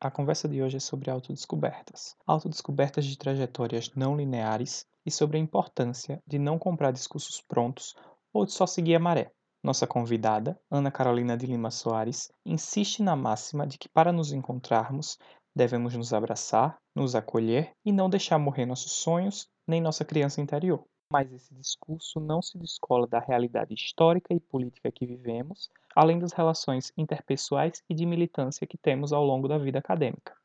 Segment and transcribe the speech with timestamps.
[0.00, 2.14] A conversa de hoje é sobre autodescobertas.
[2.24, 7.96] Autodescobertas de trajetórias não lineares e sobre a importância de não comprar discursos prontos
[8.32, 9.32] ou de só seguir a maré.
[9.60, 15.18] Nossa convidada, Ana Carolina de Lima Soares, insiste na máxima de que para nos encontrarmos
[15.52, 20.84] devemos nos abraçar, nos acolher e não deixar morrer nossos sonhos nem nossa criança interior.
[21.10, 26.32] Mas esse discurso não se descola da realidade histórica e política que vivemos, além das
[26.32, 30.36] relações interpessoais e de militância que temos ao longo da vida acadêmica.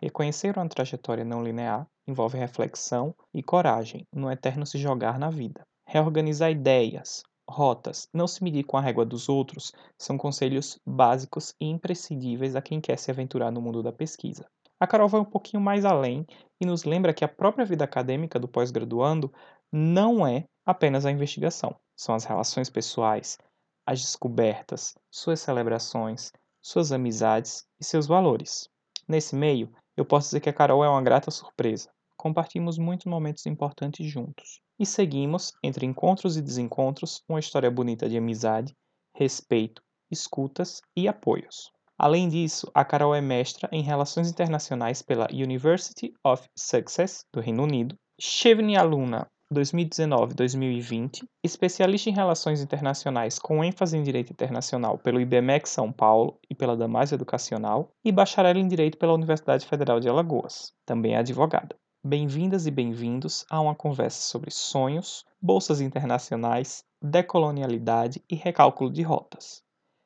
[0.00, 5.66] Reconhecer uma trajetória não linear envolve reflexão e coragem no eterno se jogar na vida.
[5.86, 11.66] Reorganizar ideias, rotas, não se medir com a régua dos outros são conselhos básicos e
[11.66, 14.46] imprescindíveis a quem quer se aventurar no mundo da pesquisa.
[14.80, 16.24] A Carol vai um pouquinho mais além
[16.60, 19.32] e nos lembra que a própria vida acadêmica do pós-graduando
[19.72, 23.38] não é apenas a investigação, são as relações pessoais,
[23.86, 28.68] as descobertas, suas celebrações, suas amizades e seus valores.
[29.06, 31.90] Nesse meio, eu posso dizer que a Carol é uma grata surpresa.
[32.16, 38.16] Compartimos muitos momentos importantes juntos e seguimos, entre encontros e desencontros, uma história bonita de
[38.16, 38.76] amizade,
[39.14, 41.70] respeito, escutas e apoios.
[41.98, 47.64] Além disso, a Carol é mestra em Relações Internacionais pela University of Sussex, do Reino
[47.64, 55.66] Unido, Chevni aluna 2019-2020, especialista em Relações Internacionais com ênfase em Direito Internacional pelo IBMEC
[55.66, 60.74] São Paulo e pela Damásio Educacional, e bacharel em Direito pela Universidade Federal de Alagoas.
[60.84, 61.74] Também é advogada.
[62.04, 69.62] Bem-vindas e bem-vindos a uma conversa sobre sonhos, bolsas internacionais, decolonialidade e recálculo de rotas.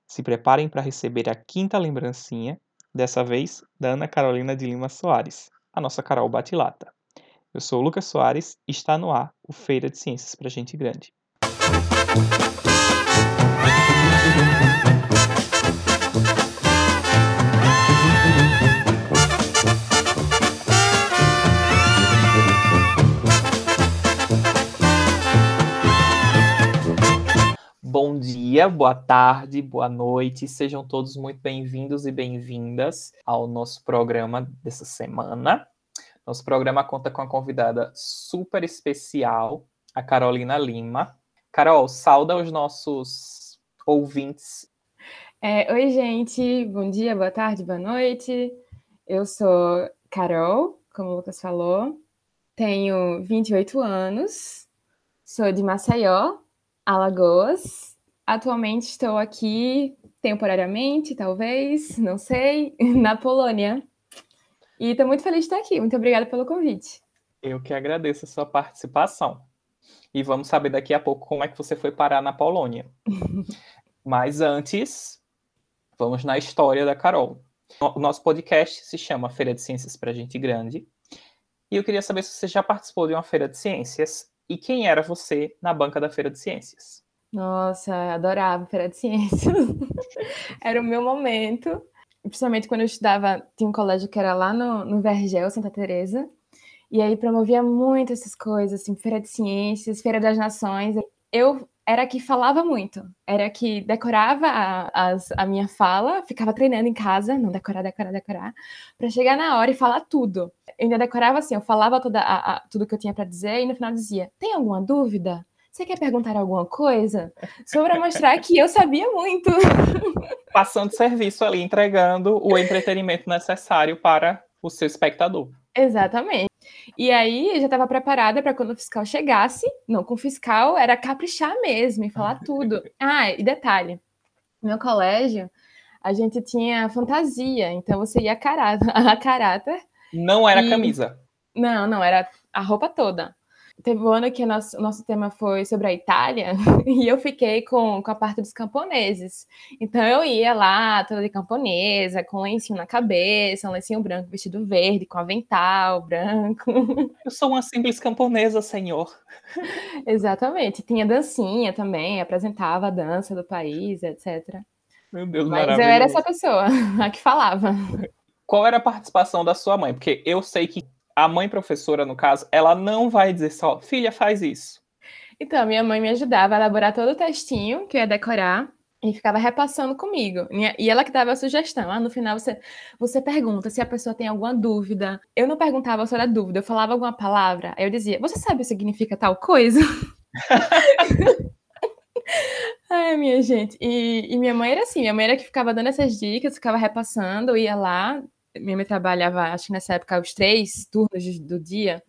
[0.06, 2.60] Se preparem para receber a quinta lembrancinha,
[2.94, 6.92] dessa vez da Ana Carolina de Lima Soares, a nossa Carol Batilata.
[7.54, 10.74] Eu sou o Lucas Soares e está no ar o Feira de Ciências para Gente
[10.74, 11.12] Grande.
[27.82, 34.50] Bom dia, boa tarde, boa noite, sejam todos muito bem-vindos e bem-vindas ao nosso programa
[34.64, 35.68] dessa semana.
[36.26, 41.18] Nosso programa conta com a convidada super especial, a Carolina Lima.
[41.50, 44.70] Carol, sauda os nossos ouvintes.
[45.40, 48.52] É, Oi, gente, bom dia, boa tarde, boa noite.
[49.04, 51.98] Eu sou Carol, como o Lucas falou,
[52.54, 54.68] tenho 28 anos,
[55.24, 56.38] sou de Maceió,
[56.86, 57.98] Alagoas.
[58.24, 63.82] Atualmente estou aqui temporariamente, talvez, não sei, na Polônia.
[64.78, 65.78] E estou muito feliz de estar aqui.
[65.80, 67.00] Muito obrigada pelo convite.
[67.42, 69.42] Eu que agradeço a sua participação.
[70.14, 72.90] E vamos saber daqui a pouco como é que você foi parar na Polônia.
[74.04, 75.20] Mas antes,
[75.98, 77.44] vamos na história da Carol.
[77.80, 80.86] O nosso podcast se chama Feira de Ciências para Gente Grande.
[81.70, 84.86] E eu queria saber se você já participou de uma feira de ciências e quem
[84.86, 87.02] era você na banca da Feira de Ciências.
[87.32, 89.54] Nossa, adorava Feira de Ciências.
[90.62, 91.82] era o meu momento.
[92.22, 96.28] Principalmente quando eu estudava, tinha um colégio que era lá no, no Vergel, Santa Teresa.
[96.90, 100.96] E aí promovia muito essas coisas, assim, Feira de Ciências, Feira das Nações.
[101.32, 106.88] Eu era que falava muito, era que decorava a, as, a minha fala, ficava treinando
[106.88, 108.54] em casa, não decorar, decorar, decorar,
[108.96, 110.52] para chegar na hora e falar tudo.
[110.78, 113.60] Eu ainda decorava assim, eu falava toda a, a, tudo que eu tinha para dizer
[113.62, 115.44] e no final dizia: tem alguma dúvida?
[115.72, 117.32] Você quer perguntar alguma coisa?
[117.64, 119.50] Só para mostrar que eu sabia muito.
[120.52, 125.48] Passando serviço ali, entregando o entretenimento necessário para o seu espectador.
[125.74, 126.50] Exatamente.
[126.98, 129.66] E aí, já estava preparada para quando o fiscal chegasse.
[129.88, 132.82] Não, com o fiscal era caprichar mesmo e falar tudo.
[133.00, 133.98] Ah, e detalhe:
[134.62, 135.50] no meu colégio,
[136.02, 138.90] a gente tinha fantasia, então você ia a caráter.
[138.94, 139.80] A caráter
[140.12, 140.68] não era e...
[140.68, 141.18] camisa.
[141.56, 143.34] Não, não, era a roupa toda.
[143.82, 146.52] Teve um ano que o nosso, nosso tema foi sobre a Itália
[146.86, 149.46] e eu fiquei com, com a parte dos camponeses.
[149.80, 154.64] Então eu ia lá, toda de camponesa, com lencinho na cabeça, um lencinho branco, vestido
[154.64, 156.72] verde, com avental branco.
[157.24, 159.12] Eu sou uma simples camponesa, senhor.
[160.06, 160.82] Exatamente.
[160.82, 164.60] Tinha dancinha também, apresentava a dança do país, etc.
[165.12, 166.66] Meu Deus, Mas eu era essa pessoa,
[167.00, 167.74] a que falava.
[168.46, 169.92] Qual era a participação da sua mãe?
[169.92, 170.82] Porque eu sei que
[171.14, 174.80] a mãe professora, no caso, ela não vai dizer só, filha, faz isso.
[175.38, 178.72] Então, minha mãe me ajudava a elaborar todo o textinho que eu ia decorar
[179.02, 180.46] e ficava repassando comigo.
[180.78, 181.90] E ela que dava a sugestão.
[181.90, 182.60] Ah, no final você,
[182.98, 185.20] você pergunta se a pessoa tem alguma dúvida.
[185.34, 188.56] Eu não perguntava sobre a dúvida, eu falava alguma palavra, aí eu dizia, você sabe
[188.56, 189.80] o que significa tal coisa?
[192.88, 193.76] Ai, minha gente.
[193.80, 196.76] E, e, minha mãe era assim, minha mãe era que ficava dando essas dicas, ficava
[196.76, 198.22] repassando, ia lá,
[198.58, 202.02] minha mãe trabalhava, acho que nessa época, os três turnos do dia,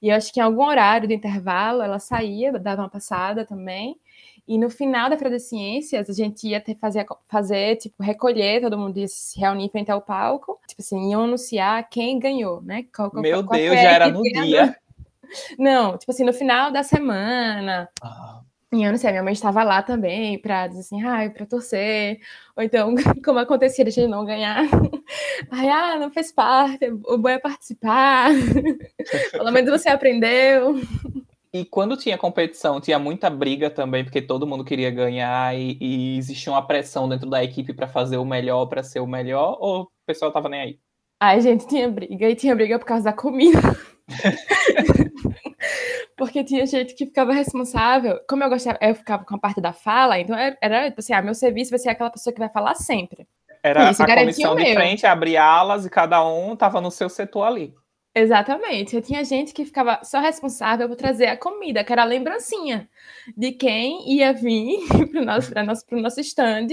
[0.00, 3.98] e eu acho que em algum horário do intervalo ela saía, dava uma passada também,
[4.46, 8.62] e no final da Feira das Ciências, a gente ia ter fazer, fazer, tipo, recolher,
[8.62, 12.86] todo mundo ia se reunir frente ao palco, tipo assim, iam anunciar quem ganhou, né?
[12.94, 14.74] Qual, qual, Meu qual Deus, já era no dia.
[15.58, 17.90] Não, tipo assim, no final da semana.
[18.00, 18.40] Ah.
[18.70, 22.20] E eu não sei, minha mãe estava lá também para dizer assim, ai, para torcer.
[22.54, 22.94] Ou então,
[23.24, 24.64] como acontecia de não ganhar.
[25.50, 28.30] Ai, ah, não fez parte, o bom é participar.
[29.32, 30.74] Pelo menos você aprendeu.
[31.50, 36.18] E quando tinha competição, tinha muita briga também, porque todo mundo queria ganhar e, e
[36.18, 39.82] existia uma pressão dentro da equipe para fazer o melhor, para ser o melhor, ou
[39.84, 40.78] o pessoal tava nem aí?
[41.18, 43.58] Ai, gente, tinha briga, e tinha briga por causa da comida.
[46.48, 48.18] Tinha gente que ficava responsável.
[48.28, 51.22] Como eu gostava, eu ficava com a parte da fala, então era tipo assim: ah,
[51.22, 53.26] meu serviço vai ser aquela pessoa que vai falar sempre.
[53.62, 57.44] Era Isso, a comissão de frente, abrir alas e cada um tava no seu setor
[57.44, 57.74] ali.
[58.14, 58.96] Exatamente.
[58.96, 62.88] Eu tinha gente que ficava só responsável por trazer a comida, que era a lembrancinha
[63.36, 64.80] de quem ia vir
[65.10, 66.68] para o nosso, nosso, nosso stand,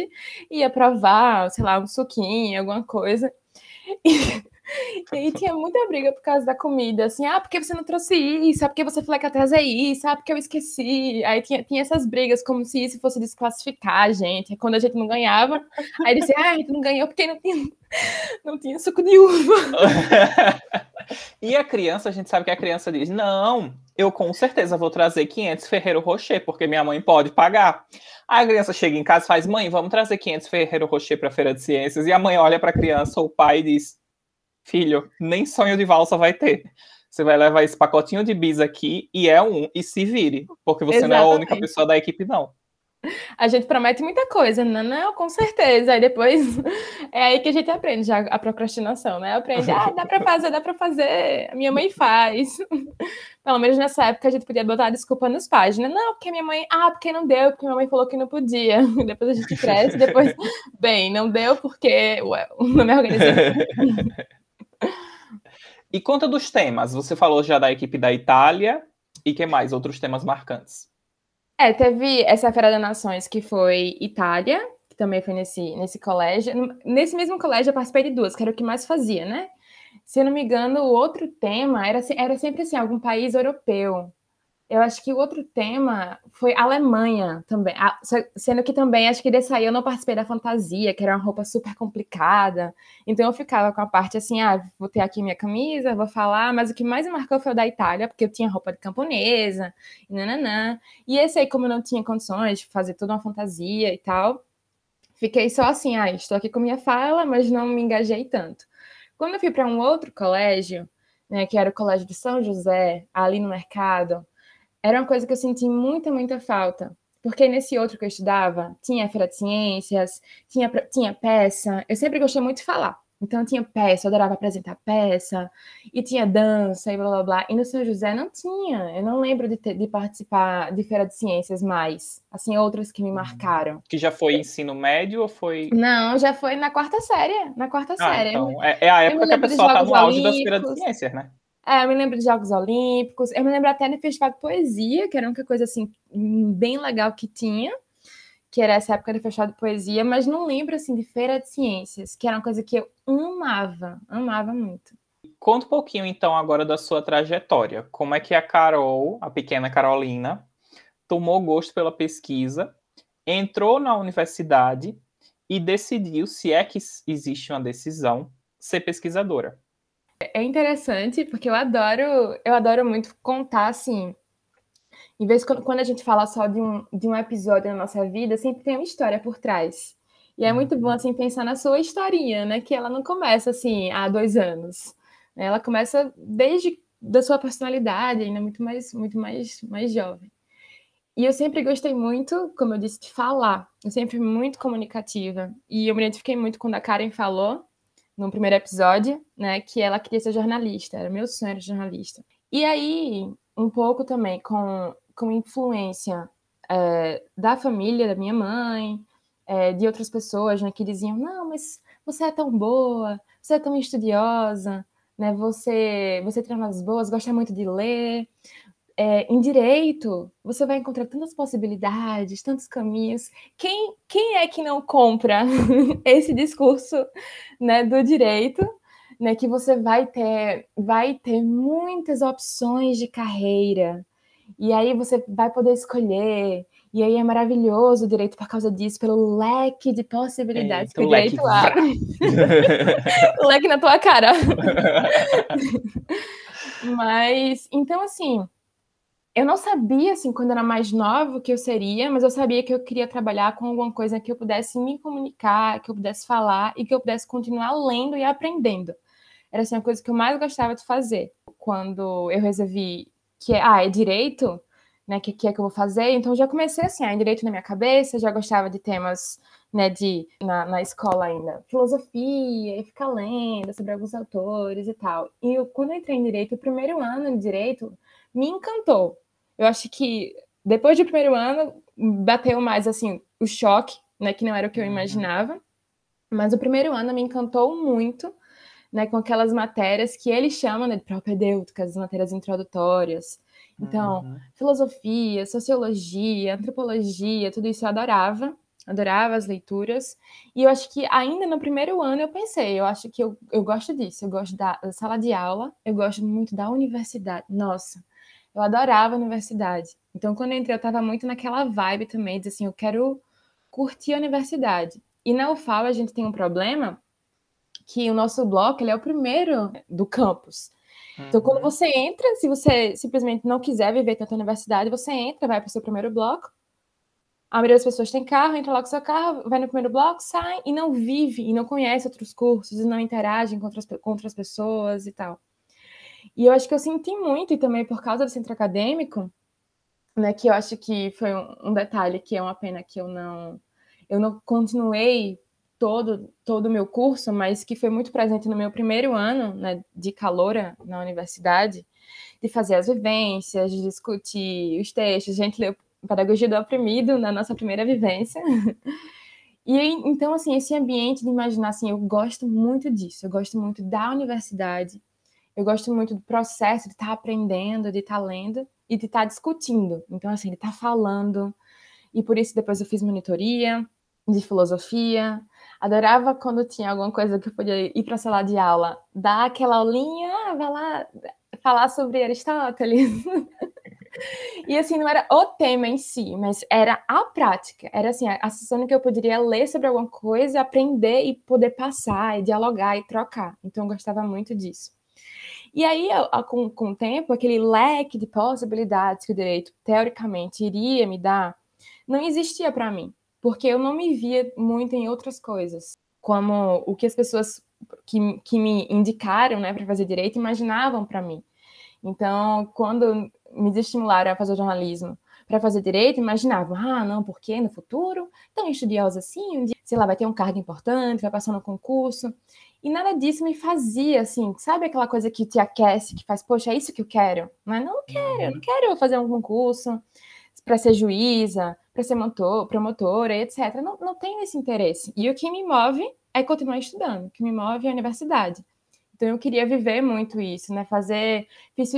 [0.50, 3.31] ia provar, sei lá, um suquinho, alguma coisa.
[4.04, 4.44] E,
[5.12, 8.16] e aí tinha muita briga por causa da comida, assim, ah, porque você não trouxe
[8.16, 8.66] isso?
[8.66, 10.08] Ah, porque você falou que ia trazer isso?
[10.08, 11.24] Ah, porque eu esqueci.
[11.24, 14.58] Aí tinha, tinha essas brigas como se isso fosse desclassificar a gente.
[14.58, 15.64] Quando a gente não ganhava,
[16.06, 17.56] aí disse, ah, a gente não ganhou porque não tinha,
[18.44, 19.54] não tinha suco de uva.
[21.42, 24.90] e a criança, a gente sabe que a criança diz, não, eu com certeza vou
[24.90, 27.86] trazer 500 Ferreiro Rocher, porque minha mãe pode pagar.
[28.28, 31.30] Aí a criança chega em casa e faz, mãe, vamos trazer 500 Ferreiro Rocher para
[31.30, 32.08] a Feira de Ciências.
[32.08, 33.98] E a mãe olha para a criança, ou o pai, e diz,
[34.66, 36.64] filho, nem sonho de valsa vai ter.
[37.10, 40.84] Você vai levar esse pacotinho de bis aqui e é um, e se vire, porque
[40.84, 41.22] você Exatamente.
[41.22, 42.52] não é a única pessoa da equipe, não.
[43.38, 45.94] A gente promete muita coisa, não, não, com certeza.
[45.94, 46.58] Aí depois
[47.12, 49.36] é aí que a gente aprende já a procrastinação, né?
[49.36, 51.50] Aprende, ah, dá para fazer, dá para fazer.
[51.52, 52.58] A minha mãe faz.
[53.44, 55.88] Pelo menos nessa época a gente podia botar a desculpa nos pais, né?
[55.88, 58.82] Não, porque minha mãe, ah, porque não deu, porque minha mãe falou que não podia.
[59.06, 60.34] Depois a gente cresce, depois,
[60.80, 63.36] bem, não deu porque ué, não me organizei.
[65.92, 66.94] E conta dos temas.
[66.94, 68.84] Você falou já da equipe da Itália.
[69.26, 69.74] E que mais?
[69.74, 70.88] Outros temas marcantes?
[71.58, 74.60] É, teve essa Feira das Nações que foi Itália,
[74.90, 76.54] que também foi nesse, nesse colégio.
[76.84, 79.48] Nesse mesmo colégio eu participei de duas, que era o que mais fazia, né?
[80.06, 84.12] Se eu não me engano, o outro tema era, era sempre assim, algum país europeu.
[84.68, 87.76] Eu acho que o outro tema foi Alemanha também,
[88.36, 91.24] sendo que também acho que desse aí eu não participei da fantasia, que era uma
[91.24, 92.74] roupa super complicada.
[93.06, 96.52] Então eu ficava com a parte assim, ah, vou ter aqui minha camisa, vou falar,
[96.52, 98.80] mas o que mais me marcou foi o da Itália, porque eu tinha roupa de
[98.80, 99.72] camponesa,
[100.10, 100.80] e nananã.
[101.08, 104.44] E esse aí, como eu não tinha condições de fazer toda uma fantasia e tal,
[105.14, 108.66] fiquei só assim, ah, estou aqui com minha fala, mas não me engajei tanto.
[109.18, 110.90] Quando eu fui para um outro colégio,
[111.30, 114.26] né, que era o Colégio de São José, ali no mercado,
[114.86, 116.96] era uma coisa que eu senti muita, muita falta.
[117.24, 121.84] Porque nesse outro que eu estudava, tinha feira de ciências, tinha, tinha peça.
[121.90, 122.96] Eu sempre gostei muito de falar.
[123.20, 125.50] Então tinha peça, eu adorava apresentar peça,
[125.92, 127.46] e tinha dança e blá blá blá.
[127.50, 128.96] E no São José não tinha.
[128.96, 132.22] Eu não lembro de, ter, de participar de feira de ciências mais.
[132.32, 133.16] Assim, outras que me uhum.
[133.16, 133.82] marcaram.
[133.90, 135.72] Que já foi ensino médio ou foi.
[135.74, 137.52] Não, já foi na quarta série.
[137.58, 138.30] Na quarta ah, série.
[138.30, 141.12] Então, é, é a época que a pessoa tá no auge das feiras de ciências,
[141.12, 141.32] né?
[141.67, 145.10] É, eu me lembro de Jogos Olímpicos, eu me lembro até do Festival de Poesia,
[145.10, 147.75] que era uma coisa assim, bem legal que tinha,
[148.51, 151.50] que era essa época do Festival de Poesia, mas não lembro assim de Feira de
[151.50, 154.95] Ciências, que era uma coisa que eu amava, amava muito.
[155.39, 157.88] Conta um pouquinho então agora da sua trajetória.
[157.91, 160.48] Como é que a Carol, a pequena Carolina,
[161.07, 162.75] tomou gosto pela pesquisa,
[163.25, 164.95] entrou na universidade
[165.50, 169.60] e decidiu, se é que existe uma decisão, ser pesquisadora.
[170.19, 174.15] É interessante, porque eu adoro, eu adoro muito contar assim.
[175.19, 178.10] Em vez de quando a gente fala só de um, de um episódio na nossa
[178.10, 179.95] vida, sempre tem uma história por trás.
[180.38, 182.62] E é muito bom assim pensar na sua historinha, né?
[182.62, 184.95] Que ela não começa assim há dois anos.
[185.36, 185.45] Né?
[185.45, 190.31] Ela começa desde da sua personalidade, ainda muito mais, muito mais, mais jovem.
[191.17, 193.69] E eu sempre gostei muito, como eu disse, de falar.
[193.84, 195.53] Eu sempre fui muito comunicativa.
[195.69, 197.65] E eu me identifiquei muito quando a Karen falou
[198.17, 202.24] no primeiro episódio, né, que ela queria ser jornalista, era meu sonho ser jornalista.
[202.51, 206.29] E aí, um pouco também com, com influência
[206.69, 209.00] é, da família da minha mãe,
[209.45, 213.60] é, de outras pessoas, né, que diziam, não, mas você é tão boa, você é
[213.60, 214.86] tão estudiosa,
[215.17, 218.27] né, você, você tem umas boas, gosta muito de ler,
[218.98, 223.30] é, em direito, você vai encontrar tantas possibilidades, tantos caminhos.
[223.58, 225.44] Quem, quem é que não compra
[226.06, 226.96] esse discurso
[227.60, 228.66] né, do direito?
[229.20, 234.06] né, que você vai ter, vai ter muitas opções de carreira.
[234.60, 236.66] E aí você vai poder escolher.
[236.94, 241.02] E aí é maravilhoso o direito por causa disso, pelo leque de possibilidades é, que
[241.02, 242.00] o direito abre.
[243.42, 244.32] o leque na tua cara.
[246.84, 248.48] Mas, então, assim,
[249.36, 252.63] eu não sabia, assim, quando era mais nova, o que eu seria, mas eu sabia
[252.63, 256.25] que eu queria trabalhar com alguma coisa que eu pudesse me comunicar, que eu pudesse
[256.25, 258.96] falar e que eu pudesse continuar lendo e aprendendo.
[259.51, 261.34] Era, assim, a coisa que eu mais gostava de fazer.
[261.58, 264.60] Quando eu resolvi que, ah, é direito,
[265.08, 267.44] né, que, que é que eu vou fazer, então já comecei, assim, a em direito
[267.44, 269.39] na minha cabeça, já gostava de temas
[269.74, 275.30] né, de na, na escola ainda, filosofia, e ficar lendo sobre alguns autores e tal.
[275.44, 277.98] E eu, quando eu entrei em direito, o primeiro ano de direito
[278.34, 279.18] me encantou.
[279.58, 280.34] Eu acho que
[280.64, 284.80] depois do primeiro ano bateu mais assim o choque, né, que não era o que
[284.80, 284.92] eu uhum.
[284.92, 285.60] imaginava.
[286.32, 288.34] Mas o primeiro ano me encantou muito,
[288.92, 293.40] né, com aquelas matérias que eles chamam né, de propedêuticas, as matérias introdutórias.
[293.80, 294.40] Então, uhum.
[294.56, 300.18] filosofia, sociologia, antropologia, tudo isso eu adorava adorava as leituras.
[300.56, 303.64] E eu acho que ainda no primeiro ano eu pensei, eu acho que eu, eu
[303.64, 307.46] gosto disso, eu gosto da, da sala de aula, eu gosto muito da universidade.
[307.50, 308.04] Nossa,
[308.56, 309.90] eu adorava a universidade.
[310.16, 313.22] Então, quando eu entrei, eu estava muito naquela vibe também, de assim, eu quero
[313.70, 315.02] curtir a universidade.
[315.26, 317.02] E na UFAL a gente tem um problema
[317.88, 320.72] que o nosso bloco ele é o primeiro do campus.
[321.18, 321.64] Então, quando uhum.
[321.64, 325.68] você entra, se você simplesmente não quiser viver tanto a universidade, você entra, vai para
[325.68, 326.50] o seu primeiro bloco,
[327.50, 330.22] a maioria das pessoas tem carro, entra lá com seu carro, vai no primeiro bloco,
[330.22, 334.10] sai e não vive, e não conhece outros cursos, e não interagem com outras, com
[334.10, 335.40] outras pessoas e tal.
[336.36, 339.32] E eu acho que eu senti muito, e também por causa do centro acadêmico,
[340.15, 341.29] né, que eu acho que foi
[341.63, 343.60] um, detalhe que é uma pena que eu não
[344.10, 345.38] eu não continuei
[345.77, 349.84] todo todo o meu curso, mas que foi muito presente no meu primeiro ano né,
[349.94, 351.86] de caloura na universidade,
[352.41, 355.39] de fazer as vivências, de discutir os textos.
[355.39, 355.75] A gente leu
[356.08, 358.41] pedagogia do oprimido na nossa primeira vivência.
[359.67, 363.82] E então, assim, esse ambiente de imaginar, assim, eu gosto muito disso, eu gosto muito
[363.82, 365.01] da universidade,
[365.56, 369.06] eu gosto muito do processo de estar tá aprendendo, de estar tá lendo e de
[369.06, 370.04] estar tá discutindo.
[370.10, 371.54] Então, assim, de estar falando.
[372.14, 373.86] E por isso depois eu fiz monitoria
[374.28, 375.42] de filosofia.
[375.80, 379.46] Adorava quando tinha alguma coisa que eu podia ir para a sala de aula, dar
[379.46, 381.08] aquela aulinha, ah, vai lá
[381.62, 383.24] falar sobre Aristóteles.
[384.68, 387.90] E assim, não era o tema em si, mas era a prática.
[387.92, 392.40] Era assim, a sessão que eu poderia ler sobre alguma coisa, aprender e poder passar,
[392.40, 393.58] e dialogar e trocar.
[393.64, 394.92] Então eu gostava muito disso.
[395.75, 396.08] E aí,
[396.48, 401.53] com, com o tempo, aquele leque de possibilidades que o direito, teoricamente, iria me dar,
[402.08, 406.96] não existia para mim, porque eu não me via muito em outras coisas, como o
[406.96, 407.62] que as pessoas
[408.05, 411.44] que, que me indicaram né, para fazer direito imaginavam para mim.
[412.01, 417.70] Então, quando me desestimularam a fazer jornalismo para fazer direito, imaginavam, ah, não, porque no
[417.70, 421.51] futuro, tão estudiosa assim, um dia, sei lá, vai ter um cargo importante, vai passar
[421.51, 422.34] no concurso.
[422.86, 426.72] E nada disso me fazia, assim, sabe aquela coisa que te aquece, que faz, poxa,
[426.72, 427.50] é isso que eu quero?
[427.65, 428.62] Mas não, não quero, eu não uhum.
[428.62, 430.00] quero fazer um concurso
[430.63, 433.74] para ser juíza, para ser motor, promotora, etc.
[433.82, 435.12] Não, não tenho esse interesse.
[435.18, 438.63] E o que me move é continuar estudando, o que me move é a universidade.
[439.15, 440.86] Então eu queria viver muito isso, né?
[440.86, 441.92] Fazer fiz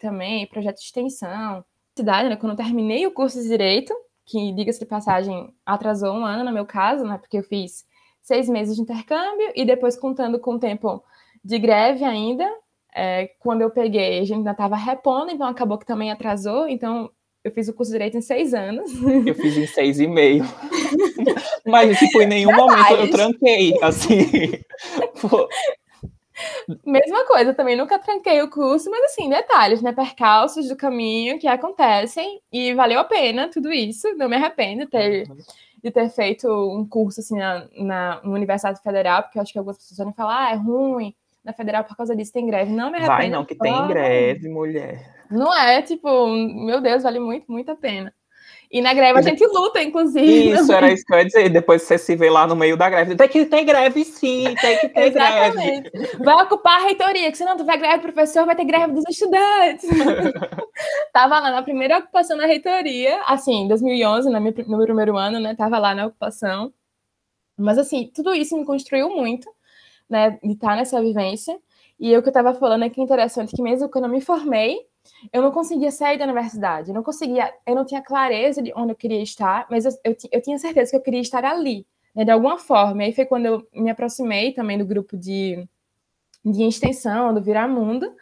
[0.00, 1.64] também, projeto de extensão.
[1.96, 2.36] Cidade, né?
[2.36, 3.92] Quando eu terminei o curso de direito,
[4.24, 7.18] que diga-se de passagem atrasou um ano no meu caso, né?
[7.18, 7.84] Porque eu fiz
[8.28, 11.02] seis meses de intercâmbio e depois contando com o tempo
[11.42, 12.46] de greve ainda,
[12.94, 16.68] é, quando eu peguei, a gente ainda estava repondo, então acabou que também atrasou.
[16.68, 17.10] Então,
[17.42, 18.90] eu fiz o curso de Direito em seis anos.
[19.26, 20.44] Eu fiz em seis e meio.
[21.64, 24.60] Mas, tipo, em nenhum momento eu tranquei, assim.
[26.84, 29.92] Mesma coisa, também nunca tranquei o curso, mas assim, detalhes, né?
[29.92, 34.14] Percalços do caminho que acontecem e valeu a pena tudo isso.
[34.14, 35.28] Não me arrependo de ter,
[35.82, 39.78] de ter feito um curso assim na, na, Universidade Federal, porque eu acho que algumas
[39.78, 42.72] pessoas vão falar, ah, é ruim na Federal por causa disso, tem greve.
[42.72, 43.16] Não me arrependo.
[43.16, 45.14] Vai não, que tem greve, mulher.
[45.30, 48.12] Não é, tipo, meu Deus, vale muito, muito a pena.
[48.70, 50.50] E na greve a gente luta, inclusive.
[50.50, 51.48] Isso, era isso que eu ia dizer.
[51.48, 53.16] Depois você se vê lá no meio da greve.
[53.16, 55.90] Tem que ter greve, sim, tem que ter Exatamente.
[55.90, 56.16] greve.
[56.22, 59.88] Vai ocupar a reitoria, que senão tu vai greve professor, vai ter greve dos estudantes.
[61.12, 65.54] Tava lá na primeira ocupação na reitoria, assim, em 2011, no meu primeiro ano, né?
[65.54, 66.72] Tava lá na ocupação.
[67.56, 69.50] Mas, assim, tudo isso me construiu muito,
[70.08, 70.38] né?
[70.42, 71.58] De estar nessa vivência.
[71.98, 74.20] E o que eu tava falando é que é interessante que mesmo quando eu me
[74.20, 74.86] formei,
[75.32, 78.92] eu não conseguia sair da universidade, eu não conseguia, eu não tinha clareza de onde
[78.92, 82.24] eu queria estar, mas eu, eu, eu tinha certeza que eu queria estar ali, né,
[82.24, 83.02] de alguma forma.
[83.02, 85.66] E aí foi quando eu me aproximei também do grupo de,
[86.44, 88.14] de extensão do Viramundo,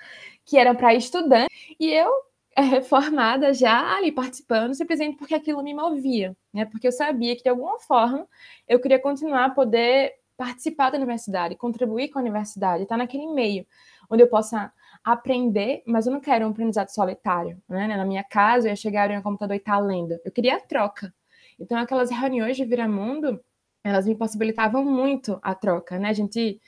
[0.44, 2.10] que era para estudante, e eu
[2.56, 6.64] é, formada já ali participando, simplesmente porque aquilo me movia, né?
[6.64, 8.26] Porque eu sabia que de alguma forma
[8.66, 13.66] eu queria continuar a poder participar da universidade, contribuir com a universidade, estar naquele meio
[14.10, 14.72] onde eu possa
[15.06, 17.86] aprender, mas eu não quero um aprendizado solitário, né?
[17.86, 20.18] Na minha casa eu ia chegar em um computador e estar tá lendo.
[20.24, 21.14] Eu queria a troca.
[21.60, 23.40] Então aquelas reuniões de Viramundo,
[23.84, 26.08] elas me possibilitavam muito a troca, né?
[26.08, 26.60] A gente,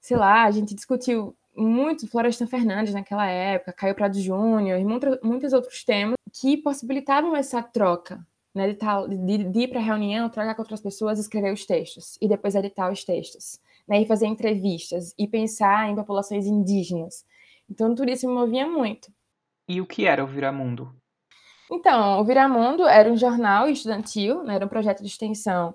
[0.00, 5.52] sei lá, a gente discutiu muito Florestan Fernandes naquela época, Caio Prado Júnior e muitos
[5.52, 8.24] outros temas que possibilitavam essa troca,
[8.54, 8.78] né, de,
[9.26, 12.90] de, de ir para reunião, trocar com outras pessoas, escrever os textos e depois editar
[12.90, 17.26] os textos, né, e fazer entrevistas e pensar em populações indígenas.
[17.70, 19.12] Então tudo isso me movia muito.
[19.68, 20.94] E o que era o Viramundo?
[21.70, 25.74] Então, o Viramundo era um jornal estudantil, né, era um projeto de extensão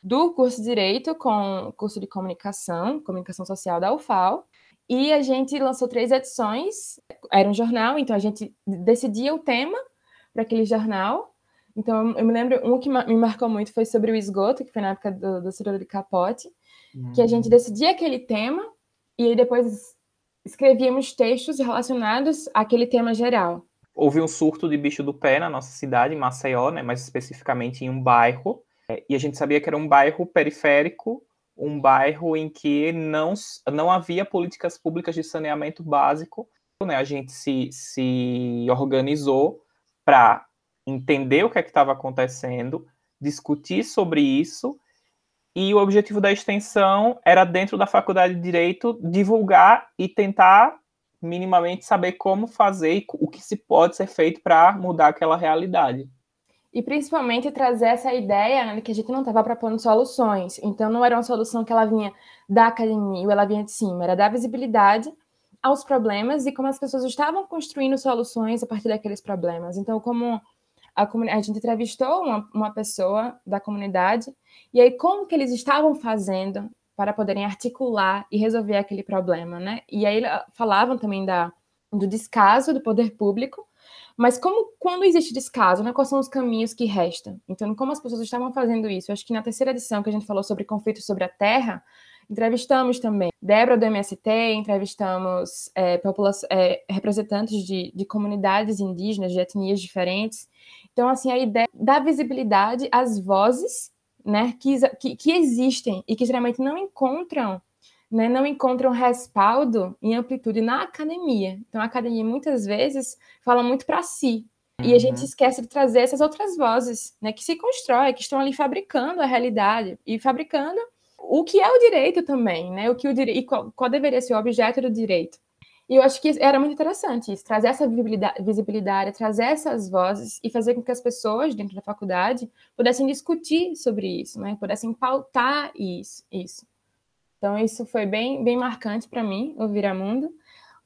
[0.00, 4.46] do curso de Direito com curso de Comunicação, Comunicação Social da UFAL,
[4.88, 7.00] e a gente lançou três edições.
[7.32, 9.78] Era um jornal, então a gente decidia o tema
[10.32, 11.34] para aquele jornal.
[11.76, 14.82] Então eu me lembro, um que me marcou muito foi sobre o esgoto, que foi
[14.82, 16.48] na época do, do Cirilo de Capote,
[17.14, 17.50] que a gente hum.
[17.50, 18.62] decidia aquele tema
[19.18, 19.91] e aí depois
[20.44, 23.64] escrevíamos textos relacionados àquele tema geral.
[23.94, 27.84] Houve um surto de bicho do pé na nossa cidade, em Maceió, né, mais especificamente
[27.84, 31.22] em um bairro, é, e a gente sabia que era um bairro periférico
[31.56, 33.34] um bairro em que não,
[33.70, 36.48] não havia políticas públicas de saneamento básico.
[36.84, 36.96] Né?
[36.96, 39.62] A gente se, se organizou
[40.04, 40.44] para
[40.86, 42.86] entender o que é estava acontecendo,
[43.20, 44.76] discutir sobre isso,
[45.54, 50.76] e o objetivo da extensão era, dentro da faculdade de Direito, divulgar e tentar
[51.20, 56.08] minimamente saber como fazer e o que se pode ser feito para mudar aquela realidade
[56.72, 60.58] e principalmente trazer essa ideia né, que a gente não estava propondo soluções.
[60.62, 62.12] Então, não era uma solução que ela vinha
[62.48, 65.12] da academia ou ela vinha de cima, era dar visibilidade
[65.62, 69.76] aos problemas e como as pessoas estavam construindo soluções a partir daqueles problemas.
[69.76, 70.40] Então, como
[70.96, 74.34] a, a gente entrevistou uma, uma pessoa da comunidade,
[74.72, 79.80] e aí como que eles estavam fazendo para poderem articular e resolver aquele problema, né?
[79.90, 81.52] E aí falavam também da,
[81.92, 83.66] do descaso do poder público
[84.16, 87.40] mas como quando existe descaso, né, quais são os caminhos que restam?
[87.48, 89.10] Então, como as pessoas estavam fazendo isso?
[89.10, 91.82] Eu acho que na terceira edição que a gente falou sobre conflitos sobre a terra,
[92.30, 96.00] entrevistamos também Débora do MST, entrevistamos é,
[96.50, 100.48] é, representantes de, de comunidades indígenas, de etnias diferentes.
[100.92, 103.90] Então, assim, a ideia da visibilidade às vozes
[104.24, 107.60] né, que, que, que existem e que geralmente não encontram
[108.10, 111.58] né, não encontram respaldo em amplitude na academia.
[111.66, 114.44] Então, a academia muitas vezes fala muito para si.
[114.78, 114.86] Uhum.
[114.86, 115.24] E a gente uhum.
[115.24, 119.26] esquece de trazer essas outras vozes, né, que se constroem, que estão ali fabricando a
[119.26, 120.78] realidade e fabricando
[121.18, 122.90] o que é o direito também, né?
[122.90, 125.38] O que o direito e qual, qual deveria ser o objeto do direito.
[125.88, 127.86] E eu acho que era muito interessante isso, trazer essa
[128.40, 133.76] visibilidade, trazer essas vozes e fazer com que as pessoas dentro da faculdade pudessem discutir
[133.76, 134.56] sobre isso, né?
[134.58, 136.66] Pudessem pautar isso, isso.
[137.36, 140.32] Então, isso foi bem, bem marcante para mim, o Viramundo.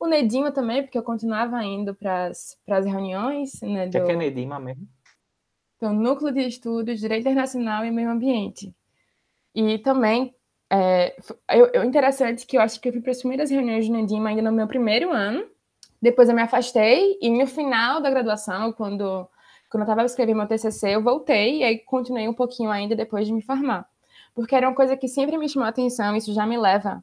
[0.01, 3.61] O Nedima também, porque eu continuava indo para as reuniões.
[3.61, 3.99] Né, do...
[3.99, 4.89] O que é Nedima mesmo?
[5.77, 8.75] Então, Núcleo de Estudos, Direito Internacional e Meio Ambiente.
[9.55, 10.35] E também,
[10.71, 11.17] é,
[11.51, 14.31] eu, eu, interessante que eu acho que eu fui para as primeiras reuniões do Nedima
[14.31, 15.45] ainda no meu primeiro ano.
[16.01, 19.29] Depois eu me afastei e no final da graduação, quando,
[19.71, 23.27] quando eu estava escrevendo meu TCC, eu voltei e aí continuei um pouquinho ainda depois
[23.27, 23.89] de me formar
[24.37, 27.03] porque era uma coisa que sempre me chamou a atenção, isso já me leva,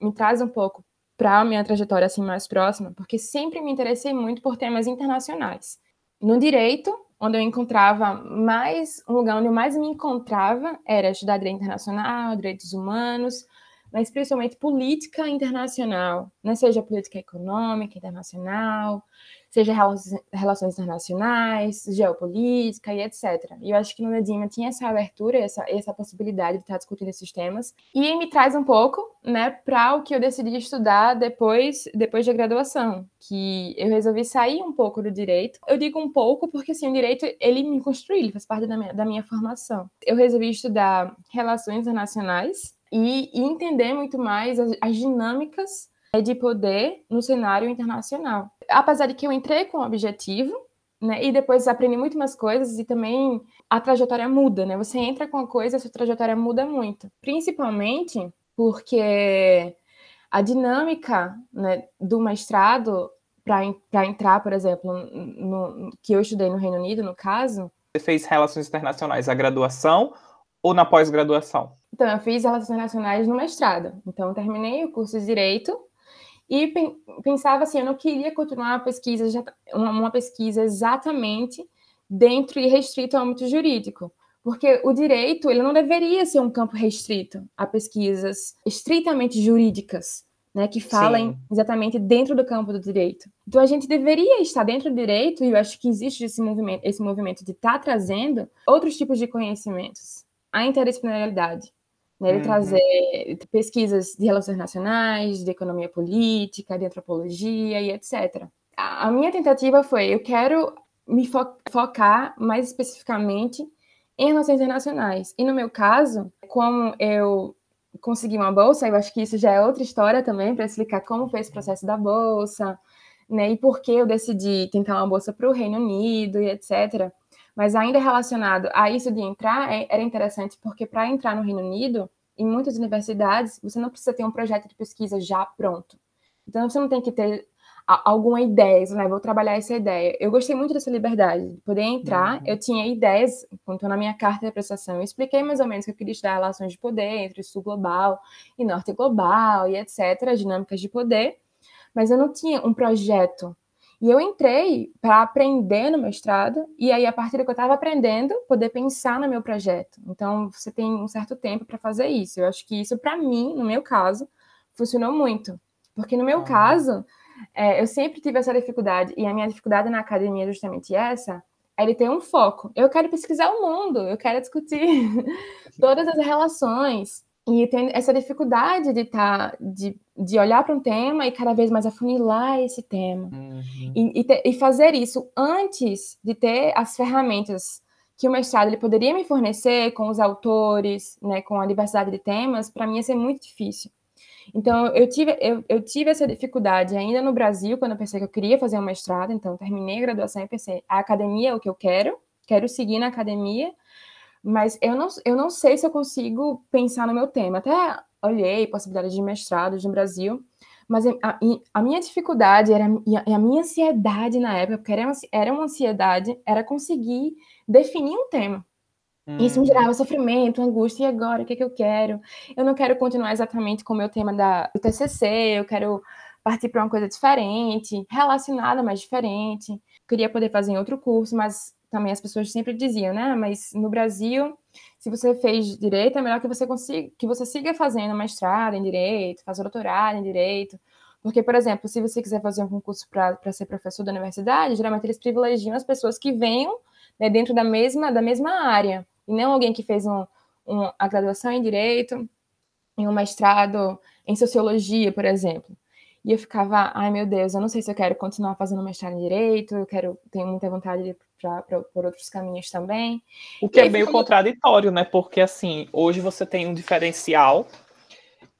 [0.00, 0.82] me traz um pouco
[1.14, 5.78] para a minha trajetória assim mais próxima, porque sempre me interessei muito por temas internacionais.
[6.18, 11.36] No direito, onde eu encontrava mais, um lugar onde eu mais me encontrava era estudar
[11.36, 13.46] direito internacional, direitos humanos,
[13.92, 16.54] mas principalmente política internacional, né?
[16.54, 19.02] seja política econômica internacional,
[19.50, 19.74] seja
[20.32, 23.56] relações internacionais, geopolítica e etc.
[23.60, 27.08] E eu acho que no Nedima tinha essa abertura, essa, essa possibilidade de estar discutindo
[27.08, 27.74] esses temas.
[27.94, 32.32] E me traz um pouco, né, para o que eu decidi estudar depois, depois da
[32.32, 35.58] graduação, que eu resolvi sair um pouco do direito.
[35.66, 38.76] Eu digo um pouco porque, assim, o direito, ele me construiu, ele faz parte da
[38.76, 39.90] minha, da minha formação.
[40.06, 47.04] Eu resolvi estudar relações internacionais e, e entender muito mais as, as dinâmicas de poder
[47.08, 48.50] no cenário internacional.
[48.70, 50.54] Apesar de que eu entrei com o objetivo,
[51.00, 54.76] né, e depois aprendi muito mais coisas e também a trajetória muda, né?
[54.76, 57.10] Você entra com a coisa, a sua trajetória muda muito.
[57.20, 59.74] Principalmente porque
[60.30, 63.10] a dinâmica né, do mestrado
[63.42, 67.70] para entrar, por exemplo, no, que eu estudei no Reino Unido, no caso.
[67.96, 70.12] Você fez relações internacionais a graduação
[70.62, 71.72] ou na pós-graduação?
[71.92, 74.00] Então, eu fiz relações internacionais no mestrado.
[74.06, 75.76] Então, eu terminei o curso de Direito
[76.50, 76.74] e
[77.22, 81.64] pensava assim, eu não queria continuar uma pesquisa, uma pesquisa exatamente
[82.08, 86.76] dentro e restrito ao âmbito jurídico, porque o direito ele não deveria ser um campo
[86.76, 91.38] restrito a pesquisas estritamente jurídicas, né, que falem Sim.
[91.52, 93.30] exatamente dentro do campo do direito.
[93.46, 96.80] Então a gente deveria estar dentro do direito e eu acho que existe esse movimento,
[96.82, 101.72] esse movimento de estar tá trazendo outros tipos de conhecimentos, a interdisciplinaridade,
[102.20, 102.44] né, ele uhum.
[102.44, 108.46] trazer pesquisas de relações nacionais, de economia política, de antropologia e etc.
[108.76, 110.74] A, minha tentativa foi, eu quero
[111.08, 111.38] me fo
[111.70, 113.66] focar mais especificamente
[114.18, 115.34] em relações internacionais.
[115.38, 117.56] E no meu caso, como eu
[118.00, 121.28] consegui uma bolsa, eu acho que isso já é outra história também, para explicar como
[121.28, 122.78] foi esse processo da bolsa,
[123.28, 127.10] né, e por que eu decidi tentar uma bolsa para o Reino Unido e etc.
[127.54, 131.60] Mas ainda relacionado a isso de entrar, é, era interessante porque para entrar no Reino
[131.60, 135.98] Unido, em muitas universidades, você não precisa ter um projeto de pesquisa já pronto.
[136.48, 137.46] Então você não tem que ter
[137.86, 139.08] alguma ideia, né?
[139.08, 140.16] Vou trabalhar essa ideia.
[140.20, 142.38] Eu gostei muito dessa liberdade, de poder entrar.
[142.38, 142.46] Uhum.
[142.46, 145.90] Eu tinha ideias, quanto na minha carta de prestação, eu expliquei mais ou menos que
[145.90, 148.20] eu queria estudar relações de poder entre sul global
[148.58, 151.38] e norte global e etc, as dinâmicas de poder,
[151.94, 153.56] mas eu não tinha um projeto.
[154.00, 157.74] E eu entrei para aprender no mestrado, e aí, a partir do que eu estava
[157.74, 160.00] aprendendo, poder pensar no meu projeto.
[160.06, 162.40] Então, você tem um certo tempo para fazer isso.
[162.40, 164.26] Eu acho que isso, para mim, no meu caso,
[164.72, 165.60] funcionou muito.
[165.94, 166.44] Porque no meu ah.
[166.44, 167.04] caso,
[167.54, 171.42] é, eu sempre tive essa dificuldade, e a minha dificuldade na academia é justamente essa,
[171.76, 172.72] é ele ter um foco.
[172.74, 174.78] Eu quero pesquisar o mundo, eu quero discutir
[175.78, 181.26] todas as relações, e tem essa dificuldade de, tá, de, de olhar para um tema
[181.26, 183.30] e cada vez mais afunilar esse tema.
[183.32, 183.92] Uhum.
[183.94, 187.82] E, e, te, e, fazer isso antes de ter as ferramentas
[188.16, 192.18] que o mestrado ele poderia me fornecer com os autores, né, com a diversidade de
[192.18, 193.90] temas, para mim ia ser muito difícil.
[194.54, 198.24] Então, eu tive, eu, eu, tive essa dificuldade ainda no Brasil, quando eu pensei que
[198.24, 199.32] eu queria fazer um mestrado.
[199.32, 202.98] Então, terminei a graduação e pensei, a academia é o que eu quero, quero seguir
[202.98, 203.72] na academia,
[204.42, 207.58] mas eu não, eu não sei se eu consigo pensar no meu tema.
[207.58, 207.70] Até
[208.22, 210.42] olhei possibilidades de mestrado no Brasil,
[210.88, 211.38] mas a,
[211.72, 215.64] a, minha dificuldade era, e a minha ansiedade na época, porque era uma, era uma
[215.64, 217.34] ansiedade, era conseguir
[217.68, 218.64] definir um tema.
[219.38, 222.20] Isso me gerava sofrimento, angústia, e agora, o que, é que eu quero?
[222.56, 226.02] Eu não quero continuar exatamente com o meu tema da, do TCC, eu quero
[226.42, 229.80] partir para uma coisa diferente, relacionada, mas diferente.
[230.08, 233.34] Queria poder fazer em outro curso, mas também as pessoas sempre diziam, né?
[233.34, 234.56] Mas no Brasil,
[234.98, 238.82] se você fez direito, é melhor que você consiga, que você siga fazendo mestrado em
[238.82, 240.78] direito, fazer doutorado em direito.
[241.22, 245.04] Porque, por exemplo, se você quiser fazer um concurso para ser professor da universidade, geralmente
[245.04, 246.78] eles privilegiam as pessoas que venham
[247.18, 250.24] né, dentro da mesma, da mesma área, e não alguém que fez um,
[250.66, 252.28] um, a graduação em direito
[252.96, 255.76] e um mestrado em sociologia, por exemplo.
[256.24, 259.14] E eu ficava, ai meu Deus, eu não sei se eu quero continuar fazendo mestrado
[259.14, 263.22] em direito, eu quero, tenho muita vontade de pra, pra, por outros caminhos também.
[263.60, 264.20] O que e é meio fiquei...
[264.20, 265.04] contraditório, né?
[265.04, 267.66] Porque assim, hoje você tem um diferencial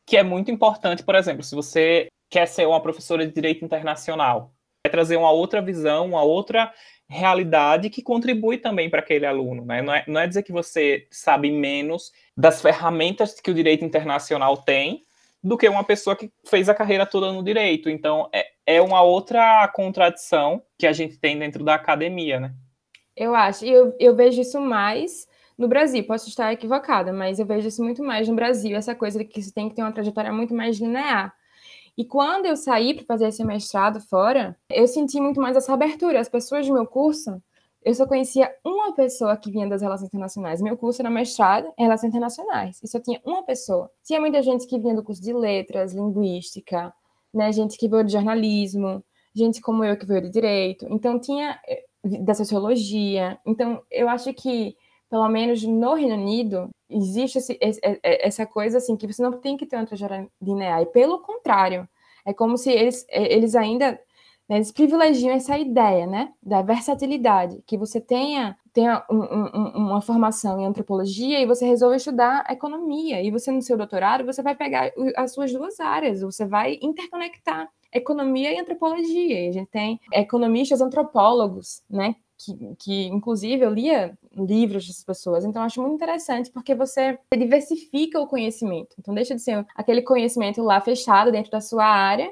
[0.07, 4.53] que é muito importante, por exemplo, se você quer ser uma professora de direito internacional,
[4.85, 6.73] vai trazer uma outra visão, uma outra
[7.09, 9.65] realidade que contribui também para aquele aluno.
[9.65, 9.83] Né?
[9.83, 14.57] Não, é, não é dizer que você sabe menos das ferramentas que o direito internacional
[14.57, 15.05] tem,
[15.43, 17.91] do que uma pessoa que fez a carreira toda no direito.
[17.91, 22.55] Então, é, é uma outra contradição que a gente tem dentro da academia, né?
[23.17, 25.27] Eu acho, e eu, eu vejo isso mais
[25.59, 26.05] no Brasil.
[26.05, 29.53] Posso estar equivocada, mas eu vejo isso muito mais no Brasil, essa coisa que você
[29.53, 31.35] tem que ter uma trajetória muito mais linear.
[31.97, 36.21] E quando eu saí para fazer esse mestrado fora, eu senti muito mais essa abertura.
[36.21, 37.43] As pessoas do meu curso
[37.83, 40.61] eu só conhecia uma pessoa que vinha das relações internacionais.
[40.61, 42.79] Meu curso era mestrado em relações internacionais.
[42.83, 43.91] E só tinha uma pessoa.
[44.05, 46.93] Tinha muita gente que vinha do curso de letras, linguística,
[47.33, 47.51] né?
[47.53, 49.03] Gente que veio de jornalismo,
[49.35, 50.87] gente como eu que veio de direito.
[50.91, 51.59] Então tinha
[52.05, 53.39] da sociologia.
[53.47, 54.77] Então eu acho que
[55.09, 57.59] pelo menos no Reino Unido existe esse,
[58.03, 60.83] essa coisa assim que você não tem que ter uma trajetória linear.
[60.83, 61.89] E pelo contrário,
[62.25, 64.01] é como se eles, eles ainda
[64.51, 70.01] né, eles privilegiam essa ideia, né, da versatilidade, que você tenha, tenha um, um, uma
[70.01, 74.57] formação em antropologia e você resolve estudar economia, e você no seu doutorado, você vai
[74.57, 80.01] pegar as suas duas áreas, você vai interconectar economia e antropologia, e a gente tem
[80.13, 86.51] economistas antropólogos, né, que, que, inclusive eu lia livros dessas pessoas, então acho muito interessante
[86.51, 88.97] porque você diversifica o conhecimento.
[88.99, 92.31] Então deixa de ser aquele conhecimento lá fechado dentro da sua área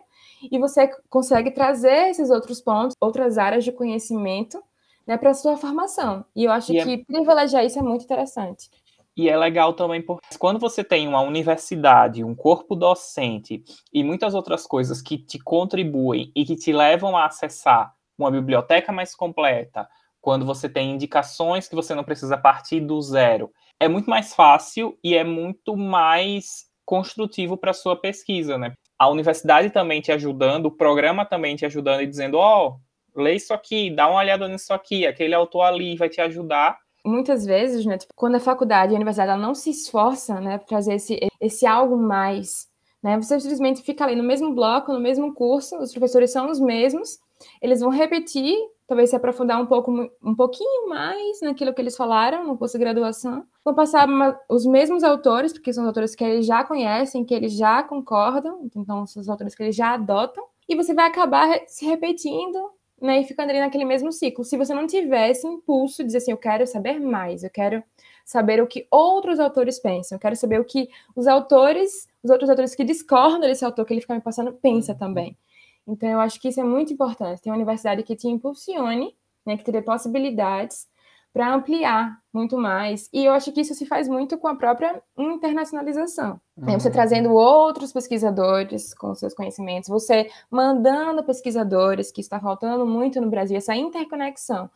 [0.50, 4.62] e você consegue trazer esses outros pontos, outras áreas de conhecimento,
[5.06, 6.24] né, para a sua formação.
[6.34, 7.04] E eu acho e é que é...
[7.04, 8.70] privilegiar isso é muito interessante.
[9.18, 14.32] E é legal também porque quando você tem uma universidade, um corpo docente e muitas
[14.32, 19.88] outras coisas que te contribuem e que te levam a acessar uma biblioteca mais completa,
[20.20, 23.50] quando você tem indicações que você não precisa partir do zero,
[23.80, 28.72] é muito mais fácil e é muito mais construtivo para sua pesquisa, né?
[28.96, 33.34] A universidade também te ajudando, o programa também te ajudando e dizendo, ó, oh, lê
[33.34, 37.84] isso aqui, dá uma olhada nisso aqui, aquele autor ali vai te ajudar muitas vezes,
[37.84, 40.94] né, tipo, quando a faculdade e a universidade ela não se esforça, né, para trazer
[40.94, 42.68] esse, esse algo mais,
[43.02, 46.60] né, você simplesmente fica ali no mesmo bloco, no mesmo curso, os professores são os
[46.60, 47.18] mesmos,
[47.62, 48.56] eles vão repetir,
[48.86, 52.84] talvez se aprofundar um pouco, um pouquinho mais naquilo que eles falaram no curso de
[52.84, 57.34] graduação, vão passar uma, os mesmos autores, porque são autores que eles já conhecem, que
[57.34, 61.60] eles já concordam, então são os autores que eles já adotam, e você vai acabar
[61.66, 62.58] se repetindo
[63.00, 64.44] né, e ficando ali naquele mesmo ciclo.
[64.44, 67.82] Se você não tivesse impulso de dizer assim, eu quero saber mais, eu quero
[68.24, 72.50] saber o que outros autores pensam, eu quero saber o que os autores, os outros
[72.50, 74.98] autores que discordam desse autor que ele fica me passando, pensa uhum.
[74.98, 75.38] também.
[75.86, 77.40] Então, eu acho que isso é muito importante.
[77.40, 80.86] Ter uma universidade que te impulsione, né, que te dê possibilidades
[81.32, 83.08] para ampliar muito mais.
[83.12, 86.40] E eu acho que isso se faz muito com a própria internacionalização.
[86.56, 86.78] Uhum.
[86.78, 93.30] Você trazendo outros pesquisadores com seus conhecimentos, você mandando pesquisadores, que está faltando muito no
[93.30, 94.70] Brasil, essa interconexão.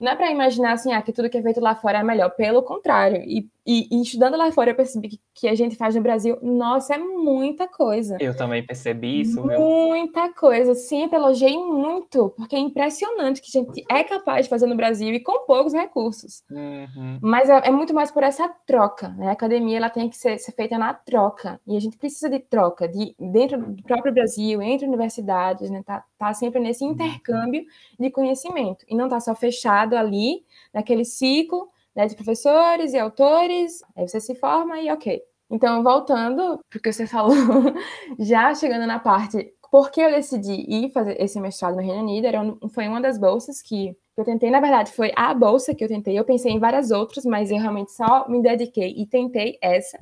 [0.00, 2.30] Não é para imaginar assim, ah, que tudo que é feito lá fora é melhor.
[2.30, 3.22] Pelo contrário.
[3.26, 6.38] E, e, e estudando lá fora, eu percebi que, que, a gente faz no Brasil,
[6.40, 8.16] nossa, é muita coisa.
[8.18, 10.74] Eu também percebi isso, Muita coisa.
[10.74, 15.12] Sempre elogiei muito, porque é impressionante que a gente é capaz de fazer no Brasil
[15.12, 16.42] e com poucos recursos.
[16.50, 17.18] Uhum.
[17.20, 19.10] Mas é, é, muito mais por essa troca.
[19.10, 19.28] Né?
[19.28, 21.60] A academia ela tem que ser, ser, feita na troca.
[21.66, 25.82] E a gente precisa de troca de, dentro do próprio Brasil, entre universidades, né?
[25.84, 26.92] Tá, tá sempre nesse uhum.
[26.92, 27.66] intercâmbio
[28.00, 28.86] de conhecimento.
[28.88, 31.68] E não tá só fechado ali, naquele ciclo
[31.98, 33.82] né, de professores e autores.
[33.96, 35.20] Aí você se forma e ok.
[35.50, 37.34] Então, voltando porque você falou,
[38.20, 42.26] já chegando na parte por que eu decidi ir fazer esse mestrado no Reino Unido,
[42.26, 42.40] era
[42.72, 46.18] foi uma das bolsas que eu tentei, na verdade, foi a bolsa que eu tentei.
[46.18, 49.98] Eu pensei em várias outras, mas eu realmente só me dediquei e tentei essa.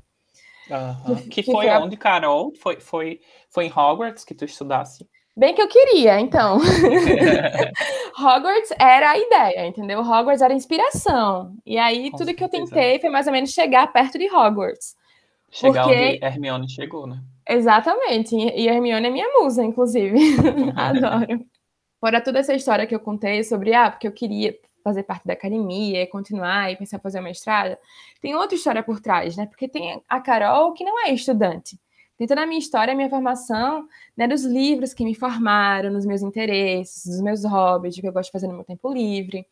[0.71, 1.17] Uhum.
[1.17, 2.53] Que, que, foi, foi onde, Carol?
[2.61, 5.07] Foi, foi, foi em Hogwarts que tu estudasse?
[5.37, 6.57] Bem que eu queria, então.
[8.19, 10.01] Hogwarts era a ideia, entendeu?
[10.01, 11.55] Hogwarts era a inspiração.
[11.67, 12.35] E aí, Com tudo certeza.
[12.35, 14.97] que eu tentei foi mais ou menos chegar perto de Hogwarts.
[15.51, 15.99] Chegar porque...
[15.99, 17.21] onde Hermione chegou, né?
[17.47, 18.35] Exatamente.
[18.35, 20.19] E Hermione é minha musa, inclusive.
[20.75, 21.45] Adoro.
[22.01, 25.33] Fora toda essa história que eu contei sobre, ah, porque eu queria fazer parte da
[25.33, 27.77] academia e continuar e pensar em fazer uma mestrado,
[28.23, 29.47] tem outra história por trás, né?
[29.47, 31.79] Porque tem a Carol que não é estudante.
[32.17, 36.07] Tem toda a minha história, a minha formação, né, dos livros que me formaram, nos
[36.07, 39.47] meus interesses, dos meus hobbies, do que eu gosto de fazer no meu tempo livre.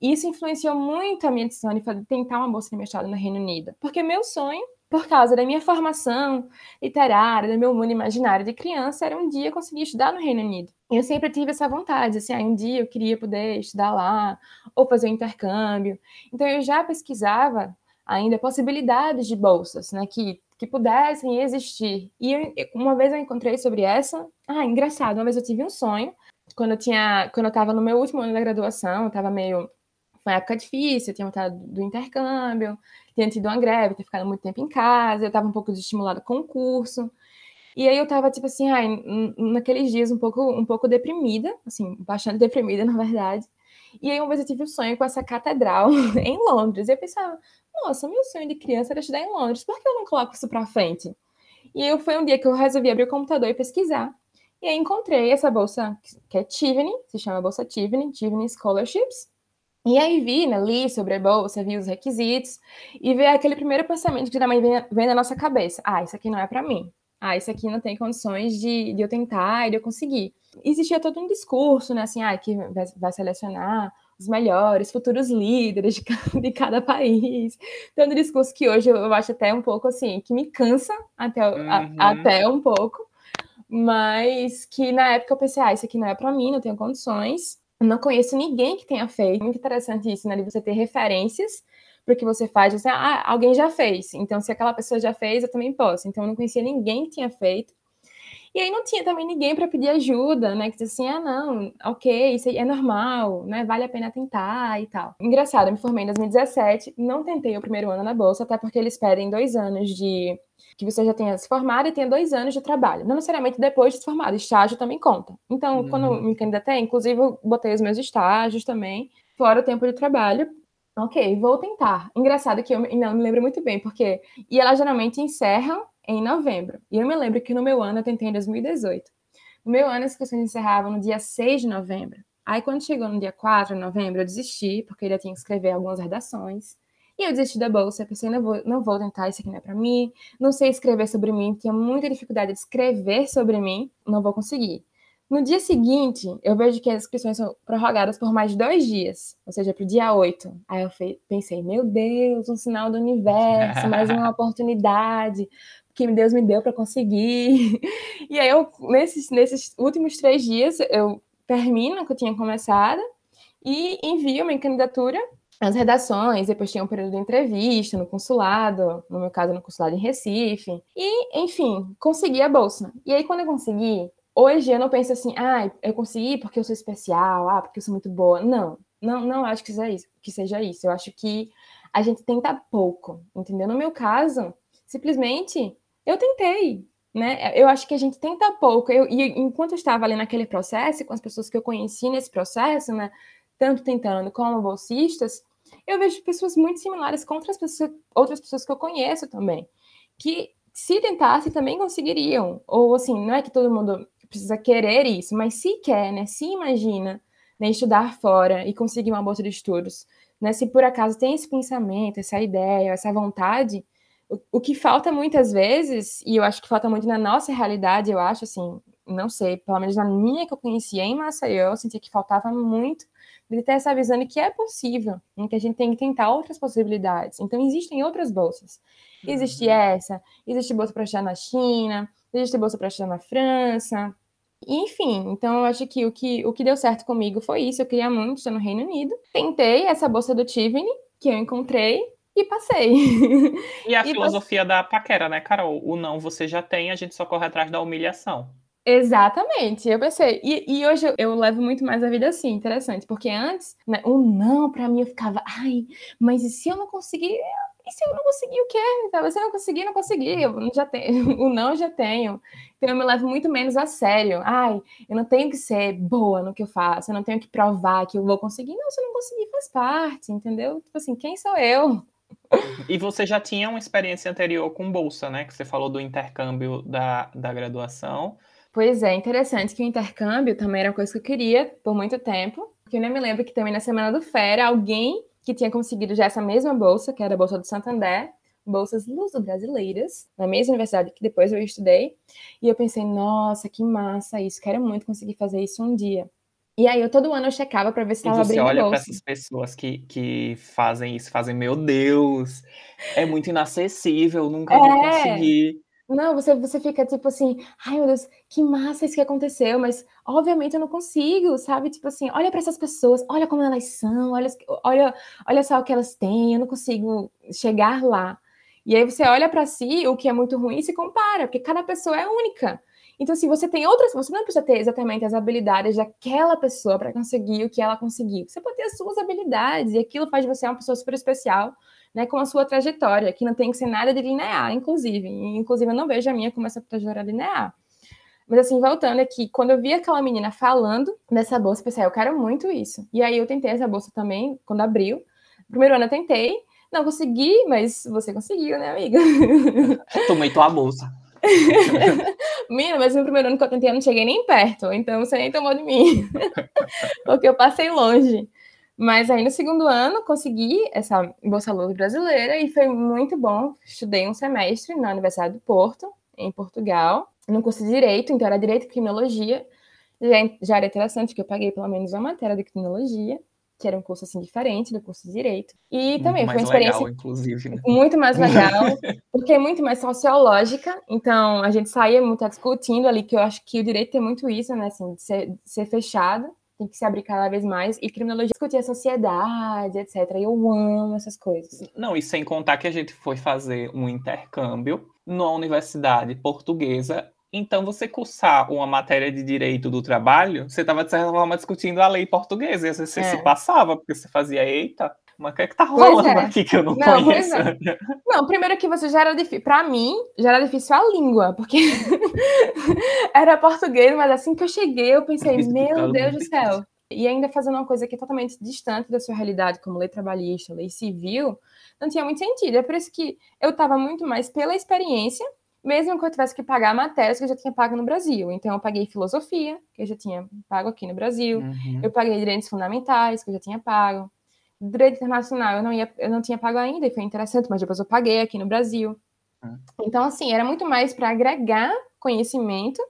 [0.00, 3.38] E isso influenciou muito a minha decisão de tentar uma bolsa de mestrado no Reino
[3.38, 6.48] Unido, porque meu sonho, por causa da minha formação
[6.82, 10.72] literária, do meu mundo imaginário de criança, era um dia conseguir estudar no Reino Unido.
[10.90, 14.38] E eu sempre tive essa vontade, assim, ah, um dia eu queria poder estudar lá,
[14.74, 15.98] ou fazer um intercâmbio.
[16.32, 17.74] Então eu já pesquisava
[18.06, 22.12] ainda possibilidades de bolsas, né, que que pudessem existir.
[22.20, 24.26] E eu, uma vez eu encontrei sobre essa.
[24.48, 26.14] Ah, engraçado, uma vez eu tive um sonho,
[26.54, 29.68] quando eu tinha, quando eu estava no meu último ano da graduação, eu estava meio
[30.24, 32.78] foi uma época difícil, eu tinha voltado do intercâmbio,
[33.14, 36.20] tinha tido uma greve, tinha ficado muito tempo em casa, eu estava um pouco desestimulada
[36.20, 37.10] com o curso.
[37.76, 38.88] E aí eu estava tipo assim, ai,
[39.36, 43.46] naqueles dias um pouco um pouco deprimida, assim, bastante deprimida, na verdade.
[44.02, 46.88] E aí uma vez eu tive um sonho com essa catedral em Londres.
[46.88, 47.38] E eu pensava,
[47.82, 50.48] nossa, meu sonho de criança era estudar em Londres, por que eu não coloco isso
[50.48, 51.14] para frente?
[51.74, 54.14] E foi um dia que eu resolvi abrir o computador e pesquisar.
[54.62, 59.28] E aí encontrei essa bolsa que é Tivany, se chama Bolsa Tivany, Tivany Scholarships.
[59.86, 62.58] E aí vi, né, li sobre a bolsa, vi os requisitos
[62.98, 65.82] e vi aquele primeiro pensamento que também vem, vem na nossa cabeça.
[65.84, 66.90] Ah, isso aqui não é para mim.
[67.20, 70.34] Ah, isso aqui não tem condições de, de eu tentar e de eu conseguir.
[70.64, 75.94] Existia todo um discurso, né, assim, ah, que vai, vai selecionar os melhores futuros líderes
[75.96, 77.58] de cada, de cada país.
[77.92, 81.48] Então, um discurso que hoje eu acho até um pouco assim, que me cansa até,
[81.48, 81.70] uhum.
[81.70, 83.06] a, até um pouco,
[83.68, 86.76] mas que na época eu pensei, ah, isso aqui não é para mim, não tenho
[86.76, 87.58] condições.
[87.80, 89.42] Eu não conheço ninguém que tenha feito.
[89.42, 90.36] Muito interessante isso, né?
[90.36, 91.62] De você ter referências
[92.04, 92.72] para o que você faz.
[92.72, 94.14] Você, ah, alguém já fez.
[94.14, 96.06] Então, se aquela pessoa já fez, eu também posso.
[96.06, 97.74] Então, eu não conhecia ninguém que tinha feito.
[98.54, 100.70] E aí não tinha também ninguém para pedir ajuda, né?
[100.70, 103.64] Que disse assim, ah, não, ok, isso é normal, né?
[103.64, 105.16] Vale a pena tentar e tal.
[105.20, 108.78] Engraçado, eu me formei em 2017, não tentei o primeiro ano na bolsa, até porque
[108.78, 110.38] eles pedem dois anos de
[110.78, 113.04] que você já tenha se formado e tenha dois anos de trabalho.
[113.04, 115.34] Não necessariamente depois de se formado, estágio também conta.
[115.50, 115.88] Então, uhum.
[115.88, 120.48] quando me candidatei, inclusive, eu botei os meus estágios também, fora o tempo de trabalho,
[120.96, 122.08] ok, vou tentar.
[122.14, 124.20] Engraçado que eu não me lembro muito bem, porque.
[124.48, 126.78] E elas geralmente encerram em novembro.
[126.90, 129.10] E eu me lembro que no meu ano eu tentei em 2018.
[129.64, 132.18] No meu ano as inscrições encerravam no dia 6 de novembro.
[132.44, 135.70] Aí quando chegou no dia 4 de novembro, eu desisti, porque eu tinha que escrever
[135.70, 136.76] algumas redações.
[137.18, 139.56] E eu desisti da bolsa, eu pensei, não vou, não vou tentar, isso aqui não
[139.56, 140.12] é para mim.
[140.38, 144.84] Não sei escrever sobre mim, tinha muita dificuldade de escrever sobre mim, não vou conseguir.
[145.30, 149.52] No dia seguinte, eu vejo que as inscrições são prorrogadas por mais dois dias, ou
[149.52, 150.54] seja, para o dia 8.
[150.68, 150.90] Aí eu
[151.28, 155.48] pensei, meu Deus, um sinal do universo, mais uma oportunidade
[155.94, 157.80] que Deus me deu para conseguir.
[158.30, 163.00] E aí eu, nesses, nesses últimos três dias, eu termino o que eu tinha começado
[163.64, 165.18] e envio minha candidatura
[165.60, 169.94] às redações, depois tinha um período de entrevista no consulado, no meu caso no consulado
[169.94, 172.92] em Recife, e, enfim, consegui a bolsa.
[173.06, 176.64] E aí, quando eu consegui, hoje eu não penso assim, ah, eu consegui porque eu
[176.64, 178.40] sou especial, ah, porque eu sou muito boa.
[178.40, 180.06] Não, não, não acho que seja isso.
[180.20, 180.86] Que seja isso.
[180.86, 181.50] Eu acho que
[181.92, 183.68] a gente tenta pouco, entendeu?
[183.68, 184.52] No meu caso,
[184.86, 187.52] simplesmente eu tentei, né?
[187.54, 188.92] Eu acho que a gente tenta pouco.
[188.92, 192.30] Eu, e enquanto eu estava ali naquele processo, com as pessoas que eu conheci nesse
[192.30, 193.10] processo, né?
[193.58, 195.42] Tanto tentando como bolsistas,
[195.86, 199.68] eu vejo pessoas muito similares com outras pessoas, outras pessoas que eu conheço também,
[200.18, 202.60] que se tentassem também conseguiriam.
[202.66, 206.26] Ou assim, não é que todo mundo precisa querer isso, mas se quer, né?
[206.26, 207.22] Se imagina
[207.58, 210.06] né, estudar fora e conseguir uma bolsa de estudos,
[210.40, 210.52] né?
[210.52, 213.84] Se por acaso tem esse pensamento, essa ideia, essa vontade,
[214.50, 218.18] o, que falta muitas vezes, e eu acho que falta muito na nossa realidade, eu
[218.18, 222.00] acho, assim, não sei, pelo menos na minha que eu conhecia em Maceió, eu sentia
[222.00, 223.06] que faltava muito
[223.50, 226.30] de ter essa visão de que é possível, em que a gente tem que tentar
[226.30, 227.38] outras possibilidades.
[227.38, 228.80] Então, existem outras bolsas.
[229.26, 229.70] Existe uhum.
[229.70, 234.14] essa, existe bolsa para estudar na China, existe bolsa para estudar na França,
[234.66, 237.82] enfim, então eu acho que o, que o que deu certo comigo foi isso.
[237.82, 239.14] Eu queria muito estar no Reino Unido.
[239.32, 240.88] Tentei essa bolsa do Tivini,
[241.20, 242.02] que eu encontrei,
[242.36, 242.94] e passei.
[243.86, 244.68] E a e filosofia passe...
[244.68, 245.80] da paquera, né, Carol?
[245.84, 248.48] O não você já tem, a gente só corre atrás da humilhação.
[248.86, 250.40] Exatamente, eu pensei.
[250.44, 254.02] E, e hoje eu, eu, levo muito mais a vida assim, interessante, porque antes, né,
[254.04, 255.86] o não para mim eu ficava, ai,
[256.20, 257.38] mas e se eu não conseguir?
[257.86, 258.78] E se eu não conseguir o quê?
[259.06, 260.42] Então, se eu não conseguir, não consegui.
[260.42, 262.40] Eu já tenho, o não eu já tenho.
[262.76, 264.40] Então eu me levo muito menos a sério.
[264.44, 267.48] Ai, eu não tenho que ser boa no que eu faço, eu não tenho que
[267.48, 268.74] provar que eu vou conseguir.
[268.74, 270.80] Não, se eu não conseguir, faz parte, entendeu?
[270.82, 272.02] Tipo assim, quem sou eu?
[272.88, 275.44] E você já tinha uma experiência anterior com bolsa, né?
[275.44, 278.36] Que você falou do intercâmbio da, da graduação.
[278.72, 282.18] Pois é, interessante que o intercâmbio também era uma coisa que eu queria por muito
[282.18, 282.74] tempo.
[282.82, 286.14] Porque eu nem me lembro que também na semana do Fera, alguém que tinha conseguido
[286.14, 288.30] já essa mesma bolsa, que era a Bolsa do Santander,
[288.66, 292.16] bolsas luso-brasileiras, na mesma universidade que depois eu estudei.
[292.62, 296.28] E eu pensei, nossa, que massa isso, quero muito conseguir fazer isso um dia.
[296.76, 298.74] E aí eu todo ano eu checava para ver se estava abrindo bolsa.
[298.74, 302.62] você olha para essas pessoas que, que fazem isso, fazem, meu Deus,
[303.14, 304.78] é muito inacessível, nunca é.
[304.78, 305.84] vou conseguir.
[306.08, 307.56] Não, você, você fica tipo assim,
[307.86, 311.90] ai meu Deus, que massa isso que aconteceu, mas obviamente eu não consigo, sabe?
[311.90, 314.48] Tipo assim, olha para essas pessoas, olha como elas são, olha,
[314.84, 315.14] olha,
[315.48, 318.38] olha só o que elas têm, eu não consigo chegar lá.
[318.84, 321.60] E aí você olha para si, o que é muito ruim, e se compara, porque
[321.60, 322.82] cada pessoa é única.
[323.18, 327.12] Então, se você tem outras, você não precisa ter exatamente as habilidades daquela pessoa para
[327.12, 328.46] conseguir o que ela conseguiu.
[328.48, 331.72] Você pode ter as suas habilidades e aquilo faz de você uma pessoa super especial,
[332.12, 335.28] né, com a sua trajetória, que não tem que ser nada de linear, inclusive.
[335.28, 337.74] Inclusive, eu não vejo a minha como essa trajetória linear.
[338.46, 342.06] Mas assim, voltando aqui, quando eu vi aquela menina falando dessa bolsa, eu pensei, ah,
[342.06, 343.08] eu quero muito isso.
[343.12, 345.22] E aí eu tentei essa bolsa também, quando abriu.
[345.70, 346.54] primeiro ano eu tentei,
[346.92, 349.18] não consegui, mas você conseguiu, né, amiga?
[350.28, 351.10] Tomei tua bolsa.
[352.70, 355.36] Mina, mas no primeiro ano que eu tentei, eu não cheguei nem perto, então você
[355.36, 356.28] nem tomou de mim.
[357.24, 358.48] Porque eu passei longe.
[358.96, 363.74] Mas aí no segundo ano consegui essa Bolsa Luz brasileira e foi muito bom.
[363.84, 368.56] Estudei um semestre na Universidade do Porto, em Portugal, no curso de Direito, então era
[368.56, 369.66] Direito e Criminologia.
[370.20, 373.38] Já, já era interessante, porque eu paguei pelo menos uma matéria de criminologia
[373.84, 375.74] que era um curso assim diferente do curso de direito.
[375.92, 377.76] E também foi uma experiência legal, inclusive, né?
[377.86, 378.96] muito mais legal,
[379.30, 380.98] porque é muito mais sociológica.
[381.06, 384.48] Então a gente saía muito discutindo ali que eu acho que o direito tem muito
[384.48, 386.46] isso, né, assim, de ser, de ser fechado,
[386.78, 390.16] tem que se abrir cada vez mais e criminologia discutir a sociedade, etc.
[390.36, 391.86] E eu amo essas coisas.
[391.94, 397.84] Não, e sem contar que a gente foi fazer um intercâmbio numa universidade portuguesa então,
[397.84, 402.08] você cursar uma matéria de direito do trabalho, você estava, de certa forma, discutindo a
[402.08, 402.86] lei portuguesa.
[402.86, 403.24] E às vezes você é.
[403.24, 406.44] se passava, porque você fazia, eita, mas o que é que tá rolando é.
[406.44, 407.54] aqui que eu não, não conheço?
[407.54, 407.76] É.
[408.26, 409.62] Não, primeiro que você já era difícil.
[409.62, 411.78] Para mim, já era difícil a língua, porque
[413.34, 416.84] era português, mas assim que eu cheguei, eu pensei, meu Deus do céu.
[417.10, 420.74] e ainda fazendo uma coisa que é totalmente distante da sua realidade, como lei trabalhista,
[420.74, 421.56] lei civil,
[422.00, 422.78] não tinha muito sentido.
[422.78, 425.46] É por isso que eu estava muito mais pela experiência,
[425.84, 428.50] mesmo que eu tivesse que pagar matérias que eu já tinha pago no Brasil.
[428.50, 432.00] Então, eu paguei filosofia, que eu já tinha pago aqui no Brasil, uhum.
[432.02, 434.30] eu paguei direitos fundamentais, que eu já tinha pago.
[434.80, 437.98] Direito internacional eu não, ia, eu não tinha pago ainda, e foi interessante, mas depois
[437.98, 439.18] eu paguei aqui no Brasil.
[439.62, 439.78] Uhum.
[440.02, 443.02] Então, assim, era muito mais para agregar conhecimento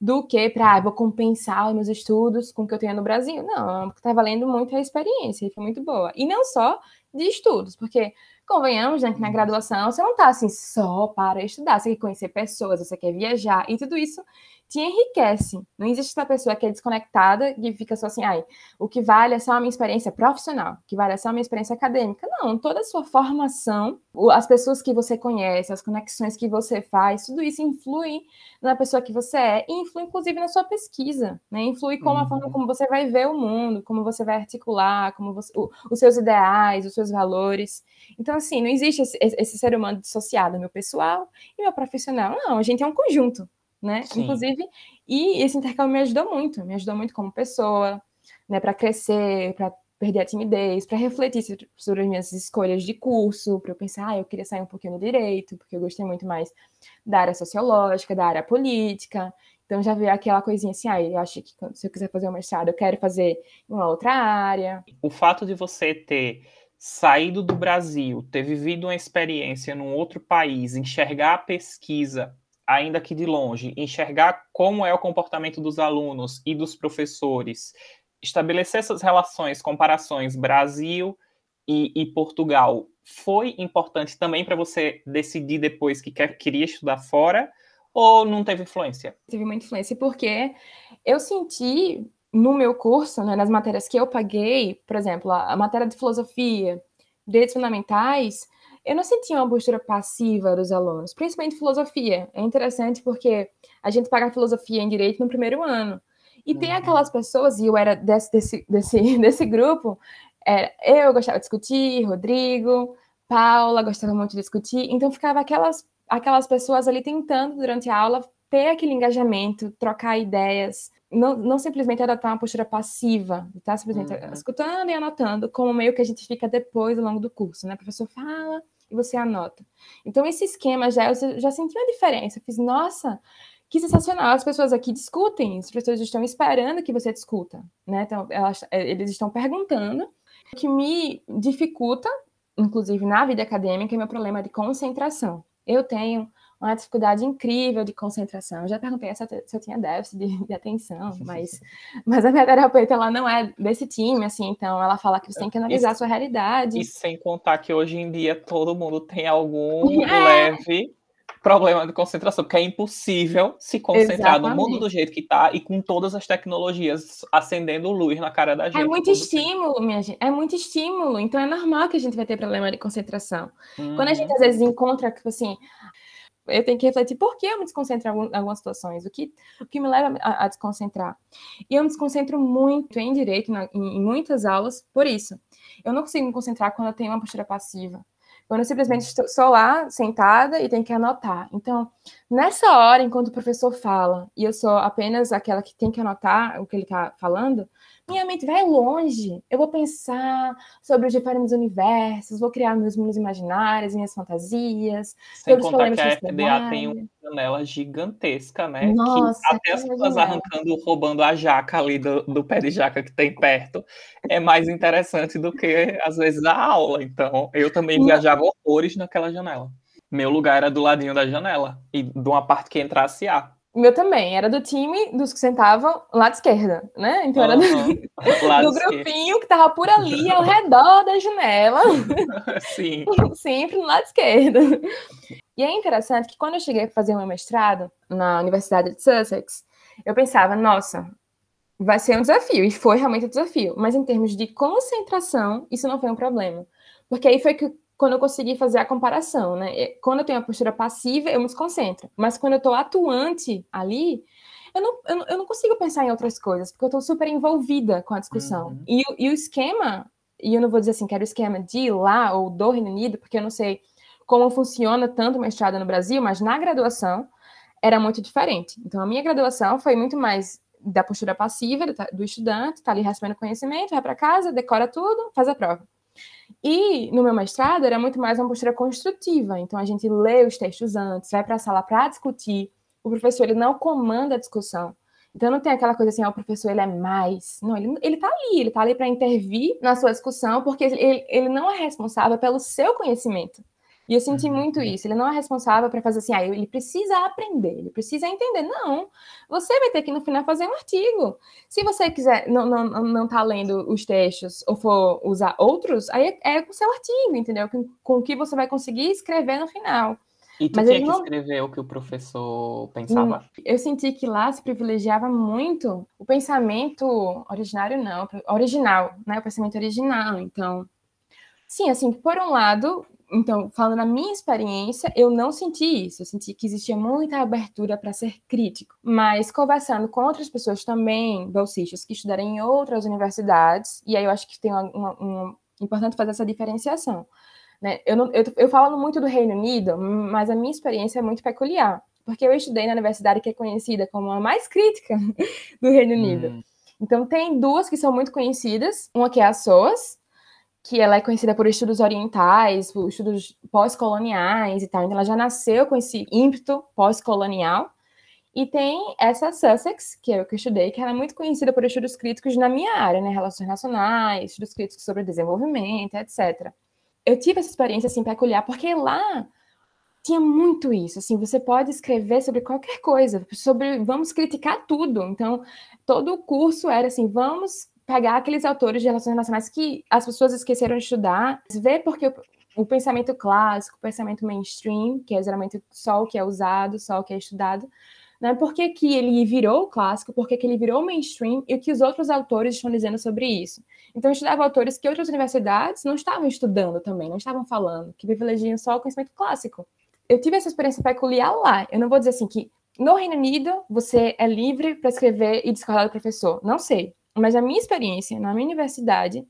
[0.00, 3.02] do que para, ah, vou compensar os meus estudos com o que eu tenho no
[3.02, 3.42] Brasil.
[3.42, 6.10] Não, está valendo muito a experiência, e foi muito boa.
[6.14, 6.80] E não só
[7.12, 8.14] de estudos, porque
[8.50, 12.28] convenhamos, né, que na graduação você não está assim só para estudar, você quer conhecer
[12.28, 14.22] pessoas, você quer viajar, e tudo isso
[14.70, 15.60] te enriquece.
[15.76, 18.44] Não existe essa pessoa que é desconectada e fica só assim, ai,
[18.78, 21.32] o que vale é só a minha experiência profissional, o que vale é só a
[21.32, 22.28] minha experiência acadêmica.
[22.40, 23.98] Não, toda a sua formação,
[24.30, 28.20] as pessoas que você conhece, as conexões que você faz, tudo isso influi
[28.62, 31.62] na pessoa que você é e influi inclusive na sua pesquisa, né?
[31.62, 32.52] Influi com a forma uhum.
[32.52, 36.16] como você vai ver o mundo, como você vai articular, como você, o, os seus
[36.16, 37.82] ideais, os seus valores.
[38.16, 42.36] Então, assim, não existe esse, esse ser humano dissociado, meu pessoal e meu profissional.
[42.46, 43.48] Não, a gente é um conjunto
[43.82, 44.02] né?
[44.02, 44.22] Sim.
[44.22, 44.68] Inclusive,
[45.08, 48.00] e esse intercâmbio me ajudou muito, me ajudou muito como pessoa,
[48.48, 53.60] né, para crescer, para perder a timidez, para refletir sobre as minhas escolhas de curso,
[53.60, 56.24] para eu pensar, ah, eu queria sair um pouquinho no direito, porque eu gostei muito
[56.26, 56.50] mais
[57.04, 59.32] da área sociológica, da área política.
[59.66, 62.32] Então já veio aquela coisinha assim, ah, eu acho que se eu quiser fazer um
[62.32, 63.36] mestrado, eu quero fazer
[63.68, 64.82] em uma outra área.
[65.02, 66.46] O fato de você ter
[66.78, 72.34] saído do Brasil, ter vivido uma experiência num outro país, enxergar a pesquisa
[72.70, 77.72] ainda que de longe, enxergar como é o comportamento dos alunos e dos professores,
[78.22, 81.18] estabelecer essas relações, comparações Brasil
[81.66, 87.50] e, e Portugal, foi importante também para você decidir depois que quer, queria estudar fora
[87.92, 89.16] ou não teve influência?
[89.28, 90.54] Teve muita influência porque
[91.04, 95.56] eu senti no meu curso, né, nas matérias que eu paguei, por exemplo, a, a
[95.56, 96.80] matéria de filosofia,
[97.26, 98.46] direitos fundamentais,
[98.84, 102.28] eu não sentia uma postura passiva dos alunos, principalmente filosofia.
[102.32, 103.48] É interessante porque
[103.82, 106.00] a gente paga filosofia em direito no primeiro ano.
[106.46, 106.58] E uhum.
[106.58, 109.98] tem aquelas pessoas, e eu era desse, desse, desse, desse grupo,
[110.44, 112.96] era, eu gostava de discutir, Rodrigo,
[113.28, 118.20] Paula gostava muito de discutir, então ficava aquelas, aquelas pessoas ali tentando, durante a aula,
[118.48, 124.32] ter aquele engajamento, trocar ideias, não, não simplesmente adotar uma postura passiva, tá simplesmente uhum.
[124.32, 127.74] escutando e anotando, como meio que a gente fica depois ao longo do curso, né?
[127.74, 129.64] O professor fala e você anota.
[130.04, 132.38] Então, esse esquema já, eu já senti uma diferença.
[132.38, 133.20] Eu fiz, nossa,
[133.68, 138.02] que sensacional, as pessoas aqui discutem, as pessoas estão esperando que você discuta, né?
[138.02, 140.04] Então, elas, é, eles estão perguntando.
[140.52, 142.08] O que me dificulta,
[142.58, 145.44] inclusive na vida acadêmica, é meu problema de concentração.
[145.64, 146.28] Eu tenho
[146.60, 148.62] uma dificuldade incrível de concentração.
[148.62, 151.60] Eu já perguntei se eu, se eu tinha déficit de, de, atenção, mas,
[152.04, 155.40] mas a minha terapeuta ela não é desse time, assim, então ela fala que você
[155.40, 156.78] tem que analisar a sua realidade.
[156.78, 160.24] E sem contar que hoje em dia todo mundo tem algum é.
[160.24, 160.94] leve
[161.42, 164.50] problema de concentração, porque é impossível se concentrar Exatamente.
[164.50, 168.54] no mundo do jeito que está e com todas as tecnologias acendendo luz na cara
[168.54, 168.82] da é gente.
[168.82, 169.86] É muito estímulo, tempo.
[169.86, 170.18] minha gente.
[170.20, 171.18] É muito estímulo.
[171.18, 173.50] Então é normal que a gente vai ter problema de concentração.
[173.78, 173.96] Hum.
[173.96, 174.34] Quando a gente uhum.
[174.34, 175.56] às vezes encontra, tipo assim,
[176.50, 179.66] eu tenho que refletir por que eu me desconcentro em algumas situações, o que, o
[179.66, 181.16] que me leva a, a desconcentrar.
[181.68, 185.38] E eu me desconcentro muito em direito, na, em, em, muitas aulas, por isso.
[185.84, 188.04] Eu não consigo me concentrar quando eu tenho uma postura passiva.
[188.50, 191.48] Quando eu simplesmente estou, estou lá, sentada, e tenho que anotar.
[191.52, 191.88] Então,
[192.28, 196.60] nessa hora, enquanto o professor fala, e eu sou apenas aquela que tem que anotar
[196.60, 197.68] o que ele está falando,
[198.10, 199.42] minha mente vai longe.
[199.48, 205.16] Eu vou pensar sobre os diferentes universos, vou criar meus mundos imaginários, minhas fantasias.
[205.34, 208.92] Sem contar que a FDA tem uma janela gigantesca, né?
[208.92, 213.02] Nossa, que até as pessoas arrancando, roubando a jaca ali do, do pé de jaca
[213.02, 213.84] que tem perto
[214.28, 217.02] é mais interessante do que, às vezes, a aula.
[217.02, 219.70] Então, eu também viajava horrores naquela janela.
[220.10, 223.59] Meu lugar era do ladinho da janela e de uma parte que entrasse ar.
[223.72, 227.24] O meu também, era do time dos que sentavam lado esquerda, né?
[227.26, 227.62] Então era do,
[228.62, 231.80] do grupinho que tava por ali, ao redor da janela.
[232.74, 233.04] Sim.
[233.34, 234.58] Sempre no lado esquerdo.
[235.56, 239.64] E é interessante que quando eu cheguei a fazer meu mestrado na Universidade de Sussex,
[240.04, 241.08] eu pensava, nossa,
[241.78, 242.64] vai ser um desafio.
[242.64, 243.74] E foi realmente um desafio.
[243.76, 246.66] Mas em termos de concentração, isso não foi um problema.
[247.08, 249.88] Porque aí foi que quando eu consegui fazer a comparação, né?
[250.00, 252.10] Quando eu tenho a postura passiva, eu me desconcentro.
[252.16, 254.24] Mas quando eu estou atuante ali,
[254.74, 258.02] eu não, eu, eu, não consigo pensar em outras coisas, porque eu estou super envolvida
[258.02, 258.68] com a discussão.
[258.68, 258.84] Uhum.
[258.88, 260.10] E, e, o esquema,
[260.42, 262.88] e eu não vou dizer assim, que era o esquema de lá ou do Reino
[262.88, 263.82] Unido, porque eu não sei
[264.26, 267.28] como funciona tanto o mestrado no Brasil, mas na graduação
[267.82, 268.80] era muito diferente.
[268.82, 271.84] Então, a minha graduação foi muito mais da postura passiva
[272.14, 275.86] do estudante, está ali recebendo conhecimento, vai para casa, decora tudo, faz a prova.
[276.62, 280.58] E no meu mestrado era muito mais uma postura construtiva, então a gente lê os
[280.58, 282.70] textos antes, vai para a sala para discutir.
[283.02, 284.94] O professor ele não comanda a discussão.
[285.34, 287.60] Então não tem aquela coisa assim, ó, o professor ele é mais.
[287.62, 291.24] Não, ele, ele tá ali, ele tá ali para intervir na sua discussão, porque ele,
[291.28, 293.64] ele não é responsável pelo seu conhecimento.
[294.10, 294.56] E eu senti uhum.
[294.56, 295.06] muito isso.
[295.06, 298.62] Ele não é responsável para fazer assim, ah, ele precisa aprender, ele precisa entender.
[298.62, 299.08] Não.
[299.48, 301.38] Você vai ter que, no final, fazer um artigo.
[301.68, 306.36] Se você quiser, não, não, não tá lendo os textos ou for usar outros, aí
[306.44, 307.68] é, é o seu artigo, entendeu?
[307.68, 310.18] Com, com o que você vai conseguir escrever no final.
[310.58, 311.18] E tu Mas tinha que não...
[311.18, 313.38] escrever o que o professor pensava?
[313.38, 317.06] Hum, eu senti que lá se privilegiava muito o pensamento
[317.48, 319.38] originário, não, original, né?
[319.38, 320.40] O pensamento original.
[320.40, 320.84] Então,
[321.64, 326.22] sim, assim, por um lado, então, falando na minha experiência, eu não senti isso.
[326.22, 328.96] Eu senti que existia muita abertura para ser crítico.
[329.02, 334.30] Mas conversando com outras pessoas também, bolsistas, que estudaram em outras universidades, e aí eu
[334.30, 337.26] acho que tem uma, uma, importante fazer essa diferenciação.
[337.80, 338.00] Né?
[338.04, 341.42] Eu, não, eu, eu falo muito do Reino Unido, mas a minha experiência é muito
[341.42, 345.16] peculiar, porque eu estudei na universidade que é conhecida como a mais crítica
[345.80, 346.48] do Reino Unido.
[346.48, 346.62] Hum.
[347.00, 350.19] Então, tem duas que são muito conhecidas, uma que é a SOAS,
[350.82, 355.02] que ela é conhecida por estudos orientais, por estudos pós-coloniais e tal.
[355.02, 357.90] Então, ela já nasceu com esse ímpeto pós-colonial.
[358.54, 361.72] E tem essa Sussex, que é o que eu estudei, que ela é muito conhecida
[361.72, 363.30] por estudos críticos na minha área, né?
[363.30, 366.72] Relações nacionais, estudos críticos sobre desenvolvimento, etc.
[367.24, 369.46] Eu tive essa experiência, assim, peculiar, porque lá
[370.22, 375.22] tinha muito isso, assim, você pode escrever sobre qualquer coisa, sobre, vamos criticar tudo.
[375.24, 375.62] Então,
[376.04, 380.52] todo o curso era assim, vamos pegar aqueles autores de relações internacionais que as pessoas
[380.52, 382.34] esqueceram de estudar, ver porque o,
[382.74, 387.20] o pensamento clássico, o pensamento mainstream, que é geralmente só o que é usado, só
[387.20, 387.88] o que é estudado,
[388.40, 388.52] né?
[388.52, 391.92] Por que, que ele virou clássico, por que, que ele virou mainstream e o que
[391.92, 393.80] os outros autores estão dizendo sobre isso.
[394.12, 398.26] Então, eu estudava autores que outras universidades não estavam estudando também, não estavam falando, que
[398.26, 399.86] privilegiam só o conhecimento clássico.
[400.28, 401.86] Eu tive essa experiência peculiar lá.
[401.92, 405.72] Eu não vou dizer assim que no Reino Unido você é livre para escrever e
[405.72, 406.60] discordar do professor.
[406.64, 407.14] Não sei.
[407.36, 409.46] Mas a minha experiência na minha universidade,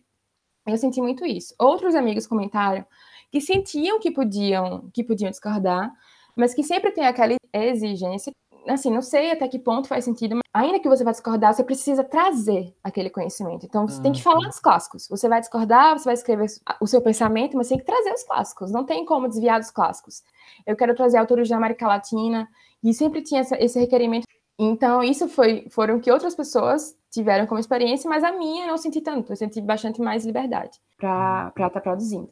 [0.67, 1.55] eu senti muito isso.
[1.59, 2.85] Outros amigos comentaram
[3.31, 5.91] que sentiam que podiam, que podiam discordar,
[6.37, 8.33] mas que sempre tem aquela exigência.
[8.69, 11.65] Assim, não sei até que ponto faz sentido, mas ainda que você vá discordar, você
[11.65, 13.65] precisa trazer aquele conhecimento.
[13.65, 14.03] Então, você uhum.
[14.03, 15.09] tem que falar dos clássicos.
[15.09, 16.47] Você vai discordar, você vai escrever
[16.81, 18.71] o seu pensamento, mas tem que trazer os clássicos.
[18.71, 20.23] Não tem como desviar dos clássicos.
[20.67, 22.47] Eu quero trazer autores da América Latina,
[22.83, 24.25] e sempre tinha esse requerimento.
[24.59, 28.79] Então, isso foi, foram que outras pessoas tiveram como experiência, mas a minha eu não
[28.79, 32.31] senti tanto, eu senti bastante mais liberdade para estar tá produzindo.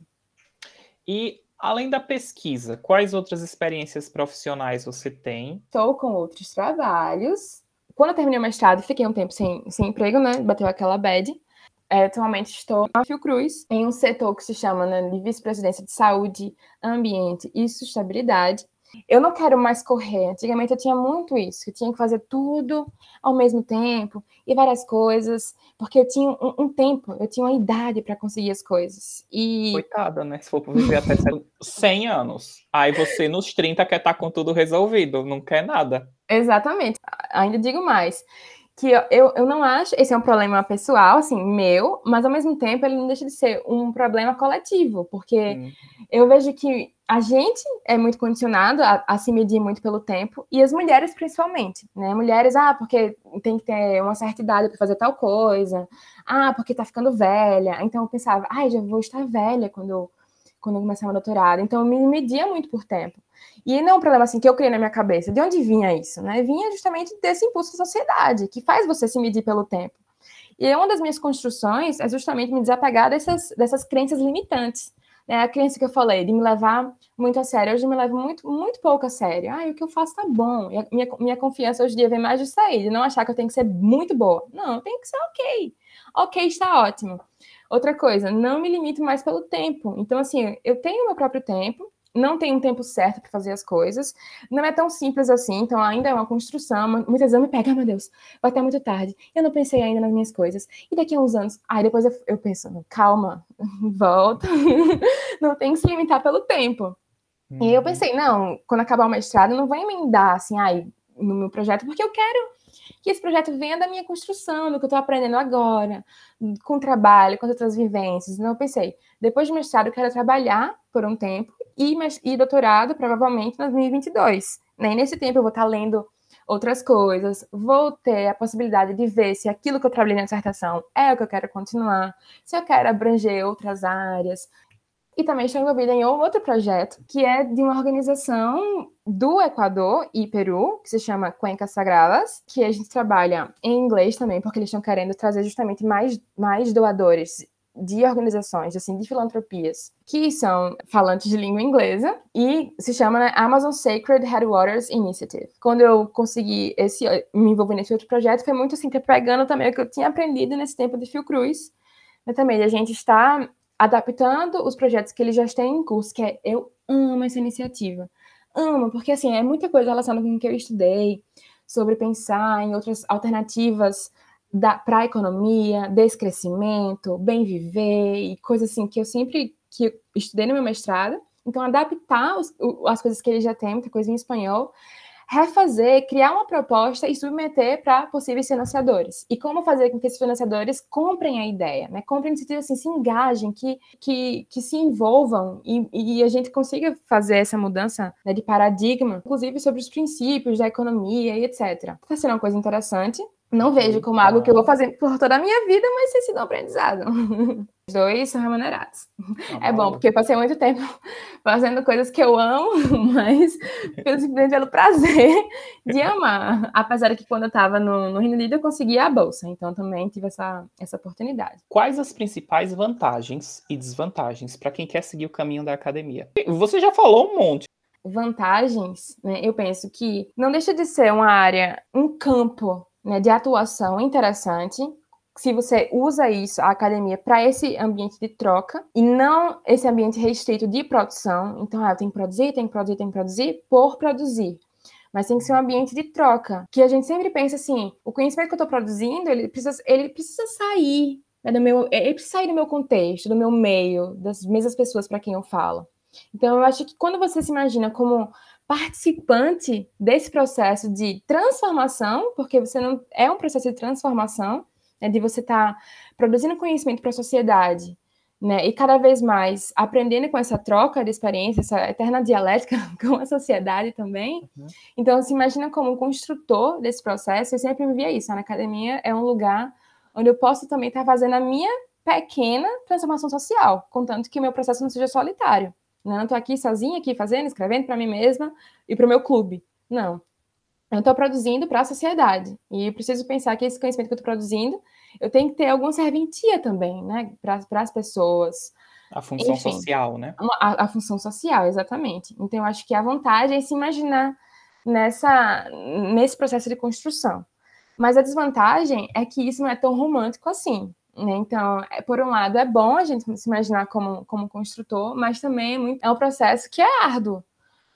[1.06, 5.62] E além da pesquisa, quais outras experiências profissionais você tem?
[5.64, 7.62] Estou com outros trabalhos.
[7.94, 10.40] Quando eu terminei o mestrado, fiquei um tempo sem, sem emprego, né?
[10.40, 11.32] Bateu aquela bad.
[11.90, 15.90] É, atualmente estou na Fiocruz, em um setor que se chama né, de Vice-Presidência de
[15.90, 18.66] Saúde, Ambiente e Sustentabilidade.
[19.08, 20.30] Eu não quero mais correr.
[20.30, 22.86] Antigamente eu tinha muito isso, eu tinha que fazer tudo
[23.22, 27.56] ao mesmo tempo e várias coisas, porque eu tinha um, um tempo, eu tinha uma
[27.56, 29.24] idade para conseguir as coisas.
[29.30, 30.38] E coitada, né?
[30.40, 31.14] Se for para viver até
[31.60, 36.08] 100 anos, aí você nos 30 quer estar tá com tudo resolvido, não quer nada.
[36.28, 36.98] Exatamente.
[37.30, 38.24] Ainda digo mais
[38.78, 42.56] que eu, eu não acho, esse é um problema pessoal, assim, meu, mas ao mesmo
[42.56, 45.72] tempo ele não deixa de ser um problema coletivo, porque hum.
[46.10, 50.46] eu vejo que a gente é muito condicionado a, a, se medir muito pelo tempo,
[50.52, 52.14] e as mulheres principalmente, né?
[52.14, 55.88] Mulheres, ah, porque tem que ter uma certa idade para fazer tal coisa,
[56.26, 57.78] ah, porque tá ficando velha.
[57.82, 60.10] Então eu pensava, ai, ah, já vou estar velha quando,
[60.68, 61.60] quando eu começar meu doutorado.
[61.60, 63.18] Então eu me media muito por tempo.
[63.64, 65.32] E não é um problema assim que eu criei na minha cabeça.
[65.32, 66.22] De onde vinha isso?
[66.22, 66.42] Né?
[66.42, 69.94] Vinha justamente desse impulso da sociedade, que faz você se medir pelo tempo.
[70.58, 74.92] E uma das minhas construções é justamente me desapegar dessas, dessas crenças limitantes.
[75.26, 75.42] Né?
[75.42, 77.74] A crença que eu falei, de me levar muito a sério.
[77.74, 79.52] Hoje eu me levo muito, muito pouco a sério.
[79.52, 80.70] Ah, o que eu faço tá bom.
[80.70, 83.30] E minha, minha confiança hoje em dia vem mais disso aí, de não achar que
[83.30, 84.44] eu tenho que ser muito boa.
[84.52, 85.74] Não, tenho que ser ok.
[86.16, 87.20] Ok está ótimo.
[87.70, 89.94] Outra coisa, não me limito mais pelo tempo.
[89.98, 93.62] Então, assim, eu tenho meu próprio tempo, não tem um tempo certo para fazer as
[93.62, 94.14] coisas,
[94.50, 96.88] não é tão simples assim, então ainda é uma construção.
[96.88, 98.10] Muitas vezes eu me pego, ah, meu Deus,
[98.40, 101.34] vai estar muito tarde, eu não pensei ainda nas minhas coisas, e daqui a uns
[101.34, 103.44] anos, aí depois eu, eu penso, calma,
[103.96, 104.48] volta,
[105.40, 106.96] não tem que se limitar pelo tempo.
[107.50, 107.62] Uhum.
[107.62, 111.34] E eu pensei, não, quando acabar o mestrado, eu não vou emendar assim, ai, no
[111.34, 112.57] meu projeto, porque eu quero
[113.02, 116.04] que esse projeto venha da minha construção, do que eu estou aprendendo agora,
[116.64, 118.38] com o trabalho, com as outras vivências.
[118.38, 122.94] Então, eu pensei, depois de mestrado, eu quero trabalhar por um tempo e, e doutorado,
[122.94, 124.60] provavelmente, em 2022.
[124.78, 124.92] Né?
[124.92, 126.06] E nesse tempo, eu vou estar lendo
[126.46, 130.82] outras coisas, vou ter a possibilidade de ver se aquilo que eu trabalhei na dissertação
[130.94, 134.48] é o que eu quero continuar, se eu quero abranger outras áreas.
[135.18, 140.28] E também estou envolvida em outro projeto, que é de uma organização do Equador e
[140.28, 144.68] Peru, que se chama Cuencas Sagradas, que a gente trabalha em inglês também, porque eles
[144.68, 147.44] estão querendo trazer justamente mais, mais doadores
[147.74, 153.32] de organizações, assim, de filantropias, que são falantes de língua inglesa e se chama né,
[153.34, 155.48] Amazon Sacred Headwaters Initiative.
[155.60, 157.04] Quando eu consegui esse,
[157.34, 160.56] me envolver nesse outro projeto, foi muito assim, pegando também o que eu tinha aprendido
[160.56, 161.72] nesse tempo de Fiocruz,
[162.24, 163.48] né, também a gente está
[163.78, 168.10] adaptando os projetos que eles já têm em curso, que é, eu amo essa iniciativa.
[168.54, 171.22] Amo, porque assim, é muita coisa relacionada com o que eu estudei,
[171.66, 174.10] sobre pensar em outras alternativas
[174.84, 180.54] para a economia, descrescimento, bem viver e coisas assim que eu sempre que estudei no
[180.54, 181.20] meu mestrado.
[181.46, 182.52] Então, adaptar os,
[182.86, 184.72] as coisas que ele já tem, muita coisa em espanhol,
[185.28, 189.26] refazer, criar uma proposta e submeter para possíveis financiadores.
[189.28, 192.02] E como fazer com que esses financiadores comprem a ideia, né?
[192.06, 196.50] Comprem no sentido assim, se engajem, que, que, que se envolvam e, e a gente
[196.50, 201.96] consiga fazer essa mudança né, de paradigma, inclusive sobre os princípios da economia e etc.
[202.02, 203.22] Está sendo uma coisa interessante.
[203.50, 206.22] Não vejo como algo que eu vou fazer por toda a minha vida, mas tem
[206.22, 207.04] sido um aprendizado.
[207.88, 209.06] Os dois são remunerados.
[209.50, 210.80] Tá é bom, porque eu passei muito tempo
[211.42, 212.72] fazendo coisas que eu amo,
[213.14, 213.56] mas
[213.94, 215.42] simplesmente pelo prazer
[215.86, 216.70] de amar.
[216.74, 219.72] Apesar de que quando eu estava no, no Reino Unido eu conseguia a bolsa, então
[219.72, 221.62] também tive essa, essa oportunidade.
[221.66, 226.28] Quais as principais vantagens e desvantagens para quem quer seguir o caminho da academia?
[226.46, 227.66] Você já falou um monte
[228.04, 233.30] vantagens, né, eu penso que não deixa de ser uma área, um campo né, de
[233.30, 234.82] atuação interessante,
[235.38, 240.18] se você usa isso, a academia, para esse ambiente de troca e não esse ambiente
[240.18, 241.62] restrito de produção.
[241.62, 244.58] Então, ah, eu tenho que produzir, tenho que produzir, tenho que produzir por produzir.
[245.12, 246.66] Mas tem que ser um ambiente de troca.
[246.70, 250.08] Que a gente sempre pensa assim: o conhecimento que eu estou produzindo, ele precisa, ele
[250.08, 251.88] precisa sair né, do meu.
[251.90, 255.42] Ele precisa sair do meu contexto, do meu meio, das mesmas pessoas para quem eu
[255.42, 255.86] falo.
[256.34, 258.28] Então, eu acho que quando você se imagina como
[258.68, 264.66] participante desse processo de transformação, porque você não é um processo de transformação,
[265.00, 265.80] né, de você estar tá
[266.18, 267.96] produzindo conhecimento para a sociedade,
[268.38, 273.16] né, e cada vez mais aprendendo com essa troca de experiência, essa eterna dialética com
[273.16, 274.48] a sociedade também.
[274.54, 274.66] Uhum.
[274.98, 279.00] Então, se imagina como um construtor desse processo, eu sempre me via isso, na academia
[279.02, 279.72] é um lugar
[280.14, 281.70] onde eu posso também estar tá fazendo a minha
[282.04, 285.72] pequena transformação social, contanto que o meu processo não seja solitário.
[286.08, 286.16] Né?
[286.16, 288.52] Não estou aqui sozinha, aqui fazendo, escrevendo para mim mesma
[288.88, 289.62] e para o meu clube.
[289.88, 290.20] Não.
[290.90, 292.58] Eu estou produzindo para a sociedade.
[292.70, 294.80] E preciso pensar que esse conhecimento que eu estou produzindo,
[295.20, 297.32] eu tenho que ter alguma serventia também, né?
[297.42, 298.72] Para as pessoas.
[299.12, 300.34] A função Enfim, social, né?
[300.60, 302.34] A, a, função social, exatamente.
[302.40, 304.34] Então, eu acho que a vantagem é se imaginar
[304.84, 305.68] nessa,
[306.14, 307.44] nesse processo de construção.
[307.98, 310.94] Mas a desvantagem é que isso não é tão romântico assim.
[311.24, 311.36] Né?
[311.36, 315.40] Então, é, por um lado, é bom a gente se imaginar como, como construtor, mas
[315.40, 317.42] também é, muito, é um processo que é árduo,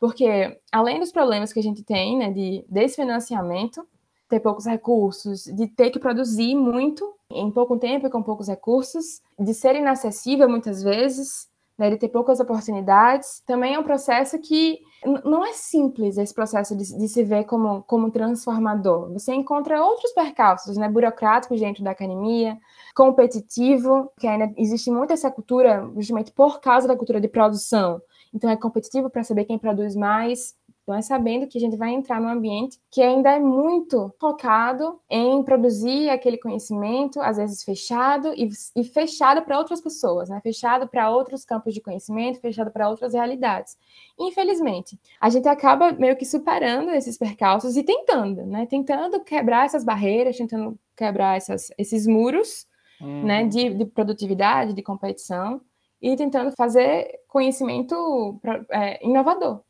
[0.00, 3.86] porque além dos problemas que a gente tem, né, de desfinanciamento,
[4.28, 9.20] ter poucos recursos, de ter que produzir muito em pouco tempo e com poucos recursos,
[9.38, 11.48] de ser inacessível muitas vezes,
[11.78, 14.80] né, de ter poucas oportunidades, também é um processo que
[15.24, 19.12] não é simples esse processo de, de, se ver como, como transformador.
[19.12, 22.58] Você encontra outros percalços, né, burocráticos dentro da academia,
[22.94, 28.00] competitivo, que ainda existe muito essa cultura, justamente por causa da cultura de produção.
[28.34, 31.90] Então é competitivo para saber quem produz mais, então, é sabendo que a gente vai
[31.90, 38.34] entrar num ambiente que ainda é muito focado em produzir aquele conhecimento, às vezes fechado,
[38.34, 40.40] e, e fechado para outras pessoas, né?
[40.42, 43.76] Fechado para outros campos de conhecimento, fechado para outras realidades.
[44.18, 48.66] Infelizmente, a gente acaba meio que superando esses percalços e tentando, né?
[48.66, 52.66] Tentando quebrar essas barreiras, tentando quebrar essas, esses muros,
[53.02, 53.24] uhum.
[53.24, 53.44] né?
[53.46, 55.60] De, de produtividade, de competição,
[56.00, 58.40] e tentando fazer conhecimento
[58.70, 59.60] é, inovador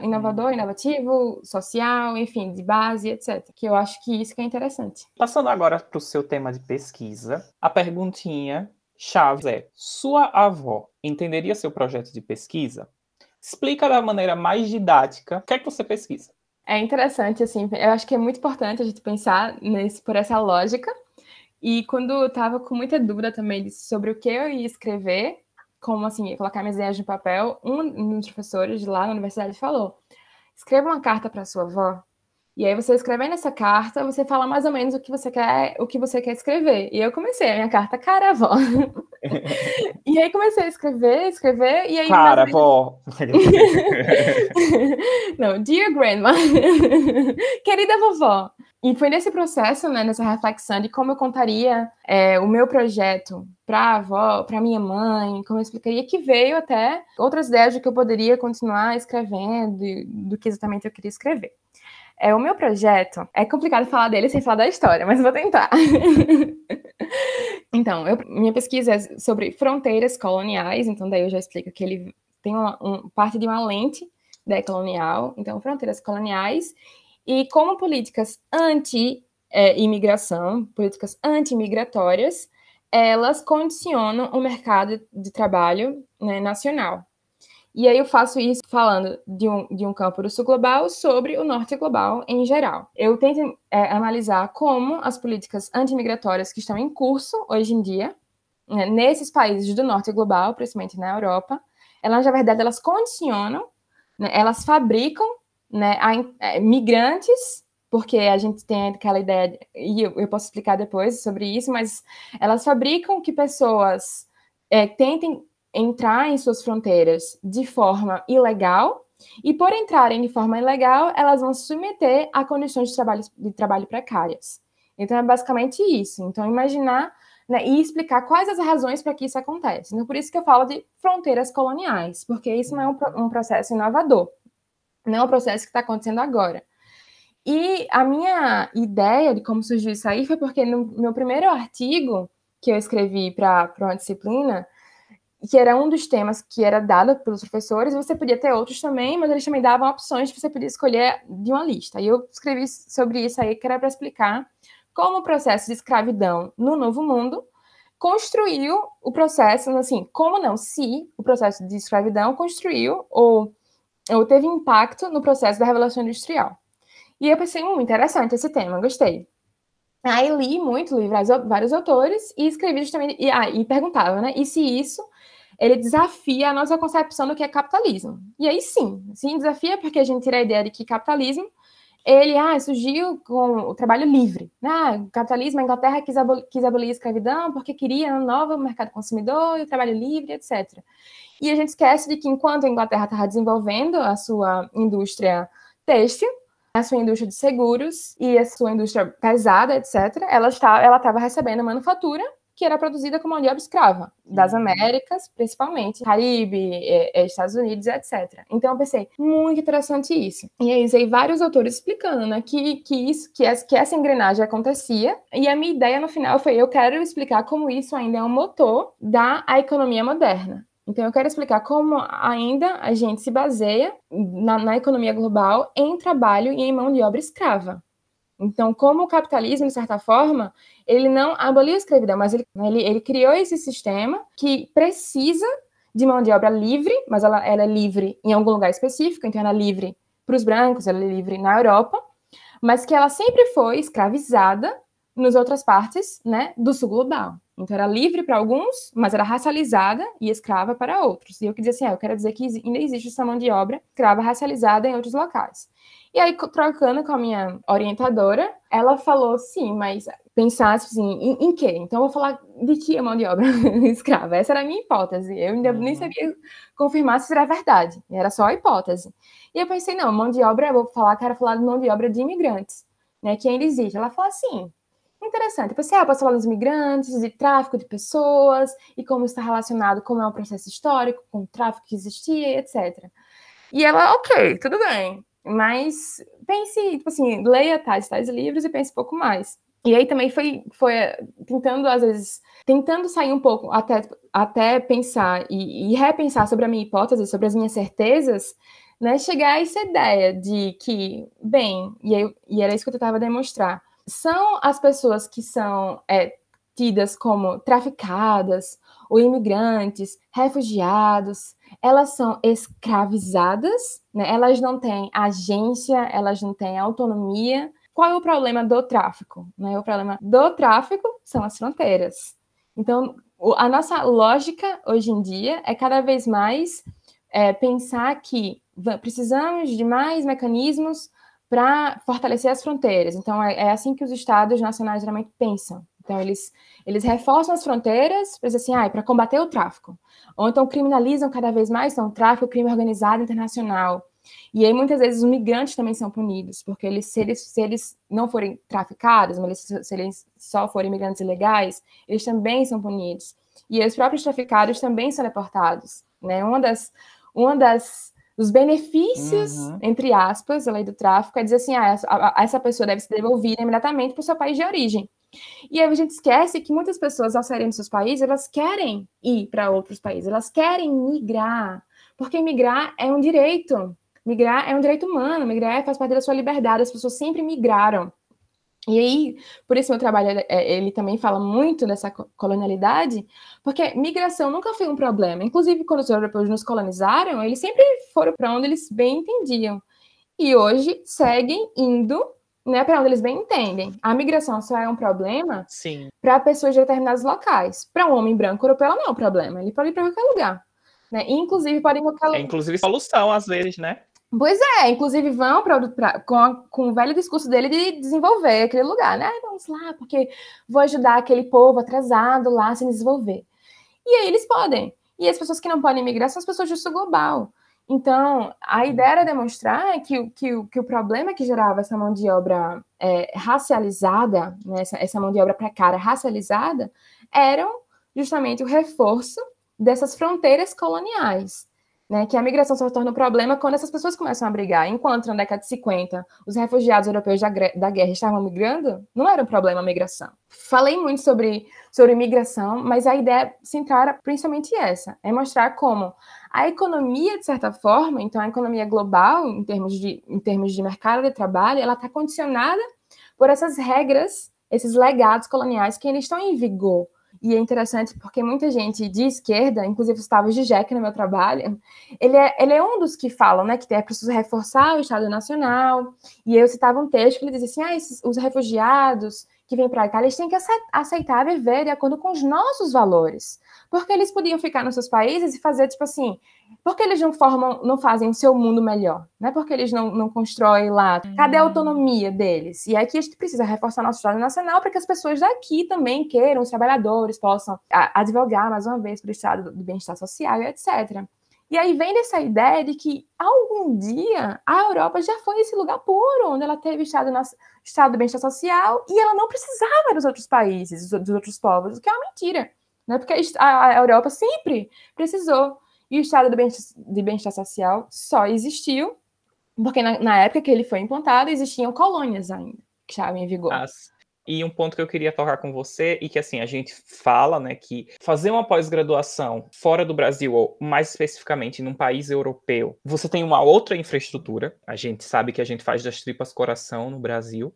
[0.00, 0.52] inovador, uhum.
[0.52, 3.44] inovativo, social, enfim, de base, etc.
[3.54, 5.04] Que eu acho que isso que é interessante.
[5.18, 11.54] Passando agora para o seu tema de pesquisa, a perguntinha chave é: sua avó entenderia
[11.54, 12.88] seu projeto de pesquisa?
[13.40, 16.30] Explica da maneira mais didática o que é que você pesquisa.
[16.64, 20.38] É interessante, assim, eu acho que é muito importante a gente pensar nesse, por essa
[20.38, 20.92] lógica.
[21.62, 25.36] E quando eu estava com muita dúvida também sobre o que eu ia escrever,
[25.80, 29.96] como assim, colocar minhas ideias no papel, um dos professores de lá na universidade falou:
[30.56, 32.02] escreva uma carta para sua avó
[32.56, 35.76] E aí você escrevendo essa carta, você fala mais ou menos o que você quer,
[35.78, 36.88] o que você quer escrever.
[36.92, 38.54] E eu comecei a minha carta cara avó.
[40.04, 42.98] e aí comecei a escrever, escrever e aí Cara avó.
[45.38, 46.32] Não, dear grandma.
[47.64, 48.50] Querida vovó.
[48.82, 53.46] E foi nesse processo, né, nessa reflexão de como eu contaria é, o meu projeto
[53.64, 57.80] para a avó, para minha mãe, como eu explicaria, que veio até outras ideias de
[57.80, 59.78] que eu poderia continuar escrevendo,
[60.08, 61.52] do que exatamente eu queria escrever.
[62.18, 65.70] É, o meu projeto, é complicado falar dele sem falar da história, mas vou tentar.
[67.72, 72.14] então, eu, minha pesquisa é sobre fronteiras coloniais, então daí eu já explico que ele
[72.42, 74.04] tem uma, um, parte de uma lente
[74.44, 76.74] decolonial, então fronteiras coloniais,
[77.26, 82.48] e como políticas anti-imigração, políticas anti-migratórias,
[82.90, 87.06] elas condicionam o mercado de trabalho né, nacional.
[87.74, 91.38] E aí eu faço isso falando de um, de um campo do sul global sobre
[91.38, 92.90] o norte global em geral.
[92.94, 98.14] Eu tento é, analisar como as políticas antimigratórias que estão em curso hoje em dia,
[98.68, 101.58] né, nesses países do norte global, principalmente na Europa,
[102.02, 103.66] elas, na verdade, elas condicionam,
[104.18, 105.26] né, elas fabricam
[105.72, 107.62] né, a, é, migrantes
[107.92, 112.02] porque a gente tem aquela ideia, e eu, eu, posso explicar depois sobre isso, mas
[112.40, 114.26] elas fabricam que pessoas
[114.70, 115.44] é, tentem
[115.74, 119.04] entrar em suas fronteiras de forma ilegal,
[119.44, 123.52] e por entrarem de forma ilegal, elas vão se submeter a condições de trabalho, de
[123.52, 124.58] trabalho precárias.
[124.96, 126.24] Então, é basicamente isso.
[126.24, 127.12] Então, imaginar
[127.46, 129.94] né, e explicar quais as razões para que isso acontece.
[129.94, 133.28] Então, por isso que eu falo de fronteiras coloniais, porque isso não é um, um
[133.28, 134.30] processo inovador,
[135.06, 136.62] não é um processo que está acontecendo agora.
[137.44, 142.30] E a minha ideia de como surgiu isso aí foi porque no meu primeiro artigo
[142.60, 144.66] que eu escrevi para uma disciplina,
[145.50, 149.18] que era um dos temas que era dado pelos professores, você podia ter outros também,
[149.18, 152.00] mas eles também davam opções que você podia escolher de uma lista.
[152.00, 154.46] E eu escrevi sobre isso aí, que era para explicar
[154.94, 157.42] como o processo de escravidão no Novo Mundo
[157.98, 163.54] construiu o processo, assim, como não, se o processo de escravidão construiu ou,
[164.10, 166.56] ou teve impacto no processo da Revolução Industrial.
[167.20, 169.28] E eu pensei, muito interessante esse tema, gostei.
[170.04, 174.44] Aí li muito, li vários, autores e escrevi justamente, e, ah, e perguntava, né, e
[174.44, 175.02] se isso
[175.60, 178.18] ele desafia a nossa concepção do que é capitalismo.
[178.38, 181.48] E aí sim, sim, desafia porque a gente tira a ideia de que capitalismo
[182.04, 184.50] ele ah, surgiu com o trabalho livre.
[184.60, 189.60] Ah, o capitalismo, a Inglaterra quis abolir a escravidão porque queria um novo mercado consumidor
[189.60, 190.82] e o trabalho livre, etc.
[191.40, 195.48] E a gente esquece de que enquanto a Inglaterra estava desenvolvendo a sua indústria
[195.84, 196.28] têxtil,
[196.74, 201.62] a sua indústria de seguros e a sua indústria pesada, etc., ela estava ela recebendo
[201.62, 202.24] manufatura
[202.54, 204.60] que era produzida com mão de obra escrava, das uhum.
[204.60, 208.44] Américas, principalmente, Caribe, é, é, Estados Unidos, etc.
[208.50, 210.46] Então eu pensei, muito interessante isso.
[210.60, 214.44] E aí usei vários autores explicando né, que, que, isso, que, essa, que essa engrenagem
[214.44, 218.22] acontecia, e a minha ideia no final foi, eu quero explicar como isso ainda é
[218.22, 220.66] um motor da economia moderna.
[220.92, 225.96] Então, eu quero explicar como ainda a gente se baseia na, na, economia global em
[225.96, 227.82] trabalho e em mão de obra escrava.
[228.38, 230.52] Então, como o capitalismo, de certa forma,
[230.86, 235.46] ele não aboliu a escravidão, mas ele, ele, ele criou esse sistema que precisa
[235.94, 239.40] de mão de obra livre, mas ela, ela é livre em algum lugar específico, então
[239.40, 241.98] ela é livre para os brancos, ela é livre na Europa,
[242.60, 244.70] mas que ela sempre foi escravizada
[245.16, 247.36] nas outras partes né, do sul global.
[247.58, 251.40] Então era livre para alguns, mas era racializada e escrava para outros.
[251.40, 253.50] E eu quis dizer assim, ah, eu quero dizer que ainda existe essa mão de
[253.50, 255.68] obra escrava racializada em outros locais.
[256.14, 261.54] E aí, trocando com a minha orientadora, ela falou, sim, mas pensasse assim, em, em
[261.54, 261.70] quê?
[261.76, 263.46] Então, eu vou falar de que a mão de obra
[263.88, 264.36] escrava.
[264.36, 265.38] Essa era a minha hipótese.
[265.38, 265.78] Eu ainda uhum.
[265.78, 266.34] nem sabia
[266.76, 268.02] confirmar se era verdade.
[268.10, 269.12] Era só a hipótese.
[269.54, 271.88] E eu pensei, não, mão de obra, eu vou falar, quero falar de mão de
[271.88, 272.84] obra de imigrantes,
[273.22, 273.96] né, que ainda existe.
[273.96, 274.70] Ela falou assim,
[275.32, 275.74] interessante.
[275.74, 280.20] Pensei, ah, posso falar dos imigrantes, de tráfico de pessoas, e como está relacionado, como
[280.22, 283.10] é um processo histórico, com o tráfico que existia, etc.
[283.72, 285.24] E ela, ok, tudo bem.
[285.44, 289.58] Mas pense, tipo assim, leia tais, tais livros e pense um pouco mais.
[289.84, 290.94] E aí também foi, foi
[291.44, 294.02] tentando, às vezes, tentando sair um pouco, até,
[294.32, 298.54] até pensar e, e repensar sobre a minha hipótese, sobre as minhas certezas,
[299.00, 299.18] né?
[299.18, 303.18] Chegar a essa ideia de que, bem, e, eu, e era isso que eu tentava
[303.18, 306.36] demonstrar, são as pessoas que são é,
[306.74, 308.78] tidas como traficadas,
[309.08, 314.28] ou imigrantes, refugiados, elas são escravizadas, né?
[314.28, 317.70] elas não têm agência, elas não têm autonomia.
[317.92, 319.46] Qual é o problema do tráfico?
[319.56, 319.78] Né?
[319.78, 322.36] O problema do tráfico são as fronteiras.
[322.74, 323.16] Então,
[323.56, 326.82] a nossa lógica hoje em dia é cada vez mais
[327.30, 328.62] é, pensar que
[329.00, 331.10] precisamos de mais mecanismos
[331.52, 333.14] para fortalecer as fronteiras.
[333.14, 335.86] Então, é, é, assim que os estados nacionais geralmente pensam.
[336.02, 336.50] Então, eles,
[336.86, 339.98] eles reforçam as fronteiras para assim, ah, para combater o tráfico.
[340.34, 344.02] Ou então criminalizam cada vez mais então, tráfico, crime organizado internacional.
[344.54, 347.98] E aí, muitas vezes, os migrantes também são punidos, porque eles, se, eles, se eles
[348.08, 353.36] não forem traficados, mas se eles só forem imigrantes ilegais, eles também são punidos.
[353.68, 356.02] E os próprios traficados também são deportados.
[356.22, 356.42] Né?
[356.42, 356.90] Uma das,
[357.34, 358.11] uma das
[358.42, 359.78] dos benefícios, uhum.
[359.80, 363.62] entre aspas, da lei do tráfico, é dizer assim, ah, essa pessoa deve ser devolvida
[363.62, 365.08] imediatamente para o seu país de origem.
[365.70, 369.08] E aí a gente esquece que muitas pessoas, ao saírem dos seus países, elas querem
[369.22, 371.82] ir para outros países, elas querem migrar,
[372.16, 373.96] porque migrar é um direito.
[374.26, 378.12] Migrar é um direito humano, migrar faz parte da sua liberdade, as pessoas sempre migraram.
[378.88, 383.24] E aí, por isso meu trabalho, é, ele também fala muito dessa colonialidade,
[383.62, 385.44] porque migração nunca foi um problema.
[385.44, 389.80] Inclusive, quando os europeus nos colonizaram, eles sempre foram para onde eles bem entendiam.
[390.36, 392.24] E hoje seguem indo
[392.66, 393.92] né, para onde eles bem entendem.
[394.02, 395.64] A migração só é um problema
[396.20, 397.88] para pessoas de determinados locais.
[397.92, 399.62] Para um homem branco europeu, ela não é um problema.
[399.62, 400.64] Ele pode ir para qualquer lugar.
[401.10, 401.26] Né?
[401.28, 402.40] inclusive, pode ir qualquer lugar.
[402.40, 404.00] É, inclusive, solução, às vezes, né?
[404.38, 408.62] Pois é, inclusive vão pra, pra, com, a, com o velho discurso dele de desenvolver
[408.62, 409.30] aquele lugar, né?
[409.42, 410.30] Vamos lá, porque
[410.66, 413.44] vou ajudar aquele povo atrasado lá a se desenvolver.
[414.06, 414.94] E aí eles podem.
[415.18, 417.52] E as pessoas que não podem migrar são as pessoas do sul global.
[417.86, 422.30] Então, a ideia era demonstrar que, que, que o problema que gerava essa mão de
[422.30, 426.90] obra é, racializada, né, essa, essa mão de obra precária racializada,
[427.30, 427.80] eram
[428.16, 429.40] justamente o reforço
[429.78, 431.70] dessas fronteiras coloniais
[432.12, 434.86] né, que a migração só torna um problema quando essas pessoas começam a brigar.
[434.86, 439.42] Enquanto na década de 50 os refugiados europeus da, da guerra estavam migrando, não era
[439.42, 440.28] um problema a migração.
[440.46, 446.12] Falei muito sobre, sobre migração, mas a ideia central era principalmente essa: é mostrar como
[446.50, 450.82] a economia, de certa forma, então a economia global, em termos de, em termos de
[450.82, 452.82] mercado de trabalho, ela está condicionada
[453.38, 457.06] por essas regras, esses legados coloniais que ainda estão em vigor.
[457.42, 461.76] E é interessante porque muita gente de esquerda, inclusive Gustavo Zizek no meu trabalho,
[462.20, 465.28] ele é, ele é um dos que falam né, que é preciso reforçar o Estado
[465.28, 466.14] Nacional.
[466.46, 469.88] E eu citava um texto que ele dizia assim: ah, esses, os refugiados que vêm
[469.88, 470.56] para cá, eles têm que
[470.92, 473.58] aceitar viver de acordo com os nossos valores.
[473.90, 476.38] Porque eles podiam ficar nos seus países e fazer, tipo assim,
[476.82, 479.50] porque eles não formam, não fazem o seu mundo melhor, né?
[479.50, 481.20] Porque eles não, não constroem lá.
[481.36, 481.68] Cadê a uhum.
[481.68, 482.86] autonomia deles?
[482.86, 486.26] E aqui a gente precisa reforçar nosso Estado Nacional para que as pessoas daqui também
[486.26, 490.66] queiram, os trabalhadores possam advogar mais uma vez para o Estado do bem-estar social e
[490.66, 491.24] etc.
[491.72, 496.00] E aí vem dessa ideia de que algum dia a Europa já foi esse lugar
[496.00, 497.40] puro, onde ela teve estado, na,
[497.82, 502.00] estado do bem-estar social e ela não precisava dos outros países, dos outros povos, o
[502.02, 502.70] que é uma mentira.
[503.08, 503.18] Né?
[503.18, 505.78] Porque a, Europa sempre precisou.
[506.12, 509.16] E o estado de bem-estar social só existiu
[509.74, 513.72] porque na, na, época que ele foi implantado existiam colônias ainda que estavam em vigor.
[513.72, 514.10] As,
[514.46, 517.60] e um ponto que eu queria tocar com você, e que assim, a gente fala,
[517.60, 523.28] né, que fazer uma pós-graduação fora do Brasil, ou mais especificamente num país europeu, você
[523.28, 524.76] tem uma outra infraestrutura.
[524.86, 527.72] A gente sabe que a gente faz das tripas coração no Brasil,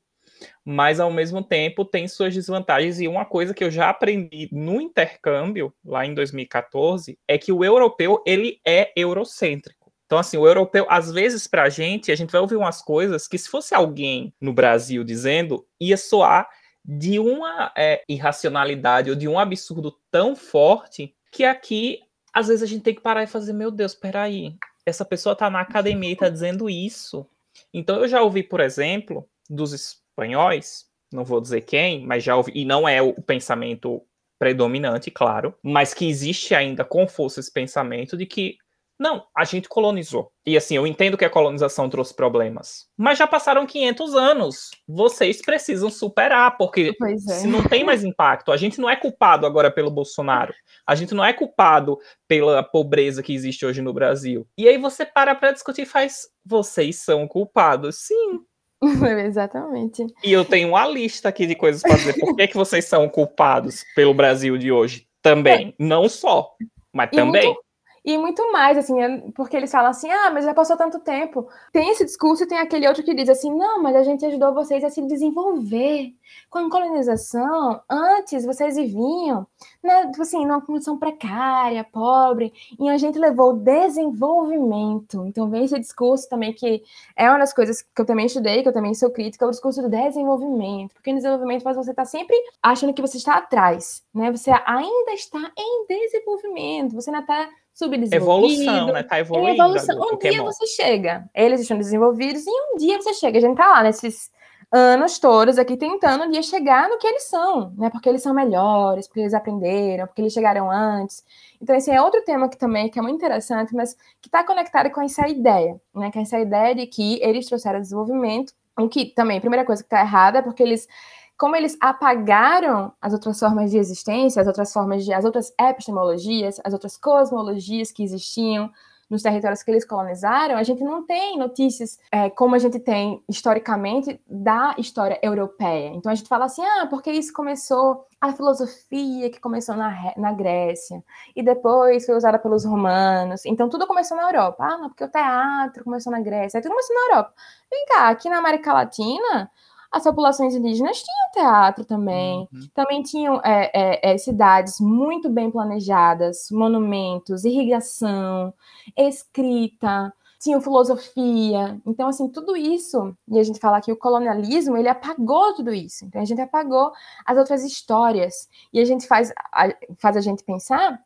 [0.65, 3.01] mas ao mesmo tempo tem suas desvantagens.
[3.01, 7.65] E uma coisa que eu já aprendi no intercâmbio, lá em 2014, é que o
[7.65, 9.87] europeu, ele é eurocêntrico.
[10.07, 13.27] Então, assim, o europeu, às vezes, para a gente, a gente vai ouvir umas coisas
[13.27, 16.49] que, se fosse alguém no Brasil dizendo, ia soar
[16.85, 21.99] de uma é, irracionalidade ou de um absurdo tão forte que aqui,
[22.33, 24.55] às vezes, a gente tem que parar e fazer: meu Deus, peraí,
[24.87, 27.29] essa pessoa está na academia e está dizendo isso.
[27.75, 32.53] Então, eu já ouvi, por exemplo, dos espanhóis, não vou dizer quem, mas já ouvi,
[32.55, 34.03] e não é o pensamento
[34.39, 38.57] predominante, claro, mas que existe ainda com força esse pensamento de que
[38.99, 40.33] não, a gente colonizou.
[40.47, 42.87] E assim, eu entendo que a colonização trouxe problemas.
[42.97, 44.71] Mas já passaram 500 anos.
[44.89, 47.17] Vocês precisam superar, porque é.
[47.19, 50.55] se não tem mais impacto, a gente não é culpado agora pelo Bolsonaro.
[50.87, 54.49] A gente não é culpado pela pobreza que existe hoje no Brasil.
[54.57, 56.29] E aí você para para discutir e faz.
[56.43, 57.97] Vocês são culpados.
[57.97, 58.41] Sim,
[59.25, 60.07] Exatamente.
[60.23, 62.19] E eu tenho uma lista aqui de coisas para dizer.
[62.19, 65.07] Por que, que vocês são culpados pelo Brasil de hoje?
[65.23, 65.69] Também.
[65.79, 65.85] É.
[65.85, 66.55] Não só,
[66.93, 67.47] mas e também.
[67.47, 67.61] Muito,
[68.07, 71.49] e muito mais, assim, é porque eles falam assim, ah, mas já passou tanto tempo.
[71.73, 74.55] Tem esse discurso e tem aquele outro que diz assim, não, mas a gente ajudou
[74.55, 76.15] vocês a se desenvolver.
[76.49, 79.45] Com a colonização, antes vocês viviam,
[79.83, 85.27] né, tipo assim, numa condição precária, pobre, e a gente levou desenvolvimento.
[85.27, 86.85] Então vem esse discurso também que
[87.17, 89.51] é uma das coisas que eu também estudei, que eu também sou crítica, é o
[89.51, 90.95] discurso do desenvolvimento.
[90.95, 94.31] Porque no desenvolvimento faz você estar tá sempre achando que você está atrás, né?
[94.31, 98.63] Você ainda está em desenvolvimento, você ainda está subdesenvolvido.
[98.63, 99.03] Evolução, né?
[99.03, 99.63] Tá evoluindo.
[99.63, 100.01] Evolução.
[100.13, 101.29] Um dia você chega.
[101.35, 103.37] Eles estão desenvolvidos e um dia você chega.
[103.37, 104.31] A gente tá lá nesses
[104.73, 107.91] anos todos aqui tentando um dia chegar no que eles são, né?
[107.91, 111.23] Porque eles são melhores, porque eles aprenderam, porque eles chegaram antes.
[111.61, 114.91] Então, esse é outro tema que também que é muito interessante, mas que está conectado
[114.91, 116.11] com essa ideia, né?
[116.15, 119.87] É essa ideia de que eles trouxeram desenvolvimento, o que também, a primeira coisa que
[119.87, 120.89] está errada é porque eles
[121.37, 126.61] como eles apagaram as outras formas de existência, as outras formas de, as outras epistemologias,
[126.65, 128.71] as outras cosmologias que existiam
[129.09, 133.23] nos territórios que eles colonizaram, a gente não tem notícias é, como a gente tem
[133.29, 135.91] historicamente da história europeia.
[135.95, 140.33] Então a gente fala assim, ah, porque isso começou a filosofia que começou na, na
[140.33, 141.05] Grécia
[141.37, 143.47] e depois foi usada pelos romanos.
[143.47, 144.65] Então tudo começou na Europa.
[144.65, 147.35] Ah, não, porque o teatro começou na Grécia, aí tudo começou na Europa.
[147.71, 149.51] Vem cá, aqui na América Latina
[149.97, 152.69] as populações indígenas tinham teatro também, uhum.
[152.75, 158.53] também tinham é, é, é, cidades muito bem planejadas, monumentos, irrigação,
[158.97, 161.81] escrita, tinham filosofia.
[161.87, 166.05] Então, assim, tudo isso, e a gente fala que o colonialismo, ele apagou tudo isso.
[166.05, 166.93] Então, a gente apagou
[167.25, 168.49] as outras histórias.
[168.73, 169.33] E a gente faz
[169.99, 171.01] faz a gente pensar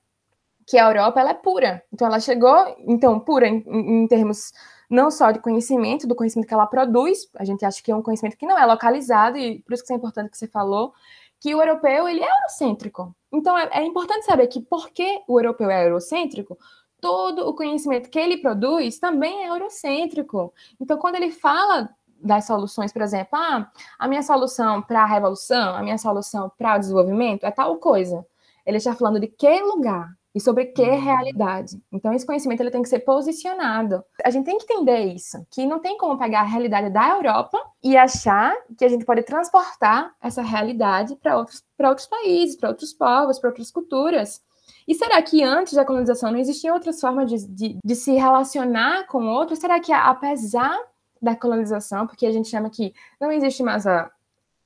[0.71, 1.83] que a Europa, ela é pura.
[1.93, 4.53] Então, ela chegou, então, pura em, em termos
[4.89, 8.03] não só de conhecimento, do conhecimento que ela produz, a gente acha que é um
[8.03, 10.93] conhecimento que não é localizado, e por isso que é importante que você falou,
[11.41, 13.15] que o europeu ele é eurocêntrico.
[13.33, 16.57] Então é, é importante saber que porque o europeu é eurocêntrico,
[17.01, 20.53] todo o conhecimento que ele produz também é eurocêntrico.
[20.79, 21.89] Então quando ele fala
[22.23, 26.77] das soluções, por exemplo, ah, a minha solução para a revolução, a minha solução para
[26.77, 28.27] o desenvolvimento é tal coisa.
[28.67, 31.01] Ele está falando de que lugar, e sobre que uhum.
[31.01, 31.81] realidade.
[31.93, 34.05] Então, esse conhecimento ele tem que ser posicionado.
[34.25, 37.59] A gente tem que entender isso, que não tem como pegar a realidade da Europa
[37.83, 42.93] e achar que a gente pode transportar essa realidade para outros, outros países, para outros
[42.93, 44.41] povos, para outras culturas.
[44.87, 49.07] E será que antes da colonização não existiam outras formas de, de, de se relacionar
[49.07, 49.59] com outros?
[49.59, 50.79] Será que, apesar
[51.21, 54.11] da colonização, porque a gente chama que não existe mais a,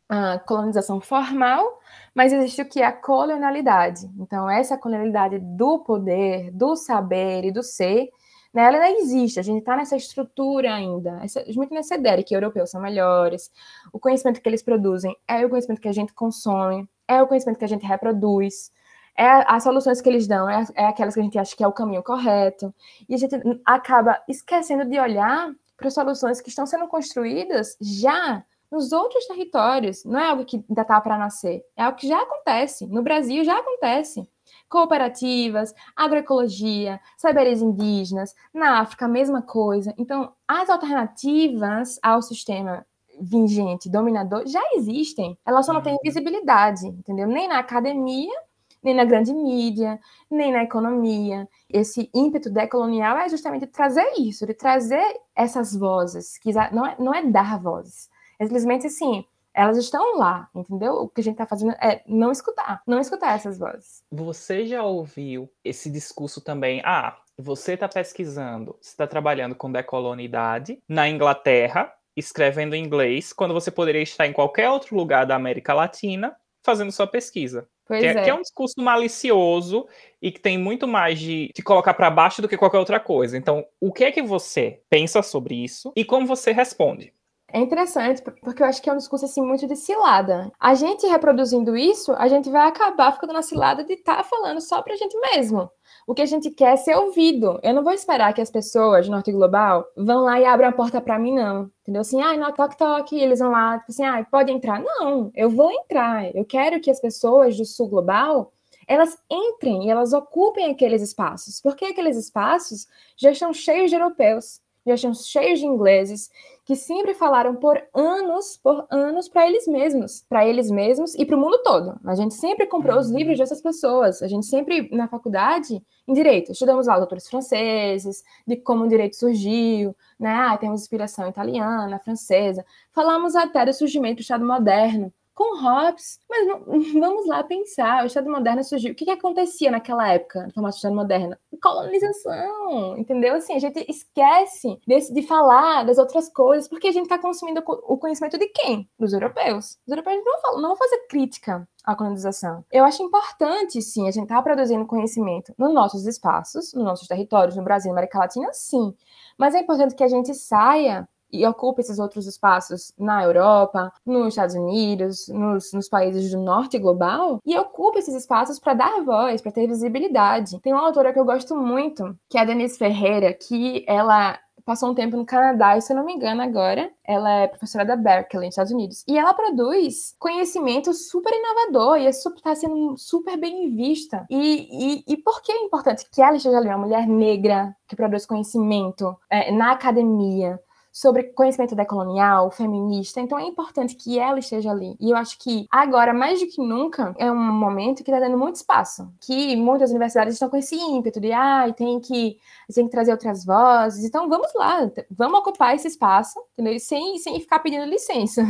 [0.09, 1.81] a colonização formal,
[2.15, 4.09] mas existe o que é a colonialidade.
[4.19, 8.09] Então, essa colonialidade do poder, do saber e do ser,
[8.53, 12.23] né, ela ainda existe, a gente está nessa estrutura ainda, essa, muito nessa ideia de
[12.23, 13.51] que europeus são melhores,
[13.93, 17.59] o conhecimento que eles produzem é o conhecimento que a gente consome, é o conhecimento
[17.59, 18.73] que a gente reproduz,
[19.17, 21.67] é as soluções que eles dão, é, é aquelas que a gente acha que é
[21.67, 22.73] o caminho correto,
[23.09, 23.35] e a gente
[23.65, 28.45] acaba esquecendo de olhar para soluções que estão sendo construídas já
[28.75, 30.05] nos outros territórios.
[30.05, 32.87] Não é algo que ainda está para nascer, é algo que já acontece.
[32.87, 34.29] No Brasil já acontece.
[34.69, 39.95] Cooperativas, agroecologia, saberes indígenas, na África a mesma coisa.
[39.97, 42.85] Então, as alternativas ao sistema
[43.21, 45.39] vingente, dominador, já existem.
[45.47, 45.99] Elas só não têm uhum.
[46.03, 47.29] visibilidade, entendeu?
[47.29, 48.35] Nem na academia,
[48.83, 49.99] nem na grande mídia,
[50.31, 51.49] nem na economia.
[51.71, 57.15] Esse ímpeto decolonial é justamente trazer isso, de trazer essas vozes, que não é, não
[57.15, 59.25] é dar vozes, é simplesmente assim,
[59.55, 60.95] elas estão lá, entendeu?
[60.95, 64.03] O que a gente está fazendo é não escutar, não escutar essas vozes.
[64.11, 66.83] Você já ouviu esse discurso também?
[66.85, 73.55] Ah, você está pesquisando, você está trabalhando com decolonidade na Inglaterra, escrevendo em inglês, quando
[73.55, 77.69] você poderia estar em qualquer outro lugar da América Latina fazendo sua pesquisa.
[77.87, 78.23] Pois que, é, é.
[78.23, 79.87] que é um discurso malicioso
[80.23, 83.37] e que tem muito mais de te colocar para baixo do que qualquer outra coisa.
[83.37, 87.13] Então, o que é que você pensa sobre isso e como você responde?
[87.55, 90.51] É interessante, porque eu acho que é um discurso assim muito de cilada.
[90.59, 94.61] A gente reproduzindo isso, a gente vai acabar ficando na cilada de estar tá falando
[94.61, 95.71] só pra gente mesmo.
[96.05, 97.61] O que a gente quer é ser ouvido.
[97.63, 100.73] Eu não vou esperar que as pessoas de Norte Global vão lá e abram a
[100.73, 101.71] porta para mim, não.
[101.83, 102.01] Entendeu?
[102.01, 104.81] Assim, ai, no toque toque, eles vão lá, tipo assim, ai, pode entrar.
[104.81, 106.35] Não, eu vou entrar.
[106.35, 108.53] Eu quero que as pessoas do Sul Global
[108.89, 114.61] elas entrem e elas ocupem aqueles espaços, porque aqueles espaços já estão cheios de europeus,
[114.87, 116.31] já estão cheios de ingleses,
[116.65, 121.37] que sempre falaram por anos, por anos para eles mesmos, para eles mesmos e para
[121.37, 122.01] o mundo todo.
[122.05, 123.19] A gente sempre comprou os uhum.
[123.19, 124.23] livros dessas pessoas.
[124.23, 129.17] A gente sempre na faculdade, em direito, estudamos lá autores franceses, de como o direito
[129.17, 130.31] surgiu, né?
[130.31, 132.65] Ah, temos inspiração italiana, francesa.
[132.93, 136.19] Falamos até do surgimento do Estado moderno, com Hobbes.
[136.29, 136.47] Mas
[136.95, 138.93] vamos lá pensar, o Estado moderno surgiu.
[138.93, 141.37] O que, que acontecia naquela época, no formato do Estado moderno?
[141.63, 143.35] Colonização, entendeu?
[143.35, 147.63] Assim, a gente esquece desse, de falar das outras coisas, porque a gente está consumindo
[147.67, 148.89] o conhecimento de quem?
[148.99, 149.79] Dos europeus.
[149.87, 152.65] Os europeus não vão, não vão fazer crítica à colonização.
[152.73, 157.07] Eu acho importante, sim, a gente estar tá produzindo conhecimento nos nossos espaços, nos nossos
[157.09, 158.95] territórios, no Brasil, na América Latina, sim.
[159.39, 164.29] Mas é importante que a gente saia e ocupa esses outros espaços na Europa, nos
[164.29, 169.41] Estados Unidos, nos, nos países do norte global, e ocupa esses espaços para dar voz,
[169.41, 170.61] para ter visibilidade.
[170.61, 174.91] Tem uma autora que eu gosto muito, que é a Denise Ferreira, que ela passou
[174.91, 177.97] um tempo no Canadá e, se eu não me engano, agora ela é professora da
[177.97, 179.05] Berkeley, nos Estados Unidos.
[179.07, 184.27] E ela produz conhecimento super inovador e está sendo super bem vista.
[184.31, 187.97] E, e, e, por que é importante que ela esteja ali, uma mulher negra que
[187.97, 190.59] produz conhecimento é, na academia?
[190.95, 193.21] Sobre conhecimento decolonial, feminista.
[193.21, 194.97] Então é importante que ela esteja ali.
[195.01, 198.39] E eu acho que agora, mais do que nunca, é um momento que está dando
[198.39, 199.13] muito espaço.
[199.21, 202.39] Que muitas universidades estão com esse ímpeto de, ah, tem que,
[202.73, 204.05] tem que trazer outras vozes.
[204.05, 206.79] Então vamos lá, vamos ocupar esse espaço, entendeu?
[206.79, 208.43] Sem, sem ficar pedindo licença.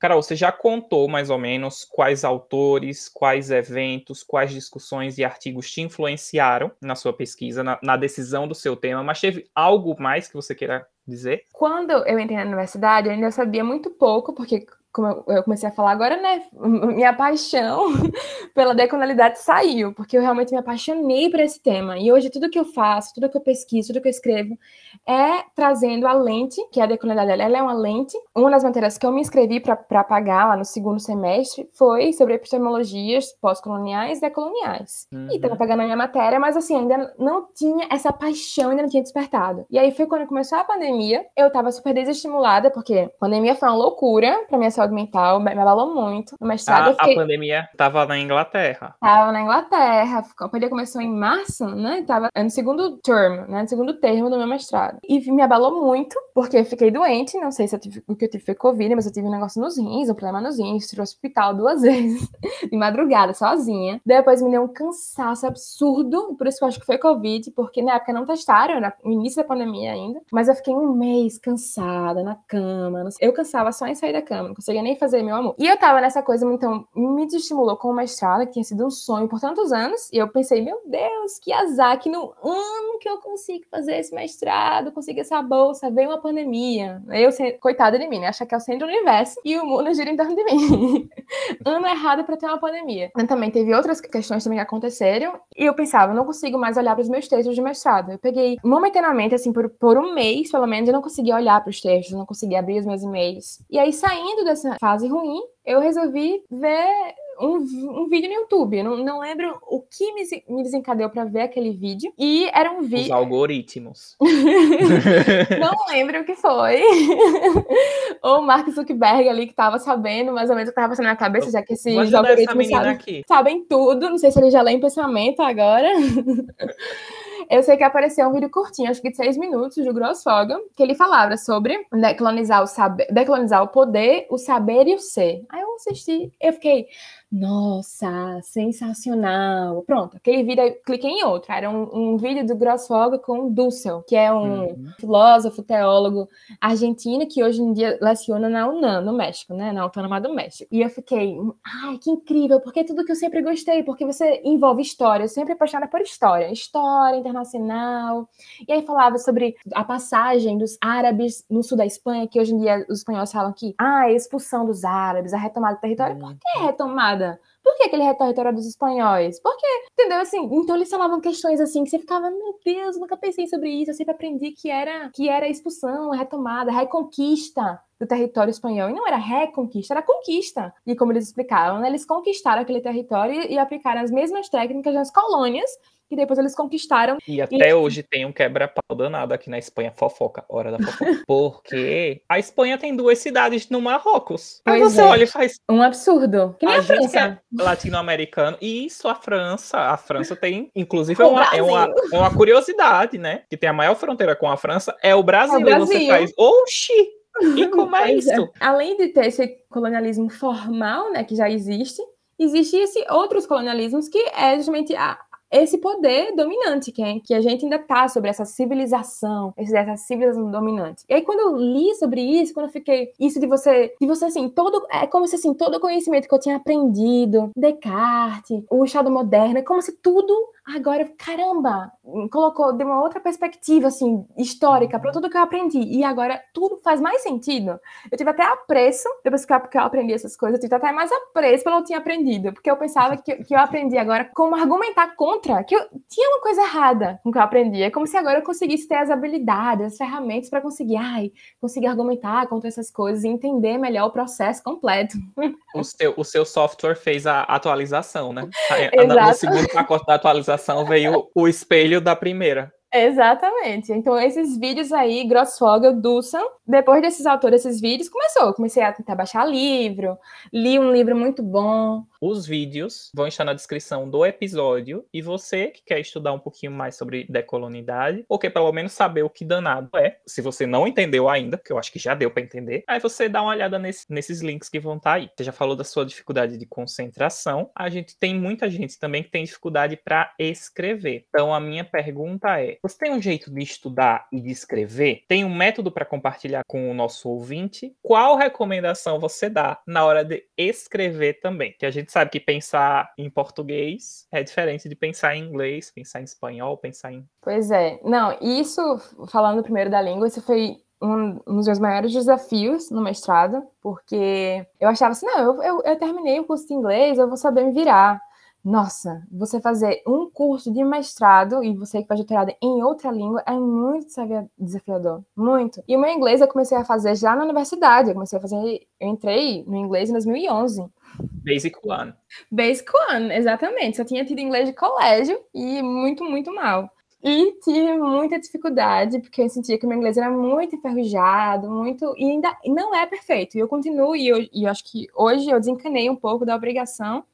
[0.00, 5.70] Carol, você já contou mais ou menos quais autores, quais eventos, quais discussões e artigos
[5.70, 10.26] te influenciaram na sua pesquisa, na, na decisão do seu tema, mas teve algo mais
[10.26, 11.44] que você queira dizer?
[11.52, 15.72] Quando eu entrei na universidade, eu ainda sabia muito pouco, porque como eu comecei a
[15.72, 16.42] falar agora, né?
[16.94, 17.86] Minha paixão
[18.54, 21.98] pela decolonialidade saiu, porque eu realmente me apaixonei por esse tema.
[21.98, 24.58] E hoje tudo que eu faço, tudo que eu pesquiso, tudo que eu escrevo
[25.06, 28.16] é trazendo a lente, que é a decolonialidade, ela é uma lente.
[28.34, 32.34] Uma das matérias que eu me inscrevi para pagar lá no segundo semestre foi sobre
[32.34, 35.08] epistemologias pós-coloniais e decoloniais.
[35.12, 35.28] Uhum.
[35.30, 38.90] E estava pagando a minha matéria, mas assim, ainda não tinha essa paixão, ainda não
[38.90, 39.64] tinha despertado.
[39.70, 43.68] E aí foi quando começou a pandemia, eu estava super desestimulada, porque a pandemia foi
[43.68, 46.36] uma loucura para minha saúde saúde mental, me abalou muito.
[46.40, 47.14] No mestrado, a, fiquei...
[47.14, 48.94] a pandemia tava na Inglaterra.
[49.00, 50.24] Tava na Inglaterra.
[50.38, 52.02] A pandemia começou em março, né?
[52.06, 53.62] Tava no segundo termo, né?
[53.62, 54.98] No segundo termo do meu mestrado.
[55.08, 57.38] E me abalou muito, porque eu fiquei doente.
[57.38, 59.60] Não sei se tive, o que eu tive foi Covid, mas eu tive um negócio
[59.60, 60.88] nos rins, um problema nos rins.
[60.90, 62.28] Fui ao hospital duas vezes,
[62.70, 64.00] de madrugada, sozinha.
[64.04, 67.82] Depois me deu um cansaço absurdo, por isso que eu acho que foi Covid, porque
[67.82, 70.20] na época não testaram, era no início da pandemia ainda.
[70.32, 73.08] Mas eu fiquei um mês cansada, na cama.
[73.20, 75.56] Eu cansava só em sair da cama, não conseguia nem fazer meu amor.
[75.58, 78.90] E eu tava nessa coisa, então, me desestimulou com o mestrado, que tinha sido um
[78.90, 80.08] sonho por tantos anos.
[80.12, 84.14] E eu pensei, meu Deus, que azar que no ano que eu consigo fazer esse
[84.14, 87.02] mestrado, consigo essa bolsa, veio uma pandemia.
[87.10, 88.30] Eu, coitada de mim, né?
[88.32, 91.08] Que é o centro do universo e o mundo gira em torno de mim.
[91.64, 93.10] ano errado para ter uma pandemia.
[93.14, 95.38] Mas também teve outras questões também que aconteceram.
[95.56, 98.12] E eu pensava, não consigo mais olhar para os meus textos de mestrado.
[98.12, 101.70] Eu peguei momentaneamente, assim, por, por um mês, pelo menos, eu não conseguia olhar para
[101.70, 103.62] os textos, não conseguia abrir os meus e-mails.
[103.70, 108.82] E aí, saindo dessa nessa fase ruim, eu resolvi ver um, um vídeo no YouTube.
[108.82, 112.12] Não, não lembro o que me, me desencadeou para ver aquele vídeo.
[112.18, 113.04] E era um vídeo.
[113.06, 114.16] Os algoritmos.
[115.60, 116.82] não lembro o que foi.
[118.22, 121.16] o Mark Zuckerberg ali que tava sabendo mais ou menos o que tava passando na
[121.16, 124.10] cabeça, já que esses algoritmos sabem, sabem tudo.
[124.10, 125.88] Não sei se ele já lê em pensamento agora.
[127.50, 130.82] Eu sei que apareceu um vídeo curtinho, acho que de seis minutos, do Grossfogan, que
[130.82, 135.44] ele falava sobre decolonizar o saber, decolonizar o poder, o saber e o ser.
[135.48, 136.86] Aí eu assisti, eu fiquei,
[137.32, 139.82] nossa, sensacional.
[139.84, 141.50] Pronto, aquele vídeo, cliquei em outro.
[141.50, 144.92] Era um, um vídeo do Grossfogo com Dussel, que é um uhum.
[145.00, 146.28] filósofo, teólogo
[146.60, 149.72] argentino que hoje em dia leciona na UNAM, no México, né?
[149.72, 150.68] Na Autônoma do México.
[150.70, 154.82] E eu fiquei, ai, que incrível, porque tudo que eu sempre gostei, porque você envolve
[154.82, 158.28] história, eu sempre apaixonada por história, história internacional.
[158.68, 162.58] E aí falava sobre a passagem dos árabes no sul da Espanha, que hoje em
[162.58, 166.14] dia os espanhóis falam que, ah, a expulsão dos árabes, a retomada do território.
[166.16, 166.20] Uhum.
[166.20, 167.21] Por que retomada?
[167.62, 169.40] Por que aquele território dos espanhóis?
[169.40, 169.66] Por quê?
[169.92, 170.20] Entendeu?
[170.20, 173.90] Assim, então eles falavam questões assim que você ficava, meu Deus, nunca pensei sobre isso.
[173.90, 178.90] Eu sempre aprendi que era que era expulsão, retomada, reconquista do território espanhol.
[178.90, 180.74] E não era reconquista, era conquista.
[180.84, 185.10] E como eles explicavam, né, eles conquistaram aquele território e aplicaram as mesmas técnicas nas
[185.10, 185.70] colônias
[186.08, 187.16] que depois eles conquistaram.
[187.26, 187.72] E até e...
[187.72, 191.22] hoje tem um quebra-pau danado aqui na Espanha, fofoca, hora da fofoca.
[191.26, 194.60] Porque a Espanha tem duas cidades no Marrocos.
[194.66, 195.04] Aí você é.
[195.04, 195.58] olha e faz.
[195.70, 196.54] Um absurdo.
[196.60, 197.18] Que nem a, a França.
[197.18, 198.58] É latino-americano.
[198.60, 199.78] E isso, a França.
[199.78, 203.44] A França tem, inclusive, é uma, é, uma, é uma curiosidade, né?
[203.48, 205.54] Que tem a maior fronteira com a França, é o Brasil.
[205.54, 205.86] É o Brasil.
[205.86, 207.21] Você faz, oxi!
[207.56, 208.30] E como é isso?
[208.30, 208.50] É.
[208.60, 212.02] Além de ter esse colonialismo formal, né, que já existe,
[212.38, 215.18] existe esse outros colonialismos que é justamente a,
[215.52, 220.50] esse poder dominante, que, é, que a gente ainda tá sobre essa civilização, essa civilização
[220.50, 221.04] dominante.
[221.08, 223.12] E aí, quando eu li sobre isso, quando eu fiquei.
[223.20, 224.82] Isso de você, de você assim, todo.
[224.90, 229.58] É como se assim, todo o conhecimento que eu tinha aprendido, Descartes, o Estado moderno,
[229.58, 230.34] é como se tudo
[230.66, 231.92] agora, caramba,
[232.30, 235.78] colocou de uma outra perspectiva, assim, histórica para tudo que eu aprendi.
[235.78, 237.78] E agora tudo faz mais sentido.
[238.10, 241.64] Eu tive até apreço, depois que eu aprendi essas coisas, eu tive até mais apreço
[241.64, 245.14] pelo que eu tinha aprendido, porque eu pensava que, que eu aprendi agora como argumentar
[245.16, 247.82] contra contra, que eu tinha uma coisa errada com o que eu aprendi.
[247.82, 251.86] É como se agora eu conseguisse ter as habilidades, as ferramentas para conseguir, ai, conseguir
[251.86, 255.16] argumentar contra essas coisas e entender melhor o processo completo.
[255.74, 258.48] O seu, o seu software fez a atualização, né?
[258.92, 259.28] Exato.
[259.28, 260.51] No segundo pacote da atualização
[260.84, 262.72] veio o espelho da primeira.
[262.94, 263.90] Exatamente.
[263.90, 268.48] Então, esses vídeos aí, Grossfogel, Dussan, depois desses autores, desses vídeos, começou.
[268.48, 270.18] Eu comecei a tentar baixar livro,
[270.52, 275.66] li um livro muito bom, os vídeos vão estar na descrição do episódio e você
[275.66, 279.44] que quer estudar um pouquinho mais sobre decolonidade, ou quer pelo menos saber o que
[279.44, 282.84] danado é, se você não entendeu ainda, que eu acho que já deu para entender,
[282.86, 285.28] aí você dá uma olhada nesse, nesses links que vão estar tá aí.
[285.36, 289.30] Você já falou da sua dificuldade de concentração, a gente tem muita gente também que
[289.30, 291.26] tem dificuldade para escrever.
[291.28, 295.24] Então a minha pergunta é: você tem um jeito de estudar e de escrever?
[295.26, 297.96] Tem um método para compartilhar com o nosso ouvinte?
[298.00, 301.74] Qual recomendação você dá na hora de escrever também?
[301.76, 306.20] Que a gente sabe que pensar em português é diferente de pensar em inglês, pensar
[306.20, 307.26] em espanhol, pensar em.
[307.40, 307.98] Pois é.
[308.04, 308.82] Não, isso,
[309.28, 314.88] falando primeiro da língua, isso foi um, dos meus maiores desafios no mestrado, porque eu
[314.88, 317.72] achava assim, não, eu, eu, eu terminei o curso de inglês, eu vou saber me
[317.72, 318.20] virar.
[318.64, 323.42] Nossa, você fazer um curso de mestrado e você que faz doutorado em outra língua
[323.44, 324.06] é muito
[324.56, 325.82] desafiador, muito.
[325.88, 328.86] E o meu inglês eu comecei a fazer já na universidade, eu comecei a fazer,
[329.00, 330.86] eu entrei no inglês em 2011.
[331.20, 332.14] Basic One.
[332.50, 333.96] Basic One, exatamente.
[333.96, 336.90] Só tinha tido inglês de colégio e muito, muito mal.
[337.22, 342.12] E tive muita dificuldade, porque eu sentia que meu inglês era muito enferrujado, muito.
[342.18, 343.56] E ainda não é perfeito.
[343.56, 346.56] E eu continuo, e eu, e eu acho que hoje eu desencanei um pouco da
[346.56, 347.24] obrigação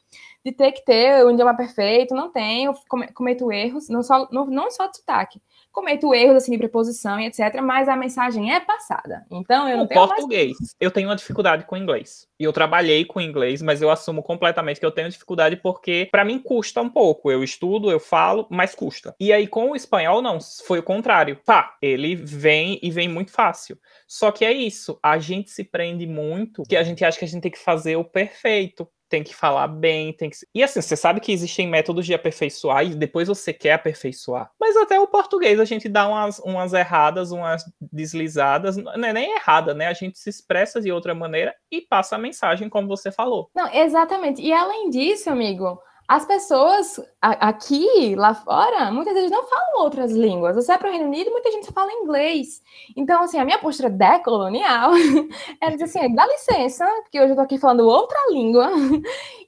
[0.45, 2.75] de ter que ter um idioma perfeito, não tenho,
[3.15, 5.41] cometo erros, não só, não, não só de sotaque,
[5.73, 9.25] cometo erros assim de preposição e etc, mas a mensagem é passada.
[9.31, 10.57] Então eu não o tenho português.
[10.61, 10.77] Mais...
[10.81, 12.27] Eu tenho uma dificuldade com inglês.
[12.39, 16.25] E eu trabalhei com inglês, mas eu assumo completamente que eu tenho dificuldade porque para
[16.25, 17.31] mim custa um pouco.
[17.31, 19.15] Eu estudo, eu falo, mas custa.
[19.21, 21.41] E aí com o espanhol não, foi o contrário.
[21.45, 23.79] Pá, ele vem e vem muito fácil.
[24.07, 27.29] Só que é isso, a gente se prende muito que a gente acha que a
[27.29, 30.37] gente tem que fazer o perfeito tem que falar bem, tem que.
[30.55, 34.51] E assim, você sabe que existem métodos de aperfeiçoar e depois você quer aperfeiçoar.
[34.61, 38.77] Mas até o português a gente dá umas, umas erradas, umas deslizadas.
[38.77, 39.87] Não é nem errada, né?
[39.87, 43.51] A gente se expressa de outra maneira e passa a mensagem como você falou.
[43.55, 44.43] Não, exatamente.
[44.43, 50.57] E além disso, amigo, as pessoas aqui, lá fora, muitas vezes não falam outras línguas.
[50.57, 52.63] Você vai para o Reino Unido, muita gente fala inglês.
[52.97, 54.93] Então, assim, a minha postura decolonial
[55.61, 58.71] era dizer assim, dá licença, porque hoje eu estou aqui falando outra língua.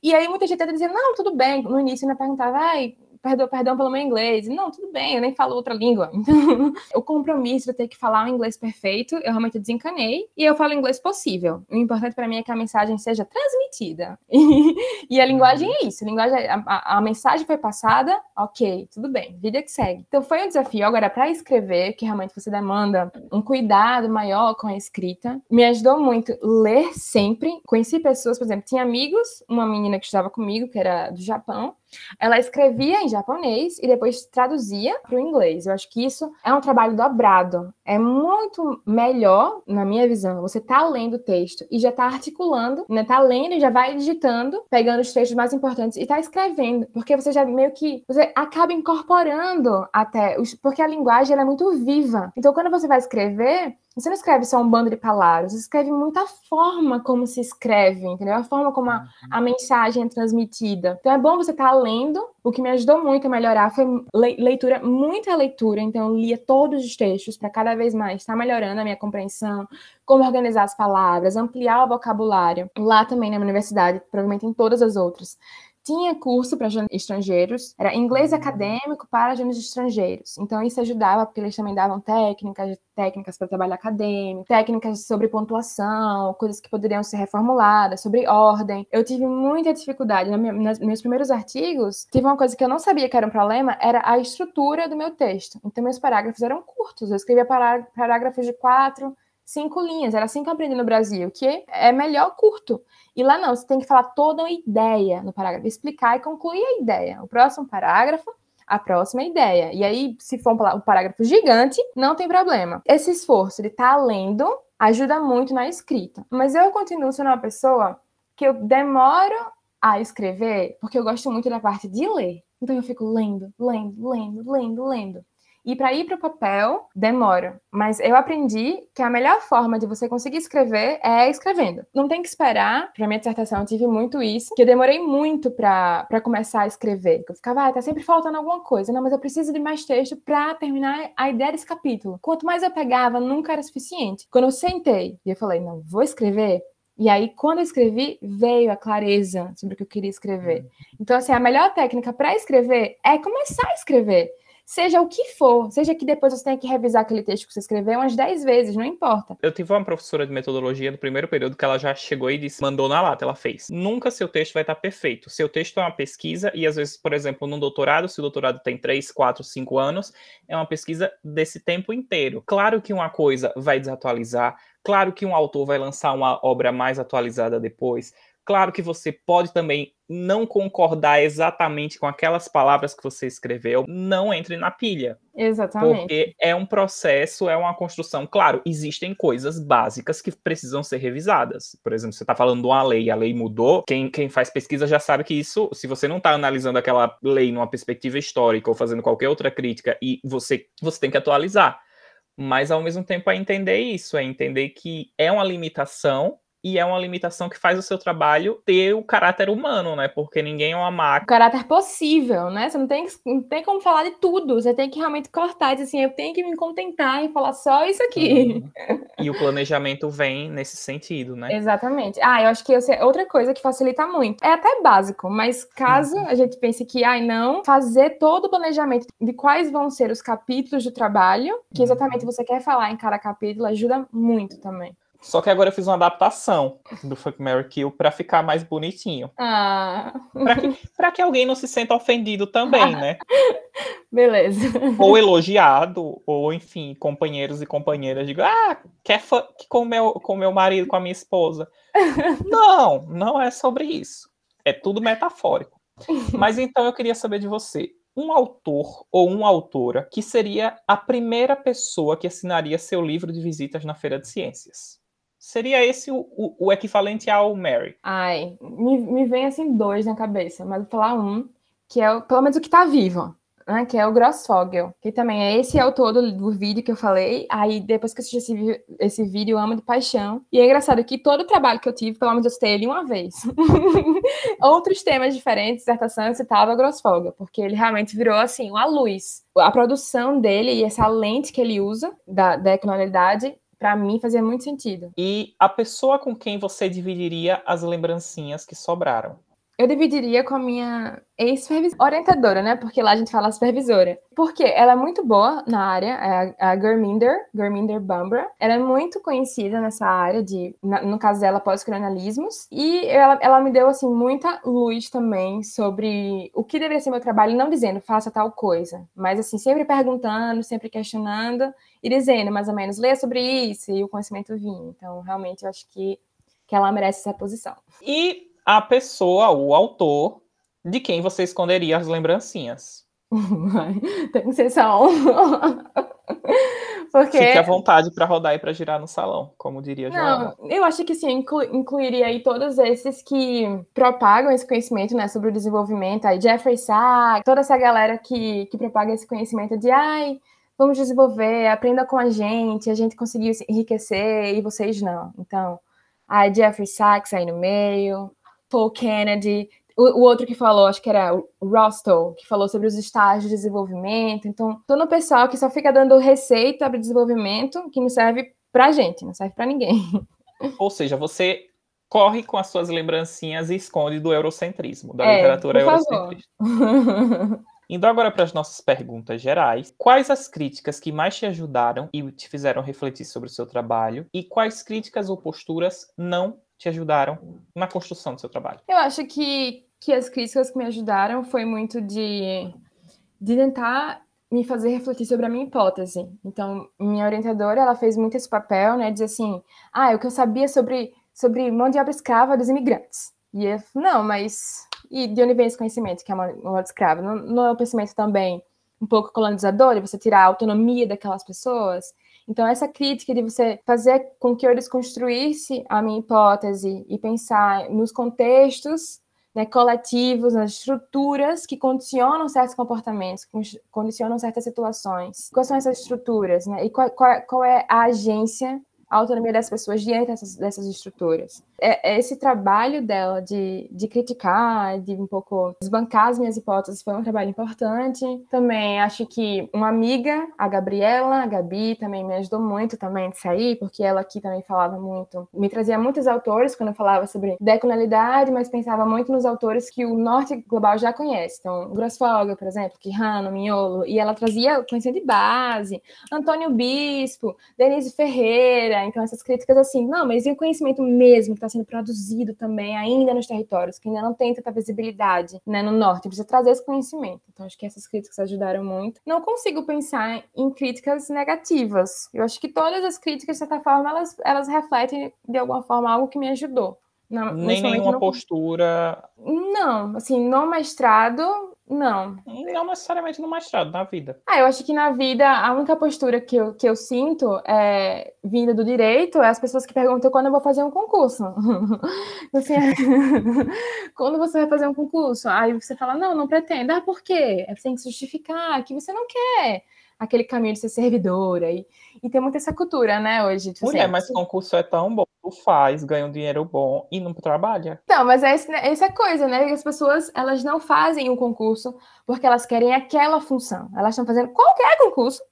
[0.02, 1.62] E aí muita gente até dizia, não, tudo bem.
[1.62, 4.48] No início eu perguntava, ai, perdão, perdão pelo meu inglês.
[4.48, 6.10] Não, tudo bem, eu nem falo outra língua.
[6.30, 10.26] Então, o compromisso de ter que falar um inglês perfeito, eu realmente desencanei.
[10.36, 11.62] E eu falo o inglês possível.
[11.68, 14.18] O importante para mim é que a mensagem seja transmitida.
[15.08, 16.04] E, a linguagem é isso.
[16.04, 20.04] A, linguagem, a, a, mensagem foi passada, ok, tudo bem, vida que segue.
[20.06, 20.86] Então foi um desafio.
[20.86, 25.98] Agora, para escrever, que realmente você demanda um cuidado maior com a escrita, me ajudou
[25.98, 27.50] muito ler sempre.
[27.66, 31.74] Conheci pessoas, por exemplo, tinha amigos, uma menina que estudava comigo, que era do Japão,
[32.18, 35.66] ela escrevia em japonês e depois traduzia para o inglês.
[35.66, 37.72] Eu acho que isso é um trabalho dobrado.
[37.84, 42.84] É muito melhor, na minha visão, você tá lendo o texto e já tá articulando,
[42.88, 43.04] né?
[43.04, 47.16] Tá lendo e já vai digitando, pegando os textos mais importantes e tá escrevendo, porque
[47.16, 52.32] você já meio que você acaba incorporando até, porque a linguagem é muito viva.
[52.36, 55.90] Então, quando você vai escrever, você não escreve só um bando de palavras, você escreve
[55.90, 58.34] muita forma como se escreve, entendeu?
[58.34, 59.44] A forma como a, a uhum.
[59.44, 60.96] mensagem é transmitida.
[61.00, 62.24] Então é bom você estar tá lendo.
[62.42, 65.80] O que me ajudou muito a melhorar foi leitura, muita leitura.
[65.80, 69.68] Então eu lia todos os textos para cada vez mais estar melhorando a minha compreensão,
[70.06, 72.70] como organizar as palavras, ampliar o vocabulário.
[72.78, 75.38] Lá também na universidade, provavelmente em todas as outras
[75.84, 80.38] tinha curso para estrangeiros, era inglês acadêmico para jornalistas estrangeiros.
[80.38, 86.34] Então isso ajudava porque eles também davam técnicas, técnicas para trabalho acadêmico, técnicas sobre pontuação,
[86.34, 88.86] coisas que poderiam ser reformuladas, sobre ordem.
[88.92, 92.06] Eu tive muita dificuldade nos meus primeiros artigos.
[92.10, 94.96] Tive uma coisa que eu não sabia que era um problema, era a estrutura do
[94.96, 95.58] meu texto.
[95.64, 97.10] Então meus parágrafos eram curtos.
[97.10, 99.16] Eu escrevia parágrafos de quatro
[99.50, 102.80] cinco linhas, era assim que eu aprendi no Brasil, que é melhor curto.
[103.16, 106.62] E lá não, você tem que falar toda uma ideia no parágrafo, explicar e concluir
[106.62, 107.22] a ideia.
[107.22, 108.30] O próximo parágrafo,
[108.66, 109.72] a próxima ideia.
[109.72, 112.80] E aí, se for um parágrafo gigante, não tem problema.
[112.86, 114.46] Esse esforço de estar tá lendo
[114.78, 116.24] ajuda muito na escrita.
[116.30, 118.00] Mas eu continuo sendo uma pessoa
[118.36, 119.34] que eu demoro
[119.82, 122.42] a escrever porque eu gosto muito da parte de ler.
[122.62, 125.24] Então eu fico lendo, lendo, lendo, lendo, lendo.
[125.64, 127.60] E para ir para o papel, demora.
[127.70, 131.84] Mas eu aprendi que a melhor forma de você conseguir escrever é escrevendo.
[131.94, 132.92] Não tem que esperar.
[132.94, 137.24] Para minha dissertação, eu tive muito isso, que eu demorei muito para começar a escrever.
[137.28, 138.92] Eu ficava, ah, tá sempre faltando alguma coisa.
[138.92, 142.18] Não, mas eu preciso de mais texto para terminar a ideia desse capítulo.
[142.22, 144.26] Quanto mais eu pegava, nunca era suficiente.
[144.30, 146.62] Quando eu sentei e eu falei, não, vou escrever,
[147.00, 150.60] e aí, quando eu escrevi, veio a clareza sobre o que eu queria escrever.
[150.60, 150.68] Uhum.
[151.00, 154.30] Então, assim, a melhor técnica para escrever é começar a escrever
[154.70, 157.58] seja o que for, seja que depois você tenha que revisar aquele texto que você
[157.58, 159.36] escreveu umas 10 vezes, não importa.
[159.42, 162.62] Eu tive uma professora de metodologia do primeiro período que ela já chegou e disse,
[162.62, 163.66] mandou na lata, ela fez.
[163.68, 165.28] Nunca seu texto vai estar perfeito.
[165.28, 168.60] Seu texto é uma pesquisa e às vezes, por exemplo, num doutorado, se o doutorado
[168.62, 170.12] tem 3, 4, 5 anos,
[170.46, 172.40] é uma pesquisa desse tempo inteiro.
[172.46, 176.96] Claro que uma coisa vai desatualizar, claro que um autor vai lançar uma obra mais
[176.96, 178.14] atualizada depois,
[178.44, 184.34] Claro que você pode também não concordar exatamente com aquelas palavras que você escreveu, não
[184.34, 185.16] entre na pilha.
[185.36, 186.00] Exatamente.
[186.00, 188.26] Porque é um processo, é uma construção.
[188.26, 191.78] Claro, existem coisas básicas que precisam ser revisadas.
[191.84, 193.84] Por exemplo, você está falando de uma lei, a lei mudou.
[193.84, 197.52] Quem, quem faz pesquisa já sabe que isso, se você não está analisando aquela lei
[197.52, 201.80] numa perspectiva histórica ou fazendo qualquer outra crítica, e você, você tem que atualizar.
[202.36, 206.84] Mas ao mesmo tempo é entender isso, é entender que é uma limitação e é
[206.84, 210.08] uma limitação que faz o seu trabalho ter o caráter humano, né?
[210.08, 211.24] Porque ninguém é uma máquina.
[211.24, 212.68] O caráter possível, né?
[212.68, 214.54] Você não tem, não tem como falar de tudo.
[214.54, 217.52] Você tem que realmente cortar e dizer assim, eu tenho que me contentar e falar
[217.52, 218.62] só isso aqui.
[218.88, 219.00] Uhum.
[219.18, 221.54] E o planejamento vem nesse sentido, né?
[221.54, 222.20] Exatamente.
[222.22, 224.44] Ah, eu acho que essa é outra coisa que facilita muito.
[224.44, 226.26] É até básico, mas caso uhum.
[226.26, 230.20] a gente pense que, ai, não, fazer todo o planejamento de quais vão ser os
[230.20, 232.30] capítulos do trabalho, que exatamente uhum.
[232.30, 234.94] você quer falar em cada capítulo, ajuda muito também.
[235.20, 239.30] Só que agora eu fiz uma adaptação do Fuck Mary Kill pra ficar mais bonitinho.
[239.38, 240.12] Ah.
[240.32, 243.18] Pra que, pra que alguém não se sinta ofendido também, né?
[244.10, 244.60] Beleza.
[244.98, 249.22] Ou elogiado, ou enfim, companheiros e companheiras digam, ah, quer
[249.68, 251.68] com meu, com meu marido, com a minha esposa.
[252.46, 254.28] não, não é sobre isso.
[254.64, 255.80] É tudo metafórico.
[256.32, 260.96] Mas então eu queria saber de você um autor ou uma autora que seria a
[260.96, 264.99] primeira pessoa que assinaria seu livro de visitas na Feira de Ciências.
[265.40, 267.96] Seria esse o, o, o, equivalente ao Mary?
[268.02, 271.48] Ai, me, me vem assim dois na cabeça, mas vou falar um,
[271.88, 273.34] que é o, pelo menos o que tá vivo,
[273.66, 273.86] né?
[273.86, 277.46] Que é o Grossfogel, que também é esse autor do, do vídeo que eu falei.
[277.50, 280.42] Aí depois que eu assisti esse, esse vídeo, eu amo de paixão.
[280.52, 282.86] E é engraçado que todo o trabalho que eu tive, pelo menos eu citei ele
[282.86, 283.34] uma vez.
[284.60, 289.42] Outros temas diferentes, dissertação, eu citava Grossfogel, porque ele realmente virou assim, uma luz.
[289.56, 294.42] A produção dele e essa lente que ele usa da, da equinalidade para mim fazia
[294.42, 295.10] muito sentido.
[295.16, 299.38] E a pessoa com quem você dividiria as lembrancinhas que sobraram?
[299.80, 302.76] Eu dividiria com a minha ex-orientadora, né?
[302.76, 304.18] Porque lá a gente fala supervisora.
[304.36, 308.46] Porque ela é muito boa na área, é a Germinder, Germinder Bambra.
[308.60, 312.68] Ela é muito conhecida nessa área de, no caso dela, pós-colonialismos.
[312.70, 317.18] E ela, ela me deu, assim, muita luz também sobre o que deveria ser meu
[317.18, 319.08] trabalho, não dizendo, faça tal coisa.
[319.16, 324.04] Mas, assim, sempre perguntando, sempre questionando e dizendo, mais ou menos, lê sobre isso e
[324.04, 324.90] o conhecimento vinha.
[324.90, 326.20] Então, realmente, eu acho que,
[326.66, 327.74] que ela merece essa posição.
[328.02, 330.40] E a pessoa, o autor,
[330.84, 333.04] de quem você esconderia as lembrancinhas.
[334.32, 335.10] Tem que ser só um.
[337.12, 337.38] Porque...
[337.38, 340.54] Fique à vontade para rodar e para girar no salão, como diria Joana.
[340.58, 345.26] Não, eu acho que sim, inclu incluiria aí todos esses que propagam esse conhecimento, né,
[345.26, 349.90] sobre o desenvolvimento, aí Jeffrey Sachs, toda essa galera que, que propaga esse conhecimento de,
[349.90, 350.38] ai,
[350.78, 355.32] vamos desenvolver, aprenda com a gente, a gente conseguiu enriquecer e vocês não.
[355.36, 355.80] Então,
[356.28, 358.30] ai, Jeffrey Sachs aí no meio,
[358.70, 362.86] Paul Kennedy, o, o, outro que falou, acho que era o Rostow, que falou sobre
[362.86, 364.48] os estágios de desenvolvimento.
[364.48, 368.92] Então, todo o pessoal que só fica dando receita para desenvolvimento que não serve para
[368.92, 370.00] gente, não serve para ninguém.
[370.78, 371.66] Ou seja, você
[372.08, 376.50] corre com as suas lembrancinhas e esconde do eurocentrismo, da é, literatura eurocentrista.
[377.88, 382.22] Indo agora para as nossas perguntas gerais, quais as críticas que mais te ajudaram e
[382.30, 387.38] te fizeram refletir sobre o seu trabalho e quais críticas ou posturas não te ajudaram
[387.76, 388.80] na construção do seu trabalho?
[388.88, 392.72] Eu acho que, que as críticas que me ajudaram foi muito de,
[393.38, 396.26] de tentar me fazer refletir sobre a minha hipótese.
[396.42, 399.62] Então, minha orientadora, ela fez muito esse papel, né, de assim,
[399.92, 403.30] ah, o que eu sabia sobre, sobre mão de obra escrava dos imigrantes.
[403.52, 406.80] E eu, não, mas e de onde vem esse conhecimento que é mão de obra
[406.80, 407.20] escrava?
[407.20, 408.62] Não, não é um pensamento também
[408.98, 412.06] um pouco colonizador, você tirar a autonomia daquelas pessoas?
[412.50, 417.88] Então, essa crítica de você fazer com que eu desconstruísse a minha hipótese e pensar
[417.88, 419.20] nos contextos
[419.54, 423.46] né, coletivos, nas estruturas que condicionam certos comportamentos,
[423.88, 425.48] condicionam certas situações.
[425.52, 426.84] Quais são essas estruturas, né?
[426.84, 431.64] E qual, qual, qual é a agência a autonomia das pessoas diante dessas, dessas estruturas.
[431.80, 437.02] É, é, esse trabalho dela de, de criticar, de um pouco desbancar as minhas hipóteses,
[437.02, 438.24] foi um trabalho importante.
[438.50, 443.38] Também acho que uma amiga, a Gabriela, a Gabi, também me ajudou muito também de
[443.38, 447.56] sair, porque ela aqui também falava muito, me trazia muitos autores quando eu falava sobre
[447.60, 451.58] decolonialidade, mas pensava muito nos autores que o norte global já conhece.
[451.60, 458.14] Então, Grossfoga, por exemplo, Quijano, Miolo, e ela trazia conhecimento de base, Antônio Bispo, Denise
[458.14, 462.54] Ferreira, então, essas críticas assim, não, mas e o conhecimento mesmo que está sendo produzido
[462.54, 466.70] também ainda nos territórios, que ainda não tem tanta visibilidade né, no norte, precisa trazer
[466.70, 467.42] esse conhecimento.
[467.52, 469.20] Então, acho que essas críticas ajudaram muito.
[469.26, 472.28] Não consigo pensar em críticas negativas.
[472.32, 476.10] Eu acho que todas as críticas, de certa forma, elas, elas refletem de alguma forma
[476.10, 476.98] algo que me ajudou.
[477.30, 479.22] Não, Nem nenhuma postura.
[479.38, 481.42] Não, assim, no mestrado,
[481.90, 482.36] não.
[482.46, 484.40] Não necessariamente no mestrado, na vida.
[484.48, 488.32] Ah, eu acho que na vida a única postura que eu, que eu sinto é
[488.42, 491.44] vinda do direito é as pessoas que perguntam quando eu vou fazer um concurso.
[492.54, 492.74] assim,
[494.16, 495.48] quando você vai fazer um concurso?
[495.48, 496.92] Aí você fala, não, não pretendo.
[496.92, 497.66] Ah, por quê?
[497.68, 499.84] Você tem que justificar que você não quer
[500.20, 501.70] aquele caminho de ser servidora.
[501.72, 501.86] E,
[502.22, 503.72] e tem muita essa cultura, né, hoje.
[503.72, 505.24] Tipo, Mulher, assim, mas concurso é tão bom.
[505.42, 508.00] Tu faz, ganha um dinheiro bom e não trabalha.
[508.06, 509.64] Não, mas é esse, essa é coisa, né?
[509.72, 513.88] As pessoas, elas não fazem um concurso porque elas querem aquela função.
[513.96, 515.42] Elas estão fazendo qualquer concurso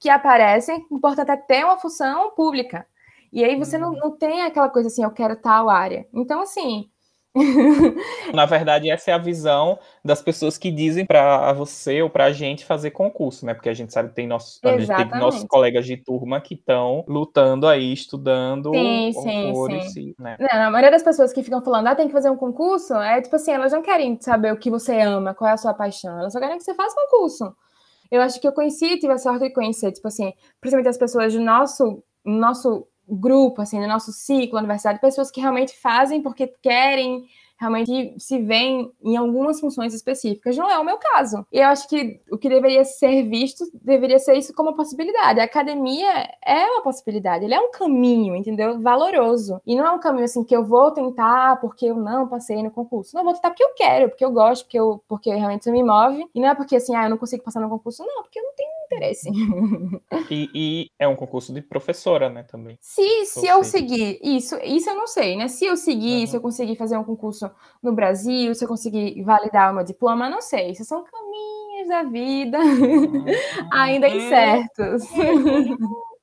[0.00, 2.84] que aparece, o importante é ter uma função pública.
[3.32, 6.06] E aí você não, não tem aquela coisa assim, eu quero tal área.
[6.12, 6.90] Então, assim,
[8.32, 12.32] Na verdade, essa é a visão das pessoas que dizem para você ou para a
[12.32, 13.54] gente fazer concurso, né?
[13.54, 14.86] Porque a gente sabe que tem nossos, tem
[15.18, 20.14] nossos colegas de turma que estão lutando aí, estudando sim, sim, sim.
[20.18, 20.36] Né?
[20.40, 23.20] Não, a maioria das pessoas que ficam falando, ah, tem que fazer um concurso, é
[23.20, 26.18] tipo assim, elas não querem saber o que você ama, qual é a sua paixão,
[26.18, 27.54] elas só querem que você faça concurso.
[28.10, 31.32] Eu acho que eu conheci, tive a sorte de conhecer, tipo assim, principalmente as pessoas
[31.32, 37.26] do nosso, nosso grupo, assim, no nosso ciclo, universidade, pessoas que realmente fazem porque querem
[37.58, 40.56] realmente se veem em algumas funções específicas.
[40.56, 41.46] Não é o meu caso.
[41.50, 45.40] E eu acho que o que deveria ser visto deveria ser isso como possibilidade.
[45.40, 48.80] A academia é uma possibilidade, ele é um caminho, entendeu?
[48.80, 49.60] Valoroso.
[49.66, 52.70] E não é um caminho assim que eu vou tentar porque eu não passei no
[52.70, 53.16] concurso.
[53.16, 55.82] Não, vou tentar porque eu quero, porque eu gosto, porque, eu, porque realmente isso me
[55.82, 56.26] move.
[56.34, 58.04] E não é porque assim, ah, eu não consigo passar no concurso.
[58.04, 59.30] Não, porque eu não tenho interesse.
[60.30, 62.78] E, e é um concurso de professora, né, também.
[62.80, 65.46] Se, se eu seguir, isso, isso eu não sei, né?
[65.46, 66.26] Se eu seguir, uhum.
[66.26, 67.50] se eu conseguir fazer um concurso
[67.82, 70.70] no Brasil, se eu conseguir validar o meu diploma, não sei.
[70.70, 72.58] Isso são caminhos da vida
[73.72, 75.04] ainda incertos.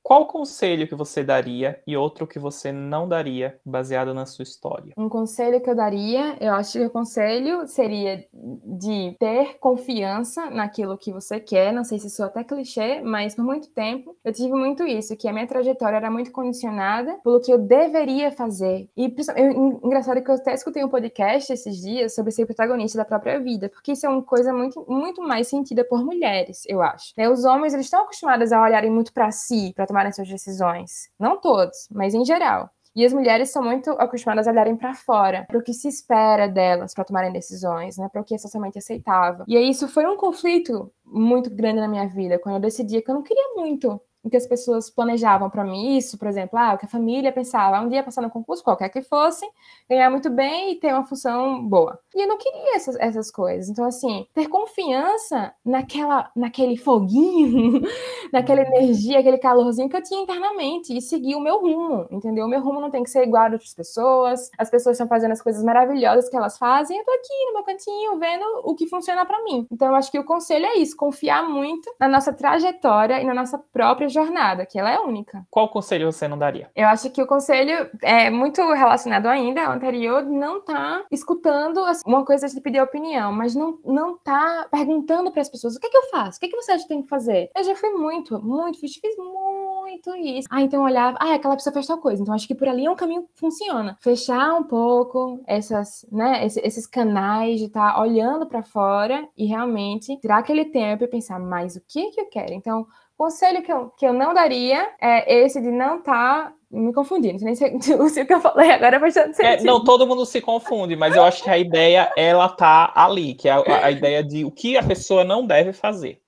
[0.04, 4.92] Qual conselho que você daria e outro que você não daria, baseado na sua história?
[4.98, 10.98] Um conselho que eu daria, eu acho que o conselho seria de ter confiança naquilo
[10.98, 11.72] que você quer.
[11.72, 15.16] Não sei se isso é até clichê, mas por muito tempo eu tive muito isso,
[15.16, 18.86] que a minha trajetória era muito condicionada pelo que eu deveria fazer.
[18.94, 19.06] E
[19.38, 23.40] eu, engraçado que eu até escutei um podcast esses dias sobre ser protagonista da própria
[23.40, 27.14] vida, porque isso é uma coisa muito, muito mais sentida por mulheres, eu acho.
[27.16, 27.26] Né?
[27.26, 31.08] Os homens eles estão acostumados a olharem muito para si, para tomarem suas decisões.
[31.18, 32.68] Não todos, mas em geral.
[32.96, 36.48] E as mulheres são muito acostumadas a olharem para fora, para o que se espera
[36.48, 38.08] delas para tomarem decisões, né?
[38.08, 39.44] Para o que é socialmente aceitável.
[39.48, 43.10] E aí isso foi um conflito muito grande na minha vida, quando eu decidi que
[43.10, 46.74] eu não queria muito em que as pessoas planejavam para mim isso, por exemplo, ah,
[46.74, 49.46] o que a família pensava, um dia passar no concurso, qualquer que fosse,
[49.88, 51.98] ganhar muito bem e ter uma função boa.
[52.14, 53.68] E eu não queria essas, essas coisas.
[53.68, 57.82] Então, assim, ter confiança naquela, naquele foguinho,
[58.32, 58.76] naquela uhum.
[58.76, 62.46] energia, aquele calorzinho que eu tinha internamente e seguir o meu rumo, entendeu?
[62.46, 65.32] O meu rumo não tem que ser igual a outras pessoas, as pessoas estão fazendo
[65.32, 68.86] as coisas maravilhosas que elas fazem, eu tô aqui no meu cantinho vendo o que
[68.86, 69.66] funciona para mim.
[69.70, 73.34] Então, eu acho que o conselho é isso, confiar muito na nossa trajetória e na
[73.34, 75.46] nossa própria jornada, que ela é única.
[75.50, 76.70] Qual conselho você não daria?
[76.74, 82.24] Eu acho que o conselho é muito relacionado ainda ao anterior, não tá escutando uma
[82.24, 85.90] coisa de pedir opinião, mas não, não tá perguntando para as pessoas o que, é
[85.90, 87.50] que eu faço, o que, é que você acha que tem que fazer.
[87.56, 90.48] Eu já fui muito, muito, fiz, fiz muito isso.
[90.50, 92.90] Ah, então olhar, ah, aquela pessoa fez tal coisa, então acho que por ali é
[92.90, 93.96] um caminho que funciona.
[94.00, 99.46] Fechar um pouco essas, né, esses, esses canais de estar tá olhando para fora e
[99.46, 102.52] realmente tirar aquele tempo e pensar, mais o que que eu quero?
[102.52, 102.86] Então,
[103.16, 107.44] Conselho que eu, que eu não daria é esse de não estar tá me confundindo.
[107.44, 109.60] Nem sei se o que eu falei agora faz tanto sentido.
[109.60, 113.34] É, não, todo mundo se confunde, mas eu acho que a ideia, ela tá ali,
[113.34, 116.20] que é a, a ideia de o que a pessoa não deve fazer.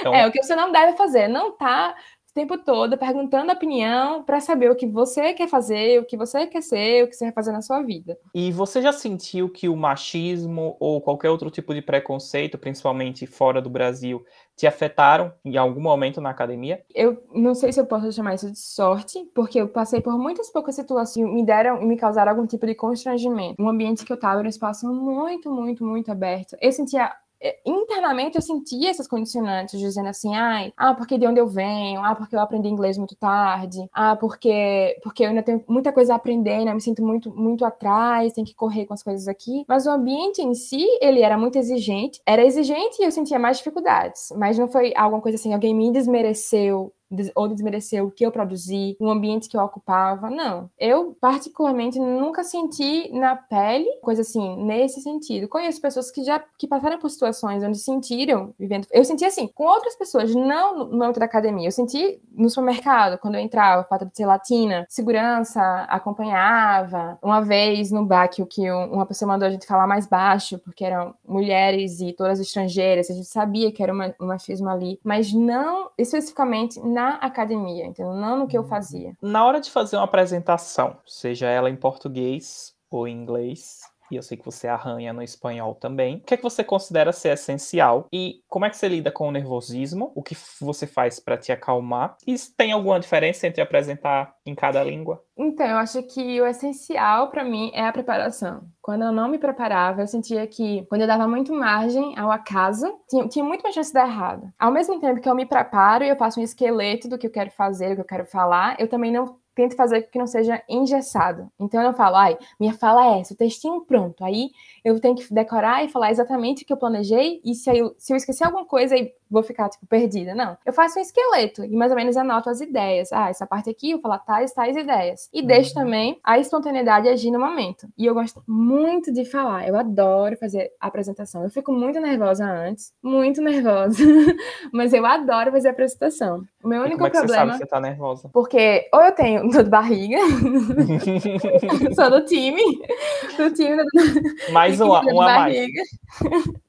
[0.00, 0.14] Então...
[0.14, 1.94] É, o que você não deve fazer, não tá
[2.32, 6.46] o tempo todo perguntando opinião para saber o que você quer fazer, o que você
[6.46, 8.16] quer ser, o que você vai fazer na sua vida.
[8.34, 13.60] E você já sentiu que o machismo ou qualquer outro tipo de preconceito, principalmente fora
[13.60, 14.24] do Brasil,
[14.56, 16.82] te afetaram em algum momento na academia?
[16.94, 20.50] Eu não sei se eu posso chamar isso de sorte, porque eu passei por muitas
[20.50, 23.60] poucas situações que me deram e me causaram algum tipo de constrangimento.
[23.60, 26.56] Um ambiente que eu estava era um espaço muito, muito, muito aberto.
[26.62, 27.12] Eu sentia
[27.66, 32.14] internamente eu sentia essas condicionantes, dizendo assim, ai, ah, porque de onde eu venho, ah,
[32.14, 36.16] porque eu aprendi inglês muito tarde, ah, porque, porque eu ainda tenho muita coisa a
[36.16, 39.64] aprender, né, me sinto muito, muito atrás, tenho que correr com as coisas aqui.
[39.68, 43.58] Mas o ambiente em si, ele era muito exigente, era exigente e eu sentia mais
[43.58, 46.92] dificuldades, mas não foi alguma coisa assim, alguém me desmereceu
[47.34, 50.30] ou desmerecer o que eu produzi, o ambiente que eu ocupava.
[50.30, 50.70] Não.
[50.78, 55.48] Eu, particularmente, nunca senti na pele coisa assim, nesse sentido.
[55.48, 58.86] Conheço pessoas que já que passaram por situações onde sentiram vivendo.
[58.90, 61.68] Eu senti assim, com outras pessoas, não no âmbito da academia.
[61.68, 67.18] Eu senti no supermercado, quando eu entrava, fato de ser latina, segurança, acompanhava.
[67.22, 70.84] Uma vez no BAC, o que uma pessoa mandou a gente falar mais baixo, porque
[70.84, 75.32] eram mulheres e todas estrangeiras, a gente sabia que era uma, um machismo ali, mas
[75.32, 78.14] não especificamente na na academia, entendeu?
[78.14, 79.12] Não no que eu fazia.
[79.20, 83.80] Na hora de fazer uma apresentação, seja ela em português ou em inglês,
[84.12, 86.16] e eu sei que você arranha no espanhol também.
[86.16, 89.28] O que é que você considera ser essencial e como é que você lida com
[89.28, 90.12] o nervosismo?
[90.14, 92.16] O que você faz para te acalmar?
[92.26, 95.22] E tem alguma diferença entre apresentar em cada língua?
[95.36, 98.62] Então, eu acho que o essencial para mim é a preparação.
[98.82, 102.86] Quando eu não me preparava, eu sentia que quando eu dava muito margem ao acaso,
[103.08, 104.52] tinha, tinha muito mais chance de dar errado.
[104.58, 107.30] Ao mesmo tempo que eu me preparo e eu faço um esqueleto do que eu
[107.30, 110.62] quero fazer, do que eu quero falar, eu também não tento fazer que não seja
[110.68, 111.50] engessado.
[111.58, 114.24] Então eu não falo, ai, minha fala é essa, o textinho pronto.
[114.24, 114.50] Aí
[114.84, 118.12] eu tenho que decorar e falar exatamente o que eu planejei, e se eu, se
[118.12, 120.34] eu esquecer alguma coisa, aí vou ficar, tipo, perdida.
[120.34, 120.56] Não.
[120.64, 123.10] Eu faço um esqueleto e mais ou menos anoto as ideias.
[123.12, 125.30] Ah, essa parte aqui eu vou falar tais, tais ideias.
[125.32, 125.46] E uhum.
[125.46, 127.88] deixo também a espontaneidade agir no momento.
[127.96, 129.66] E eu gosto muito de falar.
[129.66, 131.42] Eu adoro fazer apresentação.
[131.42, 133.96] Eu fico muito nervosa antes, muito nervosa.
[134.70, 136.44] Mas eu adoro fazer apresentação.
[136.62, 137.44] O meu único como é que problema.
[137.44, 138.28] Você sabe que você tá nervosa?
[138.32, 140.18] Porque ou eu tenho dor de barriga,
[141.94, 142.62] sou do time,
[143.36, 143.76] do time.
[143.76, 144.52] Do...
[144.52, 145.56] Mais uma, uma mais.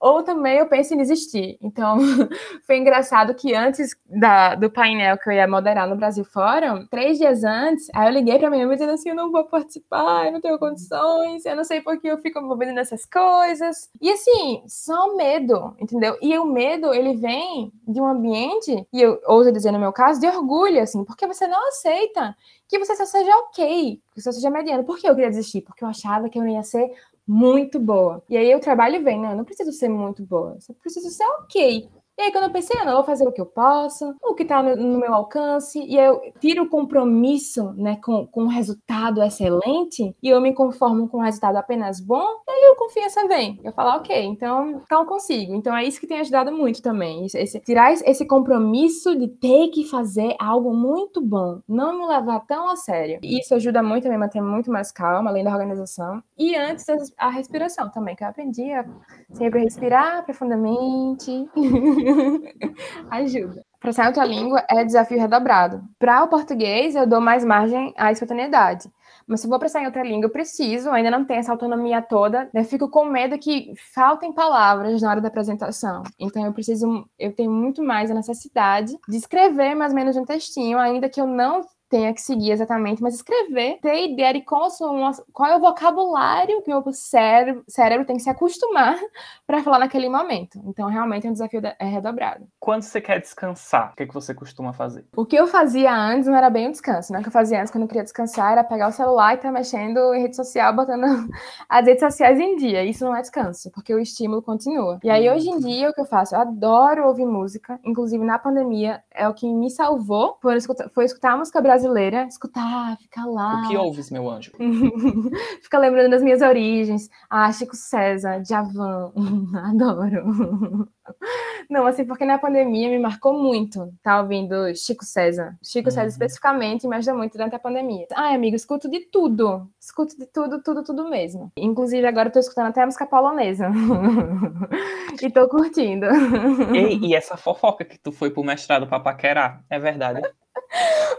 [0.00, 1.58] ou também eu penso em desistir.
[1.60, 1.98] Então,
[2.66, 7.18] foi engraçado que antes da, do painel que eu ia moderar no Brasil Fórum, três
[7.18, 10.32] dias antes, aí eu liguei pra minha mãe dizendo assim: eu não vou participar, eu
[10.32, 13.90] não tenho condições, eu não sei porque eu fico envolvida nessas coisas.
[14.00, 16.16] E assim, só medo, entendeu?
[16.22, 20.20] E o medo, ele vem de um ambiente, e eu ouso dizer no meu caso,
[20.20, 22.36] de orgulho, assim, porque você não aceita
[22.68, 24.84] que você só seja ok, que você seja mediano.
[24.84, 25.62] Por que eu queria desistir?
[25.62, 26.92] Porque eu achava que eu não ia ser
[27.28, 28.22] muito boa.
[28.28, 31.24] E aí o trabalho vem, não, eu não preciso ser muito boa, eu preciso ser
[31.24, 31.88] ok.
[32.18, 34.34] E aí, quando eu pensei, ah, não, eu vou fazer o que eu posso, o
[34.34, 39.22] que está no, meu alcance, e eu tiro o compromisso né, com, com um resultado
[39.22, 43.60] excelente, e eu me conformo com um resultado apenas bom, e aí eu confiança vem.
[43.62, 45.54] Eu falo, ok, então, então consigo.
[45.54, 47.24] Então é isso que tem ajudado muito também.
[47.32, 52.68] Esse, tirar esse compromisso de ter que fazer algo muito bom, não me levar tão
[52.68, 53.20] a sério.
[53.22, 56.20] E isso ajuda muito a manter muito mais calma, além da organização.
[56.36, 56.84] E antes,
[57.16, 58.84] a respiração também, que eu aprendi a
[59.34, 61.48] sempre respirar profundamente.
[63.10, 63.64] Ajuda.
[63.80, 65.82] Para sair outra língua é desafio redobrado.
[65.98, 68.90] Para o português, eu dou mais margem à espontaneidade.
[69.26, 72.00] Mas se eu vou pensar em outra língua, eu preciso, ainda não tenho essa autonomia
[72.00, 72.64] toda, né?
[72.64, 76.02] Fico com medo que faltem palavras na hora da apresentação.
[76.18, 80.24] Então eu preciso, eu tenho muito mais a necessidade de escrever mais ou menos um
[80.24, 84.70] textinho, ainda que eu não tenha que seguir exatamente, mas escrever, ter ideia de qual,
[84.70, 88.98] são, qual é o vocabulário que o meu cérebro, cérebro tem que se acostumar
[89.46, 90.60] para falar naquele momento.
[90.66, 92.46] Então, realmente é um desafio é redobrado.
[92.60, 95.06] Quando você quer descansar, o que, é que você costuma fazer?
[95.16, 97.20] O que eu fazia antes não era bem um descanso, né?
[97.20, 99.48] O que eu fazia antes, quando eu queria descansar, era pegar o celular e estar
[99.48, 101.04] tá mexendo em rede social, botando
[101.68, 102.84] as redes sociais em dia.
[102.84, 104.98] Isso não é descanso, porque o estímulo continua.
[105.02, 106.34] E aí, hoje em dia, o que eu faço?
[106.34, 111.04] Eu adoro ouvir música, inclusive na pandemia, é o que me salvou, foi escutar, foi
[111.04, 113.62] escutar música brasileira brasileira, escutar, ficar lá.
[113.62, 114.52] O que ouves, meu anjo?
[115.62, 117.08] ficar lembrando das minhas origens.
[117.30, 119.12] Ah, Chico César, Javan,
[119.64, 120.88] adoro.
[121.70, 125.56] Não, assim, porque na pandemia me marcou muito tá ouvindo Chico César.
[125.62, 125.94] Chico uhum.
[125.94, 128.06] César especificamente me ajuda muito durante a pandemia.
[128.14, 129.68] Ai, amigo, escuto de tudo.
[129.80, 131.52] Escuto de tudo, tudo, tudo mesmo.
[131.56, 133.70] Inclusive, agora eu tô escutando até a música polonesa.
[135.22, 136.06] e tô curtindo.
[136.74, 140.22] Ei, e essa fofoca que tu foi pro mestrado pra paquerar, é verdade?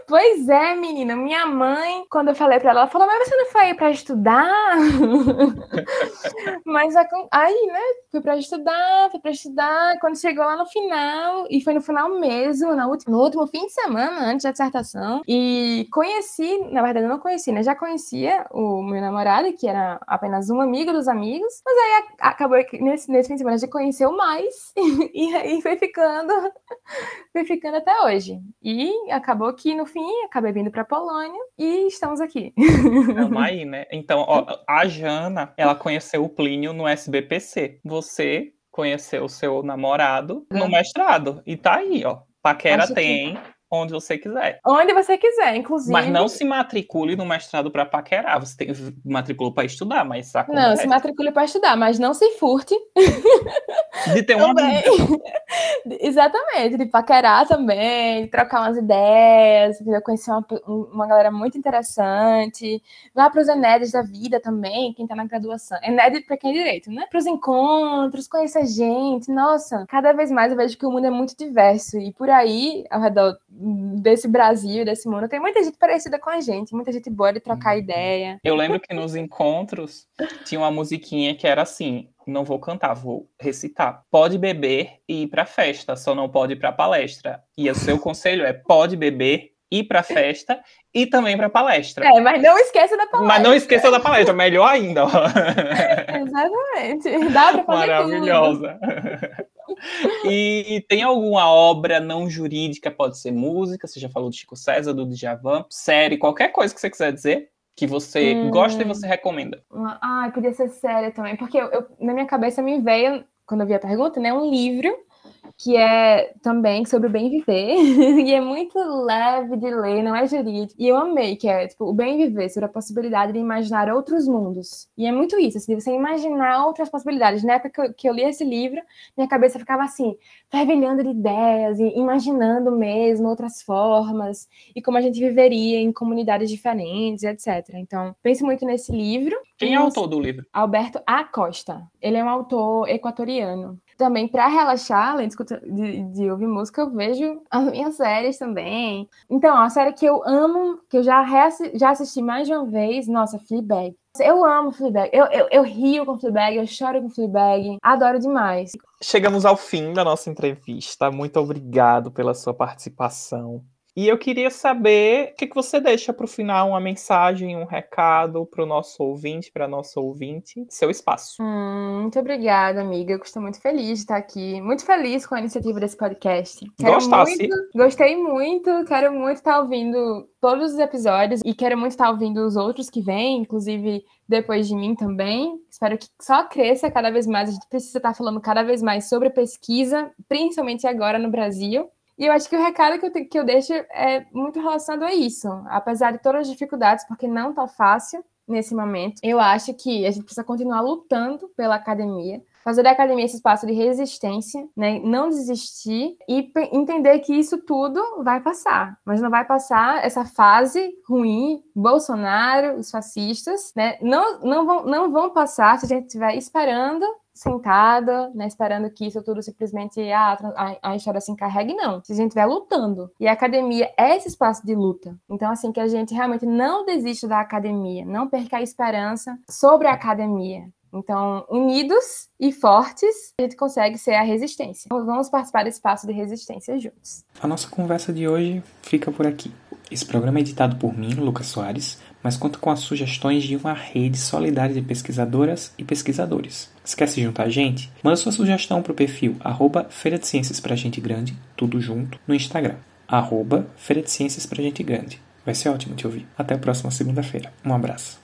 [0.06, 1.14] Pois é, menina.
[1.14, 4.76] Minha mãe, quando eu falei pra ela, ela falou: Mas você não foi para estudar?
[6.64, 6.94] Mas
[7.30, 7.80] aí, né?
[8.10, 9.98] Fui para estudar, fui para estudar.
[10.00, 13.66] Quando chegou lá no final, e foi no final mesmo, no último, no último fim
[13.66, 17.62] de semana, antes da dissertação, e conheci, na verdade, eu não conheci, né?
[17.62, 22.58] Já conhecia o meu namorado, que era apenas um amigo dos amigos, mas aí acabou
[22.80, 24.72] nesse, nesse fim de semana gente conheceu mais,
[25.14, 26.32] e aí foi ficando,
[27.32, 28.40] foi ficando até hoje.
[28.62, 32.52] E acabou que no fim acabei vindo para Polônia e estamos aqui.
[32.56, 33.86] Estamos aí, né?
[33.90, 37.80] Então, ó, a Jana, ela conheceu o Plínio no SBPC.
[37.84, 41.42] Você conheceu o seu namorado no mestrado.
[41.46, 42.20] E tá aí, ó.
[42.42, 43.34] Paquera Acho tem.
[43.34, 43.40] Que
[43.70, 44.58] onde você quiser.
[44.66, 45.92] Onde você quiser, inclusive.
[45.92, 48.40] Mas não se matricule no mestrado para paquerar.
[48.40, 48.74] Você tem
[49.04, 50.68] matricula para estudar, mas acontece.
[50.68, 52.74] Não, se matricule para estudar, mas não se furte.
[54.12, 54.54] De ter uma
[56.00, 62.82] Exatamente, de paquerar também, de trocar umas ideias, de conhecer uma, uma galera muito interessante.
[63.14, 65.78] Vá para os Enedes da vida também, quem está na graduação.
[65.82, 67.06] Ened para quem é direito, né?
[67.10, 69.30] Para os encontros, conhecer gente.
[69.30, 72.84] Nossa, cada vez mais eu vejo que o mundo é muito diverso e por aí,
[72.90, 77.10] ao redor desse Brasil, desse mundo, tem muita gente parecida com a gente, muita gente
[77.10, 77.80] boa de trocar uhum.
[77.80, 78.38] ideia.
[78.44, 80.06] Eu lembro que nos encontros
[80.44, 84.04] tinha uma musiquinha que era assim: não vou cantar, vou recitar.
[84.10, 87.42] Pode beber e ir pra festa, só não pode ir pra palestra.
[87.56, 90.60] E o seu conselho é: pode beber, ir pra festa
[90.92, 92.06] e também para palestra.
[92.06, 93.34] É, mas não esqueça da palestra.
[93.34, 95.04] Mas não esqueça da palestra, melhor ainda.
[96.08, 97.32] Exatamente.
[97.32, 98.78] Dá pra fazer Maravilhosa.
[98.80, 99.50] Tudo.
[100.24, 104.92] E tem alguma obra não jurídica, pode ser música, você já falou de Chico César,
[104.92, 107.48] do Djavan, série, qualquer coisa que você quiser dizer,
[107.80, 108.50] que você hum.
[108.50, 109.64] gosta e você recomenda.
[109.72, 113.66] Ah, podia ser série também, porque eu, eu, na minha cabeça me veio, quando eu
[113.66, 114.94] vi a pergunta, né, um livro
[115.56, 117.76] que é também sobre o bem viver,
[118.24, 120.80] e é muito leve de ler, não é jurídico.
[120.80, 124.26] E eu amei, que é tipo, o bem viver sobre a possibilidade de imaginar outros
[124.26, 124.88] mundos.
[124.96, 127.44] E é muito isso, assim, você imaginar outras possibilidades.
[127.44, 128.80] Na época que eu, que eu li esse livro,
[129.16, 130.16] minha cabeça ficava assim,
[130.50, 136.50] fervilhando de ideias, e imaginando mesmo outras formas, e como a gente viveria em comunidades
[136.50, 137.74] diferentes, etc.
[137.74, 139.36] Então, pense muito nesse livro.
[139.58, 140.46] Quem é o autor do livro?
[140.52, 141.82] Alberto Acosta.
[142.00, 146.90] Ele é um autor equatoriano também para relaxar, além de, de, de, ouvir música, eu
[146.90, 149.06] vejo as minhas séries também.
[149.28, 151.22] Então, a série que eu amo, que eu já,
[151.74, 153.94] já assisti mais de uma vez, nossa, Fleabag.
[154.18, 155.10] Eu amo Fleabag.
[155.12, 157.76] Eu, eu, eu rio com Fleabag, eu choro com Fleabag.
[157.82, 158.72] Adoro demais.
[159.02, 161.10] Chegamos ao fim da nossa entrevista.
[161.10, 163.62] Muito obrigado pela sua participação.
[163.96, 167.64] E eu queria saber o que, que você deixa para o final, uma mensagem, um
[167.64, 171.42] recado para o nosso ouvinte, para nosso ouvinte, seu espaço.
[171.42, 173.12] Hum, muito obrigada, amiga.
[173.12, 176.64] Eu estou muito feliz de estar aqui, muito feliz com a iniciativa desse podcast.
[176.78, 177.36] Quero Gostasse?
[177.38, 182.46] Muito, gostei muito, quero muito estar ouvindo todos os episódios e quero muito estar ouvindo
[182.46, 185.60] os outros que vêm, inclusive depois de mim também.
[185.68, 187.48] Espero que só cresça cada vez mais.
[187.48, 191.90] A gente precisa estar falando cada vez mais sobre pesquisa, principalmente agora no Brasil.
[192.20, 195.08] E eu acho que o recado que eu, te, que eu deixo é muito relacionado
[195.08, 195.48] a isso.
[195.68, 200.10] Apesar de todas as dificuldades, porque não tá fácil nesse momento, eu acho que a
[200.10, 205.00] gente precisa continuar lutando pela academia, fazer da academia esse espaço de resistência, né?
[205.02, 210.92] não desistir e entender que isso tudo vai passar, mas não vai passar essa fase
[211.08, 213.96] ruim, Bolsonaro, os fascistas, né?
[214.02, 217.06] não, não, vão, não vão passar se a gente estiver esperando
[217.40, 222.04] sentada, né, esperando que isso tudo simplesmente ah, a, a história se encarregue, não.
[222.04, 223.10] Se a gente estiver lutando.
[223.18, 225.16] E a academia é esse espaço de luta.
[225.28, 229.88] Então, assim, que a gente realmente não desista da academia, não perca a esperança sobre
[229.88, 230.68] a academia.
[230.92, 234.88] Então, unidos e fortes, a gente consegue ser a resistência.
[234.90, 237.24] Vamos participar desse espaço de resistência juntos.
[237.40, 239.52] A nossa conversa de hoje fica por aqui.
[239.90, 243.72] Esse programa é editado por mim, Lucas Soares, mas conta com as sugestões de uma
[243.72, 246.70] rede solidária de pesquisadoras e pesquisadores.
[246.90, 247.88] Esquece de juntar a gente?
[248.02, 252.18] Manda sua sugestão para o perfil arroba Feira de Ciências pra Gente Grande, tudo junto,
[252.26, 252.74] no Instagram.
[253.06, 255.22] Arroba Feira de Ciências pra Gente Grande.
[255.46, 256.26] Vai ser ótimo te ouvir.
[256.36, 257.52] Até a próxima segunda-feira.
[257.64, 258.18] Um abraço.